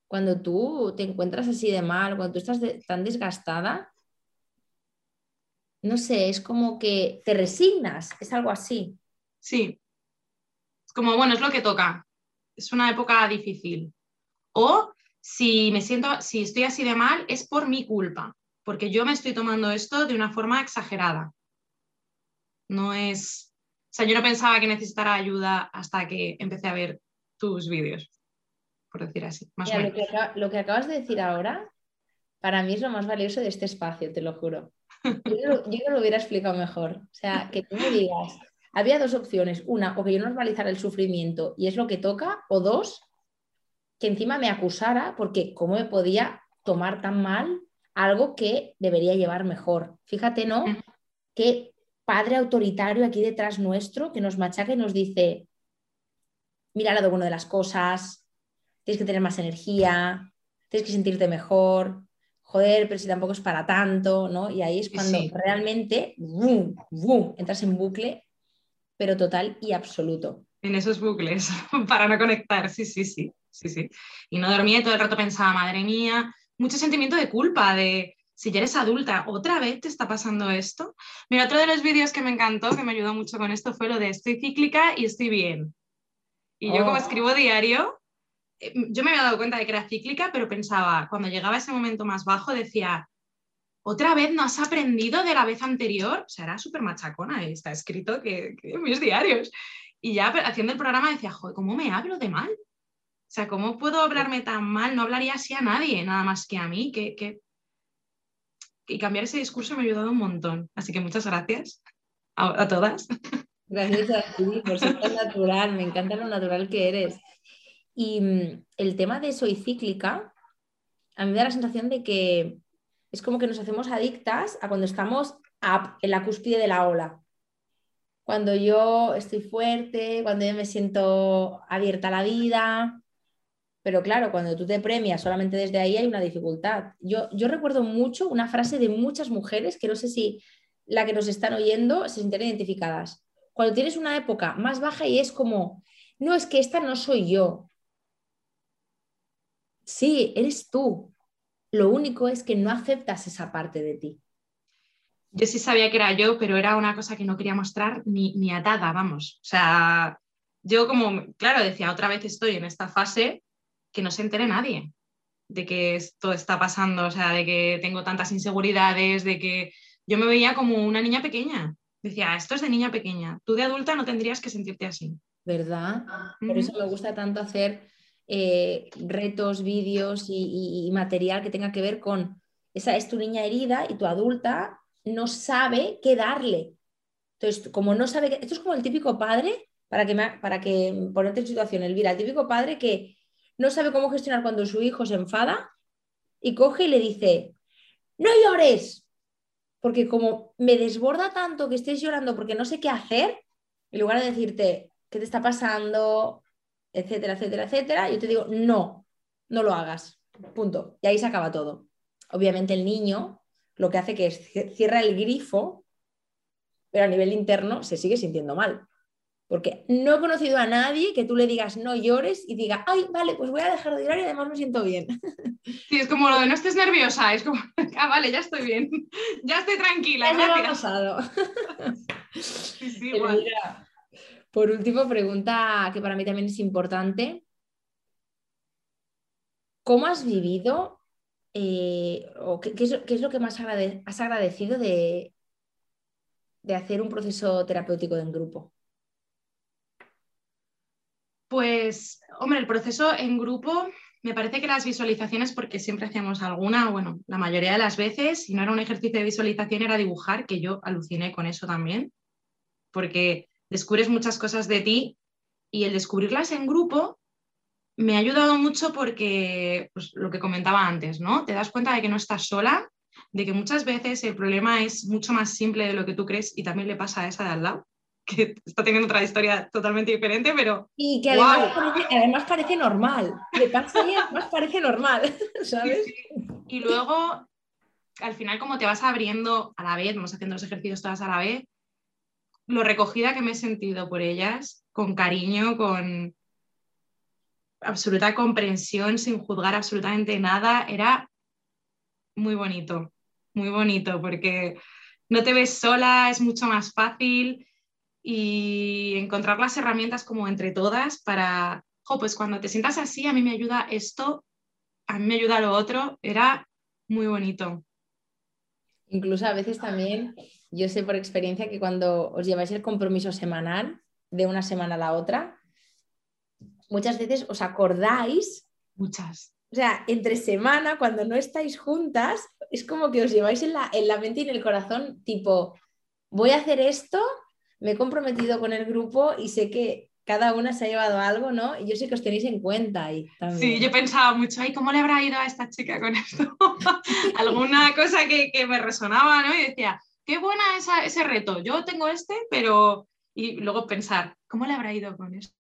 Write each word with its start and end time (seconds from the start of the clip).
cuando 0.07 0.41
tú 0.41 0.93
te 0.95 1.03
encuentras 1.03 1.47
así 1.47 1.71
de 1.71 1.81
mal, 1.81 2.15
cuando 2.15 2.33
tú 2.33 2.39
estás 2.39 2.59
tan 2.87 3.03
desgastada, 3.03 3.93
no 5.81 5.97
sé, 5.97 6.29
es 6.29 6.41
como 6.41 6.79
que 6.79 7.21
te 7.25 7.33
resignas, 7.33 8.09
es 8.19 8.33
algo 8.33 8.49
así. 8.49 8.97
Sí. 9.39 9.79
Es 10.85 10.93
como, 10.93 11.15
bueno, 11.15 11.33
es 11.33 11.41
lo 11.41 11.51
que 11.51 11.61
toca. 11.61 12.07
Es 12.55 12.71
una 12.71 12.89
época 12.89 13.27
difícil. 13.27 13.93
O 14.53 14.93
si 15.21 15.71
me 15.71 15.81
siento, 15.81 16.21
si 16.21 16.41
estoy 16.41 16.63
así 16.63 16.83
de 16.83 16.95
mal, 16.95 17.25
es 17.27 17.47
por 17.47 17.67
mi 17.67 17.85
culpa, 17.85 18.35
porque 18.63 18.89
yo 18.89 19.05
me 19.05 19.11
estoy 19.11 19.33
tomando 19.33 19.69
esto 19.71 20.05
de 20.05 20.15
una 20.15 20.31
forma 20.31 20.61
exagerada. 20.61 21.31
No 22.67 22.93
es, 22.93 23.53
o 23.85 23.93
sea, 23.93 24.05
yo 24.05 24.15
no 24.15 24.23
pensaba 24.23 24.59
que 24.59 24.67
necesitara 24.67 25.13
ayuda 25.13 25.69
hasta 25.73 26.07
que 26.07 26.35
empecé 26.39 26.67
a 26.67 26.73
ver 26.73 26.99
tus 27.37 27.69
vídeos 27.69 28.09
por 28.95 29.07
decir 29.07 29.25
así. 29.25 29.51
lo, 30.35 30.49
que, 30.49 30.57
acabas 30.57 30.87
de 30.87 31.01
decir 31.01 31.19
ahora, 31.19 31.69
para 32.39 32.63
mí 32.63 32.73
es 32.73 32.81
lo 32.81 32.89
más 32.89 33.05
valioso 33.05 33.41
de 33.41 33.49
este 33.49 33.65
espacio, 33.65 34.13
te 34.13 34.21
lo 34.21 34.35
juro. 34.35 34.71
Yo, 35.03 35.63
no 35.65 35.93
lo 35.93 35.99
hubiera 35.99 36.15
explicado 36.15 36.57
mejor. 36.57 37.01
O 37.03 37.13
sea, 37.13 37.49
que 37.51 37.63
tú 37.63 37.75
me 37.75 37.89
digas, 37.89 38.39
había 38.71 38.97
dos 38.97 39.13
opciones. 39.13 39.63
Una, 39.67 39.97
o 39.97 40.03
que 40.05 40.13
yo 40.13 40.19
normalizara 40.19 40.69
el 40.69 40.79
sufrimiento 40.79 41.55
y 41.57 41.67
es 41.67 41.75
lo 41.75 41.87
que 41.87 41.97
toca, 41.97 42.45
o 42.47 42.61
dos, 42.61 43.01
que 43.99 44.07
encima 44.07 44.37
me 44.37 44.49
acusara 44.49 45.15
porque 45.17 45.53
cómo 45.53 45.75
me 45.75 45.85
podía 45.85 46.41
tomar 46.63 47.01
tan 47.01 47.21
mal 47.21 47.59
algo 47.95 48.33
que 48.33 48.75
debería 48.79 49.15
llevar 49.15 49.43
mejor. 49.43 49.97
Fíjate, 50.05 50.45
¿no? 50.45 50.63
Qué 51.35 51.73
padre 52.05 52.37
autoritario 52.37 53.05
aquí 53.05 53.21
detrás 53.21 53.59
nuestro 53.59 54.13
que 54.13 54.21
nos 54.21 54.37
machaca 54.37 54.71
y 54.71 54.77
nos 54.77 54.93
dice, 54.93 55.49
mira 56.73 56.99
lo 56.99 57.09
bueno 57.09 57.25
de 57.25 57.31
las 57.31 57.45
cosas, 57.45 58.24
tienes 58.85 58.99
que 58.99 59.05
tener 59.05 59.21
más 59.21 59.37
energía, 59.39 60.31
tienes 60.69 60.87
que 60.87 60.93
sentirte 60.93 61.27
mejor, 61.27 62.03
joder, 62.43 62.87
pero 62.87 62.99
si 62.99 63.07
tampoco 63.07 63.33
es 63.33 63.41
para 63.41 63.65
tanto, 63.65 64.29
¿no? 64.29 64.49
Y 64.49 64.61
ahí 64.61 64.79
es 64.79 64.89
cuando 64.89 65.17
realmente 65.33 66.13
boom, 66.17 66.75
boom, 66.91 67.35
entras 67.37 67.63
en 67.63 67.75
bucle, 67.75 68.23
pero 68.95 69.17
total 69.17 69.57
y 69.59 69.73
absoluto. 69.73 70.45
En 70.61 70.75
esos 70.75 70.99
bucles, 70.99 71.49
para 71.87 72.07
no 72.07 72.17
conectar, 72.17 72.69
sí, 72.69 72.85
sí, 72.85 73.03
sí, 73.03 73.33
sí, 73.49 73.69
sí. 73.69 73.89
Y 74.29 74.37
no 74.37 74.49
dormía 74.49 74.79
y 74.79 74.83
todo 74.83 74.93
el 74.93 74.99
rato 74.99 75.17
pensaba, 75.17 75.53
madre 75.53 75.83
mía, 75.83 76.33
mucho 76.57 76.77
sentimiento 76.77 77.15
de 77.15 77.29
culpa, 77.29 77.75
de 77.75 78.15
si 78.35 78.51
ya 78.51 78.59
eres 78.59 78.75
adulta, 78.75 79.23
¿otra 79.27 79.59
vez 79.59 79.81
te 79.81 79.87
está 79.87 80.07
pasando 80.07 80.49
esto? 80.49 80.95
Mira, 81.29 81.45
otro 81.45 81.57
de 81.57 81.67
los 81.67 81.81
vídeos 81.81 82.11
que 82.11 82.21
me 82.21 82.31
encantó, 82.31 82.75
que 82.75 82.83
me 82.83 82.91
ayudó 82.91 83.13
mucho 83.13 83.37
con 83.37 83.51
esto, 83.51 83.73
fue 83.73 83.87
lo 83.87 83.97
de 83.97 84.09
estoy 84.09 84.39
cíclica 84.39 84.93
y 84.95 85.05
estoy 85.05 85.29
bien. 85.29 85.73
Y 86.59 86.67
yo 86.67 86.79
como 86.79 86.93
oh. 86.93 86.97
escribo 86.97 87.33
diario, 87.33 87.99
yo 88.73 89.03
me 89.03 89.11
había 89.11 89.23
dado 89.23 89.37
cuenta 89.37 89.57
de 89.57 89.65
que 89.65 89.71
era 89.71 89.87
cíclica, 89.87 90.29
pero 90.31 90.49
pensaba, 90.49 91.07
cuando 91.09 91.27
llegaba 91.27 91.57
ese 91.57 91.71
momento 91.71 92.05
más 92.05 92.25
bajo, 92.25 92.53
decía, 92.53 93.07
otra 93.87 94.15
vez 94.15 94.33
no 94.33 94.43
has 94.43 94.59
aprendido 94.59 95.23
de 95.23 95.33
la 95.33 95.45
vez 95.45 95.61
anterior. 95.61 96.23
O 96.25 96.29
sea, 96.29 96.45
era 96.45 96.57
súper 96.57 96.81
machacona, 96.81 97.43
está 97.43 97.71
escrito 97.71 98.21
que, 98.21 98.55
en 98.63 98.81
mis 98.81 98.99
diarios. 98.99 99.51
Y 100.01 100.15
ya 100.15 100.27
haciendo 100.27 100.71
el 100.73 100.79
programa 100.79 101.11
decía, 101.11 101.31
joder, 101.31 101.55
¿cómo 101.55 101.75
me 101.75 101.91
hablo 101.91 102.17
de 102.17 102.29
mal? 102.29 102.49
O 102.49 103.31
sea, 103.35 103.47
¿cómo 103.47 103.77
puedo 103.77 104.01
hablarme 104.01 104.41
tan 104.41 104.63
mal? 104.63 104.95
No 104.95 105.03
hablaría 105.03 105.33
así 105.33 105.53
a 105.53 105.61
nadie, 105.61 106.03
nada 106.03 106.23
más 106.23 106.47
que 106.47 106.57
a 106.57 106.67
mí. 106.67 106.91
Que, 106.91 107.39
Y 108.87 108.99
cambiar 108.99 109.25
ese 109.25 109.37
discurso 109.37 109.75
me 109.75 109.81
ha 109.81 109.85
ayudado 109.85 110.11
un 110.11 110.17
montón. 110.17 110.69
Así 110.75 110.91
que 110.91 111.01
muchas 111.01 111.25
gracias 111.27 111.83
a, 112.35 112.63
a 112.63 112.67
todas. 112.67 113.07
Gracias 113.67 114.09
a 114.11 114.35
ti 114.35 114.61
por 114.63 114.79
ser 114.79 114.99
tan 114.99 115.15
natural. 115.15 115.73
Me 115.73 115.83
encanta 115.83 116.15
lo 116.15 116.27
natural 116.27 116.69
que 116.69 116.89
eres. 116.89 117.19
Y 117.95 118.21
mm, 118.21 118.65
el 118.77 118.95
tema 118.95 119.19
de 119.19 119.31
soy 119.31 119.55
cíclica, 119.55 120.33
a 121.15 121.25
mí 121.25 121.31
me 121.31 121.37
da 121.37 121.45
la 121.45 121.51
sensación 121.51 121.89
de 121.89 122.03
que 122.03 122.59
es 123.11 123.21
como 123.21 123.39
que 123.39 123.47
nos 123.47 123.59
hacemos 123.59 123.87
adictas 123.87 124.59
a 124.61 124.67
cuando 124.67 124.85
estamos 124.85 125.35
en 126.01 126.11
la 126.11 126.23
cúspide 126.23 126.57
de 126.57 126.67
la 126.67 126.87
ola. 126.87 127.21
Cuando 128.23 128.53
yo 128.55 129.15
estoy 129.15 129.39
fuerte, 129.39 130.21
cuando 130.23 130.45
yo 130.45 130.53
me 130.53 130.65
siento 130.65 131.61
abierta 131.69 132.09
a 132.09 132.11
la 132.11 132.23
vida. 132.23 133.01
Pero 133.81 134.03
claro, 134.03 134.31
cuando 134.31 134.55
tú 134.55 134.65
te 134.65 134.79
premias 134.79 135.21
solamente 135.21 135.57
desde 135.57 135.77
ahí 135.77 135.95
hay 135.95 136.07
una 136.07 136.19
dificultad. 136.19 136.93
Yo, 136.99 137.29
yo 137.31 137.47
recuerdo 137.47 137.83
mucho 137.83 138.27
una 138.27 138.47
frase 138.47 138.79
de 138.79 138.89
muchas 138.89 139.29
mujeres 139.29 139.77
que 139.77 139.87
no 139.87 139.95
sé 139.95 140.07
si 140.07 140.43
la 140.85 141.05
que 141.05 141.13
nos 141.13 141.27
están 141.27 141.53
oyendo 141.53 142.07
se 142.09 142.15
sienten 142.15 142.41
identificadas. 142.41 143.25
Cuando 143.53 143.73
tienes 143.73 143.95
una 143.95 144.17
época 144.17 144.55
más 144.55 144.79
baja 144.79 145.07
y 145.07 145.19
es 145.19 145.31
como, 145.31 145.83
no, 146.19 146.33
es 146.35 146.45
que 146.45 146.59
esta 146.59 146.79
no 146.79 146.95
soy 146.95 147.29
yo, 147.29 147.69
Sí, 149.85 150.33
eres 150.35 150.69
tú. 150.69 151.13
Lo 151.71 151.89
único 151.89 152.27
es 152.27 152.43
que 152.43 152.55
no 152.55 152.69
aceptas 152.69 153.27
esa 153.27 153.51
parte 153.51 153.81
de 153.81 153.95
ti. 153.95 154.19
Yo 155.31 155.45
sí 155.45 155.59
sabía 155.59 155.89
que 155.91 155.97
era 155.97 156.13
yo, 156.13 156.37
pero 156.37 156.57
era 156.57 156.77
una 156.77 156.95
cosa 156.95 157.17
que 157.17 157.25
no 157.25 157.37
quería 157.37 157.55
mostrar 157.55 158.03
ni, 158.05 158.33
ni 158.35 158.51
atada, 158.51 158.91
vamos. 158.93 159.39
O 159.41 159.45
sea, 159.45 160.19
yo 160.63 160.87
como, 160.87 161.33
claro, 161.33 161.63
decía, 161.63 161.91
otra 161.91 162.07
vez 162.07 162.23
estoy 162.25 162.55
en 162.55 162.65
esta 162.65 162.87
fase 162.87 163.43
que 163.91 164.01
no 164.01 164.11
se 164.11 164.21
entere 164.21 164.47
nadie 164.47 164.93
de 165.47 165.65
que 165.65 165.95
esto 165.95 166.33
está 166.33 166.59
pasando, 166.59 167.05
o 167.05 167.11
sea, 167.11 167.31
de 167.31 167.45
que 167.45 167.79
tengo 167.81 168.03
tantas 168.03 168.31
inseguridades, 168.31 169.23
de 169.23 169.39
que 169.39 169.73
yo 170.07 170.17
me 170.17 170.25
veía 170.25 170.55
como 170.55 170.85
una 170.85 171.01
niña 171.01 171.21
pequeña. 171.21 171.75
Decía, 172.01 172.35
esto 172.35 172.55
es 172.55 172.61
de 172.61 172.69
niña 172.69 172.91
pequeña, 172.91 173.39
tú 173.45 173.55
de 173.55 173.63
adulta 173.63 173.95
no 173.95 174.05
tendrías 174.05 174.41
que 174.41 174.49
sentirte 174.49 174.85
así. 174.85 175.13
¿Verdad? 175.43 176.05
Por 176.39 176.57
eso 176.57 176.73
me 176.73 176.85
gusta 176.85 177.13
tanto 177.13 177.39
hacer 177.39 177.87
eh, 178.27 178.89
retos, 178.95 179.63
vídeos 179.63 180.25
y, 180.29 180.89
material 180.91 181.43
que 181.43 181.49
tenga 181.49 181.71
que 181.71 181.81
ver 181.81 181.99
con 181.99 182.41
esa 182.73 182.95
es 182.95 183.07
tu 183.07 183.17
niña 183.17 183.45
herida 183.45 183.85
y 183.89 183.95
tu 183.95 184.05
adulta 184.05 184.81
no 185.03 185.27
sabe 185.27 185.99
qué 186.01 186.15
darle. 186.15 186.73
Entonces, 187.39 187.69
como 187.69 187.95
no 187.95 188.07
sabe 188.07 188.39
esto 188.41 188.55
es 188.55 188.59
como 188.59 188.73
el 188.73 188.81
típico 188.81 189.17
padre, 189.17 189.69
para 189.87 190.05
que, 190.05 190.15
para 190.41 190.59
que 190.61 191.09
ponerte 191.13 191.41
en 191.41 191.47
situación, 191.47 191.83
Elvira, 191.83 192.11
el 192.11 192.17
típico 192.17 192.47
padre 192.47 192.77
que 192.77 193.17
no 193.57 193.69
sabe 193.69 193.91
cómo 193.91 194.09
gestionar 194.09 194.41
cuando 194.41 194.65
su 194.65 194.81
hijo 194.81 195.05
se 195.05 195.15
enfada 195.15 195.71
y 196.41 196.55
coge 196.55 196.85
y 196.85 196.87
le 196.87 196.99
dice, 196.99 197.55
no 198.17 198.29
llores, 198.43 199.07
porque 199.79 200.07
como 200.07 200.53
me 200.57 200.77
desborda 200.77 201.31
tanto 201.31 201.69
que 201.69 201.75
estés 201.75 202.01
llorando 202.01 202.35
porque 202.35 202.55
no 202.55 202.65
sé 202.65 202.79
qué 202.79 202.89
hacer, 202.89 203.37
en 203.91 203.99
lugar 203.99 204.19
de 204.19 204.31
decirte, 204.31 204.91
¿qué 205.09 205.19
te 205.19 205.25
está 205.25 205.41
pasando? 205.41 206.43
Etcétera, 206.95 207.33
etcétera, 207.33 207.63
etcétera, 207.63 208.09
yo 208.09 208.19
te 208.19 208.27
digo, 208.27 208.45
no, 208.49 209.05
no 209.49 209.63
lo 209.63 209.73
hagas. 209.73 210.21
Punto. 210.53 210.97
Y 211.01 211.07
ahí 211.07 211.17
se 211.17 211.25
acaba 211.25 211.51
todo. 211.51 211.87
Obviamente 212.31 212.73
el 212.73 212.85
niño 212.85 213.41
lo 213.75 213.89
que 213.89 213.97
hace 213.97 214.15
que 214.15 214.27
es 214.27 214.51
cierra 214.75 215.01
el 215.01 215.15
grifo, 215.15 215.85
pero 216.91 217.05
a 217.05 217.09
nivel 217.09 217.33
interno 217.33 217.83
se 217.83 217.97
sigue 217.97 218.17
sintiendo 218.17 218.55
mal. 218.55 218.87
Porque 219.47 219.85
no 219.87 220.15
he 220.15 220.19
conocido 220.19 220.57
a 220.57 220.65
nadie 220.65 221.13
que 221.13 221.23
tú 221.23 221.35
le 221.35 221.45
digas 221.45 221.77
no 221.77 221.95
llores 221.95 222.45
y 222.47 222.55
diga, 222.55 222.83
ay, 222.87 223.05
vale, 223.11 223.35
pues 223.35 223.51
voy 223.51 223.61
a 223.61 223.71
dejar 223.71 223.95
de 223.95 224.03
llorar 224.03 224.19
y 224.19 224.23
además 224.23 224.49
me 224.49 224.55
siento 224.55 224.83
bien. 224.83 225.07
Sí, 225.89 225.99
es 225.99 226.07
como 226.07 226.29
lo 226.29 226.39
de 226.39 226.45
no 226.45 226.53
estés 226.53 226.75
nerviosa, 226.75 227.33
es 227.33 227.41
como, 227.41 227.59
ah, 227.97 228.07
vale, 228.07 228.31
ya 228.31 228.37
estoy 228.37 228.63
bien, 228.63 228.87
ya 229.43 229.59
estoy 229.59 229.79
tranquila. 229.79 230.31
Ya 230.31 230.37
me 230.37 230.43
ha 230.43 230.63
pasado. 230.63 231.17
Sí, 232.31 232.91
sí, 232.91 233.13
por 234.55 234.71
último, 234.71 235.05
pregunta 235.09 235.91
que 235.93 235.99
para 235.99 236.15
mí 236.15 236.23
también 236.23 236.47
es 236.47 236.59
importante. 236.59 237.43
¿Cómo 239.83 240.05
has 240.05 240.25
vivido 240.25 241.01
eh, 241.53 242.25
o 242.39 242.61
qué, 242.61 242.73
es, 242.79 243.19
lo 243.19 243.29
que 243.29 243.39
más 243.39 243.59
has 243.59 244.21
agradecido 244.21 244.79
de, 244.79 245.33
de 246.61 246.73
hacer 246.73 247.01
un 247.01 247.09
proceso 247.09 247.65
terapéutico 247.65 248.15
en 248.15 248.31
grupo? 248.31 248.71
Pues, 251.49 252.21
hombre, 252.39 252.59
el 252.59 252.65
proceso 252.65 253.13
en 253.13 253.37
grupo, 253.37 253.89
me 254.23 254.33
parece 254.33 254.61
que 254.61 254.67
las 254.67 254.85
visualizaciones, 254.85 255.51
porque 255.51 255.79
siempre 255.79 256.05
hacíamos 256.05 256.41
alguna, 256.41 256.91
bueno, 256.91 257.19
la 257.27 257.37
mayoría 257.37 257.73
de 257.73 257.79
las 257.79 257.97
veces, 257.97 258.45
si 258.45 258.53
no 258.53 258.63
era 258.63 258.71
un 258.71 258.79
ejercicio 258.79 259.19
de 259.19 259.25
visualización, 259.25 259.81
era 259.81 259.97
dibujar, 259.97 260.45
que 260.45 260.61
yo 260.61 260.79
aluciné 260.81 261.33
con 261.33 261.45
eso 261.45 261.67
también, 261.67 262.13
porque 262.91 263.49
descubres 263.75 264.07
muchas 264.07 264.37
cosas 264.37 264.69
de 264.69 264.79
ti 264.79 265.17
y 265.69 265.83
el 265.83 265.91
descubrirlas 265.91 266.51
en 266.53 266.65
grupo 266.65 267.19
me 267.97 268.15
ha 268.15 268.19
ayudado 268.19 268.57
mucho 268.57 268.93
porque, 268.93 269.89
pues, 269.93 270.11
lo 270.15 270.31
que 270.31 270.39
comentaba 270.39 270.87
antes, 270.87 271.19
¿no? 271.19 271.45
Te 271.45 271.53
das 271.53 271.71
cuenta 271.71 271.93
de 271.93 272.01
que 272.01 272.09
no 272.09 272.15
estás 272.15 272.47
sola, 272.47 272.89
de 273.33 273.45
que 273.45 273.53
muchas 273.53 273.83
veces 273.83 274.23
el 274.23 274.35
problema 274.35 274.81
es 274.81 275.05
mucho 275.05 275.33
más 275.33 275.53
simple 275.53 275.87
de 275.87 275.93
lo 275.93 276.05
que 276.05 276.13
tú 276.13 276.25
crees 276.25 276.57
y 276.57 276.63
también 276.63 276.87
le 276.87 276.95
pasa 276.95 277.21
a 277.21 277.27
esa 277.27 277.43
de 277.43 277.49
al 277.49 277.63
lado 277.63 277.87
que 278.25 278.55
está 278.65 278.83
teniendo 278.83 279.07
otra 279.07 279.23
historia 279.23 279.69
totalmente 279.71 280.13
diferente, 280.13 280.53
pero... 280.55 280.89
Y 280.95 281.21
que 281.21 281.31
además, 281.31 282.45
parece, 282.47 282.75
normal. 282.77 283.33
Le 283.59 283.67
pasa 283.67 284.09
y 284.09 284.15
además 284.15 284.45
parece 284.49 284.79
normal, 284.79 285.21
¿sabes? 285.63 286.05
Y 286.67 286.79
luego, 286.79 287.45
al 288.21 288.33
final, 288.33 288.57
como 288.57 288.77
te 288.77 288.85
vas 288.85 289.03
abriendo 289.03 289.73
a 289.75 289.83
la 289.83 289.95
vez, 289.97 290.15
vamos 290.15 290.33
haciendo 290.33 290.55
los 290.55 290.63
ejercicios 290.63 291.01
todas 291.01 291.21
a 291.21 291.27
la 291.27 291.39
vez, 291.39 291.65
lo 292.67 292.83
recogida 292.83 293.33
que 293.33 293.41
me 293.41 293.51
he 293.51 293.55
sentido 293.55 294.09
por 294.09 294.21
ellas, 294.21 294.85
con 294.91 295.15
cariño, 295.15 295.77
con 295.77 296.35
absoluta 297.81 298.33
comprensión, 298.33 299.17
sin 299.17 299.39
juzgar 299.39 299.75
absolutamente 299.75 300.39
nada, 300.39 300.85
era 300.87 301.29
muy 302.35 302.55
bonito, 302.55 303.11
muy 303.53 303.69
bonito, 303.69 304.19
porque 304.21 304.79
no 305.29 305.43
te 305.43 305.53
ves 305.53 305.77
sola, 305.77 306.29
es 306.29 306.41
mucho 306.41 306.65
más 306.65 306.91
fácil 306.91 307.67
y 308.23 309.13
encontrar 309.17 309.59
las 309.59 309.77
herramientas 309.77 310.23
como 310.23 310.47
entre 310.47 310.71
todas 310.71 311.21
para, 311.21 311.85
pues 312.19 312.35
cuando 312.35 312.59
te 312.59 312.69
sientas 312.69 312.97
así, 312.97 313.27
a 313.27 313.33
mí 313.33 313.41
me 313.41 313.51
ayuda 313.51 313.87
esto, 313.89 314.43
a 315.07 315.19
mí 315.19 315.27
me 315.27 315.35
ayuda 315.35 315.61
lo 315.61 315.71
otro, 315.71 316.17
era 316.21 316.67
muy 317.07 317.27
bonito. 317.27 317.83
Incluso 319.09 319.45
a 319.45 319.53
veces 319.53 319.79
también, 319.79 320.35
yo 320.71 320.89
sé 320.89 321.03
por 321.03 321.15
experiencia 321.15 321.69
que 321.69 321.79
cuando 321.79 322.31
os 322.31 322.45
lleváis 322.45 322.71
el 322.71 322.81
compromiso 322.81 323.31
semanal 323.31 324.01
de 324.31 324.47
una 324.47 324.61
semana 324.61 324.95
a 324.95 324.99
la 324.99 325.13
otra, 325.13 325.59
muchas 326.89 327.17
veces 327.19 327.45
os 327.49 327.61
acordáis. 327.61 328.67
Muchas. 328.95 329.53
O 329.71 329.75
sea, 329.75 330.03
entre 330.07 330.35
semana, 330.35 330.97
cuando 330.97 331.25
no 331.25 331.35
estáis 331.35 331.77
juntas, 331.77 332.41
es 332.71 332.83
como 332.83 333.11
que 333.11 333.23
os 333.23 333.31
lleváis 333.31 333.61
en 333.61 333.73
la, 333.73 333.89
en 333.93 334.07
la 334.07 334.19
mente 334.19 334.41
y 334.41 334.49
en 334.49 334.55
el 334.55 334.63
corazón, 334.63 335.23
tipo, 335.23 335.75
voy 336.29 336.51
a 336.51 336.57
hacer 336.57 336.79
esto 336.79 337.21
me 337.79 337.91
he 337.91 337.97
comprometido 337.97 338.59
con 338.59 338.73
el 338.73 338.85
grupo 338.85 339.33
y 339.37 339.49
sé 339.49 339.69
que 339.69 340.11
cada 340.25 340.53
una 340.53 340.73
se 340.73 340.85
ha 340.85 340.87
llevado 340.87 341.19
algo, 341.19 341.51
¿no? 341.51 341.79
Y 341.79 341.87
yo 341.87 341.95
sé 341.95 342.07
que 342.07 342.15
os 342.15 342.23
tenéis 342.23 342.43
en 342.45 342.59
cuenta 342.59 343.05
ahí 343.05 343.27
también. 343.39 343.59
Sí, 343.59 343.79
yo 343.79 343.91
pensaba 343.91 344.35
mucho, 344.35 344.61
ay, 344.61 344.73
¿cómo 344.73 344.91
le 344.91 344.99
habrá 344.99 345.21
ido 345.21 345.37
a 345.37 345.45
esta 345.45 345.69
chica 345.69 345.99
con 345.99 346.15
esto? 346.15 346.57
Alguna 347.37 347.93
cosa 347.95 348.27
que, 348.27 348.65
me 348.67 348.81
resonaba, 348.81 349.43
¿no? 349.43 349.53
Y 349.53 349.67
decía, 349.67 350.01
qué 350.25 350.39
buena 350.39 350.63
esa, 350.77 351.05
ese 351.05 351.23
reto, 351.23 351.61
yo 351.63 351.85
tengo 351.85 352.07
este, 352.07 352.35
pero... 352.49 353.07
Y 353.37 353.57
luego 353.57 353.85
pensar, 353.85 354.37
¿cómo 354.47 354.65
le 354.65 354.73
habrá 354.73 354.93
ido 354.93 355.15
con 355.17 355.35
esto? 355.35 355.53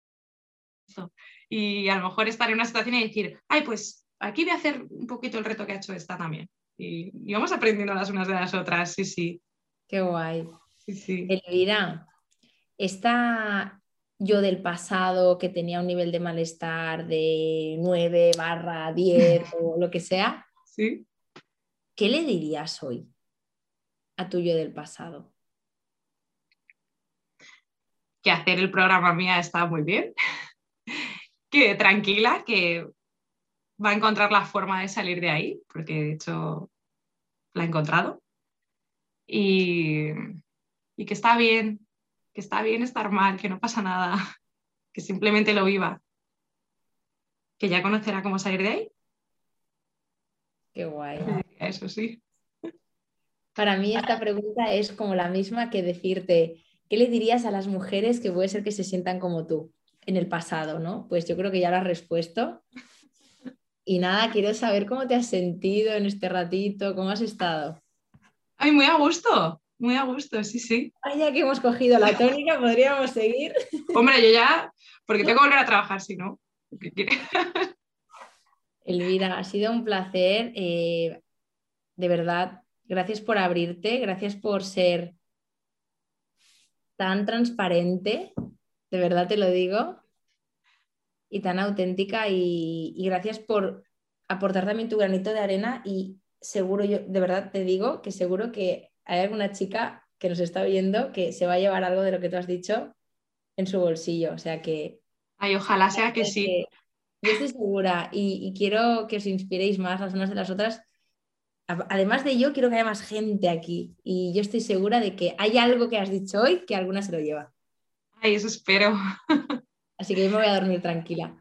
Y 1.49 1.89
a 1.89 1.97
lo 1.97 2.05
mejor 2.05 2.29
estar 2.29 2.49
en 2.49 2.57
una 2.57 2.67
situación 2.67 2.97
y 2.97 3.05
decir, 3.05 3.41
ay, 3.49 3.63
pues 3.63 4.07
aquí 4.19 4.45
voy 4.45 4.53
a 4.53 4.57
hacer 4.57 4.85
un 4.91 5.07
poquito 5.07 5.39
el 5.39 5.45
reto 5.45 5.65
que 5.67 5.73
ha 5.73 5.77
hecho 5.77 5.95
esta 5.95 6.19
también. 6.19 6.51
Y, 6.77 7.13
y 7.25 7.33
vamos 7.33 7.51
aprendiendo 7.51 7.95
las 7.95 8.11
unas 8.11 8.29
de 8.29 8.35
las 8.35 8.53
otras, 8.53 8.93
sí, 8.93 9.07
sí. 9.07 9.43
Qué 9.89 10.03
guay. 10.03 10.47
Elvira, 10.87 12.07
esta 12.77 13.82
yo 14.23 14.41
del 14.41 14.63
pasado 14.63 15.37
que 15.39 15.49
tenía 15.49 15.81
un 15.81 15.87
nivel 15.87 16.13
de 16.13 16.21
malestar 16.21 17.07
de 17.07 17.77
9 17.81 18.33
barra 18.37 18.93
10 18.93 19.43
o 19.61 19.77
lo 19.79 19.91
que 19.91 20.01
sea, 20.01 20.47
¿Sí? 20.65 21.07
¿qué 21.97 22.09
le 22.09 22.25
dirías 22.25 22.83
hoy 22.83 23.09
a 24.17 24.29
tu 24.29 24.41
yo 24.41 24.55
del 24.55 24.73
pasado? 24.73 25.33
Que 28.23 28.31
hacer 28.31 28.59
el 28.61 28.71
programa 28.71 29.13
mía 29.13 29.39
está 29.39 29.67
muy 29.67 29.83
bien, 29.83 30.15
que 31.51 31.75
tranquila, 31.75 32.45
que 32.47 32.87
va 33.85 33.91
a 33.91 33.95
encontrar 33.95 34.31
la 34.31 34.45
forma 34.45 34.81
de 34.81 34.89
salir 34.89 35.21
de 35.21 35.31
ahí, 35.31 35.63
porque 35.73 35.95
de 35.95 36.13
hecho 36.13 36.71
la 37.55 37.65
ha 37.65 37.67
encontrado. 37.67 38.23
Y 39.27 40.13
y 40.97 41.05
que 41.05 41.15
está 41.15 41.37
bien, 41.37 41.82
que 42.33 42.41
está 42.41 42.63
bien 42.63 42.83
estar 42.83 43.11
mal, 43.11 43.39
que 43.39 43.49
no 43.49 43.61
pasa 43.61 43.83
nada, 43.83 44.17
que 44.93 45.01
simplemente 45.01 45.55
lo 45.55 45.65
viva, 45.65 46.01
que 47.59 47.69
ya 47.69 47.83
conocerá 47.83 48.23
cómo 48.23 48.39
salir 48.39 48.63
de 48.63 48.69
ahí. 48.69 48.93
Qué 50.73 50.87
guay. 50.87 51.21
Eso 51.59 51.89
sí. 51.89 52.23
Para 53.55 53.77
mí 53.77 53.95
esta 53.95 54.19
pregunta 54.19 54.73
es 54.73 54.93
como 54.93 55.15
la 55.15 55.29
misma 55.29 55.69
que 55.69 55.83
decirte, 55.83 56.65
¿qué 56.89 56.97
le 56.97 57.07
dirías 57.07 57.45
a 57.45 57.51
las 57.51 57.69
mujeres 57.69 58.21
que 58.21 58.33
puede 58.33 58.49
ser 58.49 58.65
que 58.65 58.73
se 58.73 58.85
sientan 58.85 59.21
como 59.21 59.47
tú 59.47 59.73
en 60.07 60.17
el 60.17 60.27
pasado, 60.27 60.79
no? 60.79 61.07
Pues 61.09 61.27
yo 61.27 61.37
creo 61.37 61.51
que 61.51 61.61
ya 61.61 61.71
lo 61.71 61.77
has 61.77 61.85
respuesto. 61.85 62.63
Y 63.85 63.99
nada, 63.99 64.31
quiero 64.33 64.55
saber 64.55 64.87
cómo 64.87 65.07
te 65.07 65.15
has 65.15 65.27
sentido 65.27 65.93
en 65.93 66.07
este 66.07 66.29
ratito, 66.29 66.95
cómo 66.95 67.11
has 67.11 67.21
estado. 67.21 67.83
Ay, 68.57 68.73
muy 68.73 68.87
a 68.87 68.97
gusto. 68.97 69.62
Muy 69.79 69.97
a 69.97 70.05
gusto, 70.05 70.43
sí, 70.45 70.59
sí. 70.59 70.93
ya 71.19 71.33
que 71.33 71.41
hemos 71.41 71.61
cogido 71.61 71.99
la 71.99 72.17
tónica, 72.17 72.59
podríamos 72.59 73.11
seguir. 73.11 73.53
Hombre, 73.95 74.23
yo 74.23 74.33
ya, 74.33 74.73
porque 75.07 75.25
tengo 75.25 75.41
que 75.41 75.47
volver 75.47 75.59
a 75.59 75.67
trabajar, 75.67 76.01
si 76.01 76.17
no. 76.17 76.39
Elvira, 78.85 79.39
ha 79.39 79.45
sido 79.45 79.73
un 79.73 79.85
placer. 79.85 80.53
Eh, 80.55 81.21
de 81.97 82.09
verdad, 82.09 82.63
gracias 82.85 83.21
por 83.21 83.39
abrirte, 83.39 83.99
gracias 83.99 84.37
por 84.37 84.65
ser 84.65 85.15
tan 86.97 87.27
transparente, 87.27 88.33
de 88.91 88.99
verdad 88.99 89.27
te 89.27 89.37
lo 89.37 89.51
digo, 89.51 90.01
y 91.29 91.41
tan 91.41 91.59
auténtica, 91.59 92.29
y, 92.29 92.93
y 92.97 93.05
gracias 93.07 93.39
por 93.39 93.85
aportar 94.29 94.67
también 94.67 94.89
tu 94.89 94.99
granito 94.99 95.33
de 95.33 95.41
arena 95.41 95.83
y 95.85 96.19
seguro 96.41 96.85
yo, 96.85 97.01
de 97.01 97.21
verdad 97.21 97.51
te 97.51 97.65
digo 97.65 98.03
que 98.03 98.13
seguro 98.13 98.53
que 98.53 98.92
hay 99.05 99.21
alguna 99.21 99.53
chica 99.53 100.07
que 100.19 100.29
nos 100.29 100.41
está 100.41 100.63
viendo 100.65 101.13
que 101.13 101.33
se 101.33 101.47
va 101.47 101.55
a 101.55 101.59
llevar 101.59 101.85
algo 101.85 102.03
de 102.03 102.13
lo 102.13 102.21
que 102.21 102.29
tú 102.29 102.37
has 102.37 102.47
dicho 102.47 102.95
en 103.57 103.67
su 103.67 103.81
bolsillo. 103.81 104.33
O 104.33 104.39
sea 104.39 104.63
que. 104.63 105.01
Ay, 105.39 105.57
ojalá 105.57 105.91
sea 105.91 106.13
que 106.13 106.25
sí. 106.25 106.65
yo 107.21 107.33
estoy 107.33 107.49
segura 107.49 108.09
y, 108.13 108.55
quiero 108.57 109.07
que 109.09 109.17
os 109.17 109.27
inspiréis 109.27 109.79
más 109.79 110.01
las 110.01 110.15
unas 110.15 110.29
de 110.29 110.37
las 110.37 110.51
otras. 110.51 110.83
Además 111.67 112.25
de 112.25 112.39
yo, 112.39 112.53
quiero 112.53 112.69
que 112.69 112.77
haya 112.77 112.85
más 112.85 113.03
gente 113.03 113.49
aquí 113.49 113.97
y 114.05 114.33
yo 114.35 114.41
estoy 114.41 114.61
segura 114.61 115.01
de 115.01 115.17
que 115.17 115.35
hay 115.39 115.59
algo 115.59 115.89
que 115.89 115.99
has 115.99 116.11
dicho 116.11 116.41
hoy 116.41 116.65
que 116.67 116.77
alguna 116.77 117.03
se 117.03 117.13
lo 117.13 117.21
lleva. 117.21 117.53
Ay, 118.21 118.35
eso 118.35 118.47
espero. 118.47 118.97
Así 119.99 120.15
que 120.15 120.25
yo 120.25 120.31
me 120.31 120.37
voy 120.37 120.47
a 120.47 120.55
dormir 120.55 120.83
tranquila. 120.83 121.37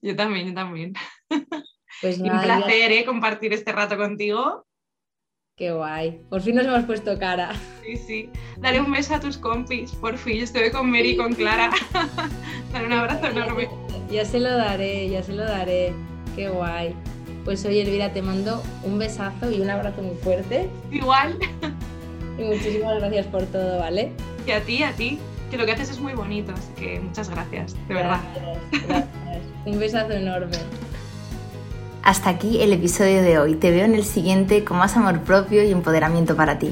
Yo 0.00 0.14
también, 0.14 0.48
yo 0.48 0.54
también. 0.54 0.94
Pues 2.00 2.18
Un 2.20 2.28
placer 2.28 2.92
¿eh? 2.92 3.04
compartir 3.04 3.52
este 3.52 3.72
rato 3.72 3.96
contigo. 3.96 4.66
Qué 5.56 5.70
guay. 5.70 6.20
Por 6.30 6.40
fin 6.40 6.56
nos 6.56 6.66
hemos 6.66 6.82
puesto 6.82 7.16
cara. 7.16 7.52
Sí, 7.84 7.96
sí. 7.96 8.30
Dale 8.58 8.80
un 8.80 8.90
beso 8.90 9.14
a 9.14 9.20
tus 9.20 9.38
compis, 9.38 9.92
por 9.92 10.18
fin. 10.18 10.38
Yo 10.38 10.44
estoy 10.44 10.70
con 10.72 10.90
Mary 10.90 11.10
y 11.10 11.16
con 11.16 11.32
Clara. 11.32 11.70
Dale 12.72 12.86
un 12.86 12.92
abrazo 12.92 13.26
enorme. 13.26 13.68
Ya 14.10 14.24
se 14.24 14.40
lo 14.40 14.50
daré, 14.50 15.08
ya 15.08 15.22
se 15.22 15.32
lo 15.32 15.44
daré. 15.44 15.92
Qué 16.34 16.48
guay. 16.48 16.92
Pues 17.44 17.64
oye, 17.66 17.82
Elvira, 17.82 18.12
te 18.12 18.20
mando 18.20 18.64
un 18.82 18.98
besazo 18.98 19.48
y 19.48 19.60
un 19.60 19.70
abrazo 19.70 20.02
muy 20.02 20.16
fuerte. 20.16 20.68
Igual. 20.90 21.38
Y 22.36 22.42
muchísimas 22.42 22.98
gracias 22.98 23.26
por 23.26 23.44
todo, 23.44 23.78
¿vale? 23.78 24.10
Y 24.44 24.50
a 24.50 24.60
ti, 24.60 24.82
a 24.82 24.90
ti, 24.90 25.20
que 25.52 25.56
lo 25.56 25.64
que 25.66 25.70
haces 25.70 25.90
es 25.90 26.00
muy 26.00 26.14
bonito, 26.14 26.52
así 26.52 26.72
que 26.76 26.98
muchas 26.98 27.30
gracias, 27.30 27.76
de 27.86 27.94
verdad. 27.94 28.20
Gracias, 28.88 29.08
Un 29.66 29.78
besazo 29.78 30.14
enorme. 30.14 30.56
Hasta 32.04 32.28
aquí 32.28 32.60
el 32.60 32.74
episodio 32.74 33.22
de 33.22 33.38
hoy. 33.38 33.54
Te 33.54 33.70
veo 33.70 33.86
en 33.86 33.94
el 33.94 34.04
siguiente 34.04 34.62
con 34.62 34.76
más 34.76 34.94
amor 34.94 35.20
propio 35.20 35.64
y 35.64 35.72
empoderamiento 35.72 36.36
para 36.36 36.58
ti. 36.58 36.70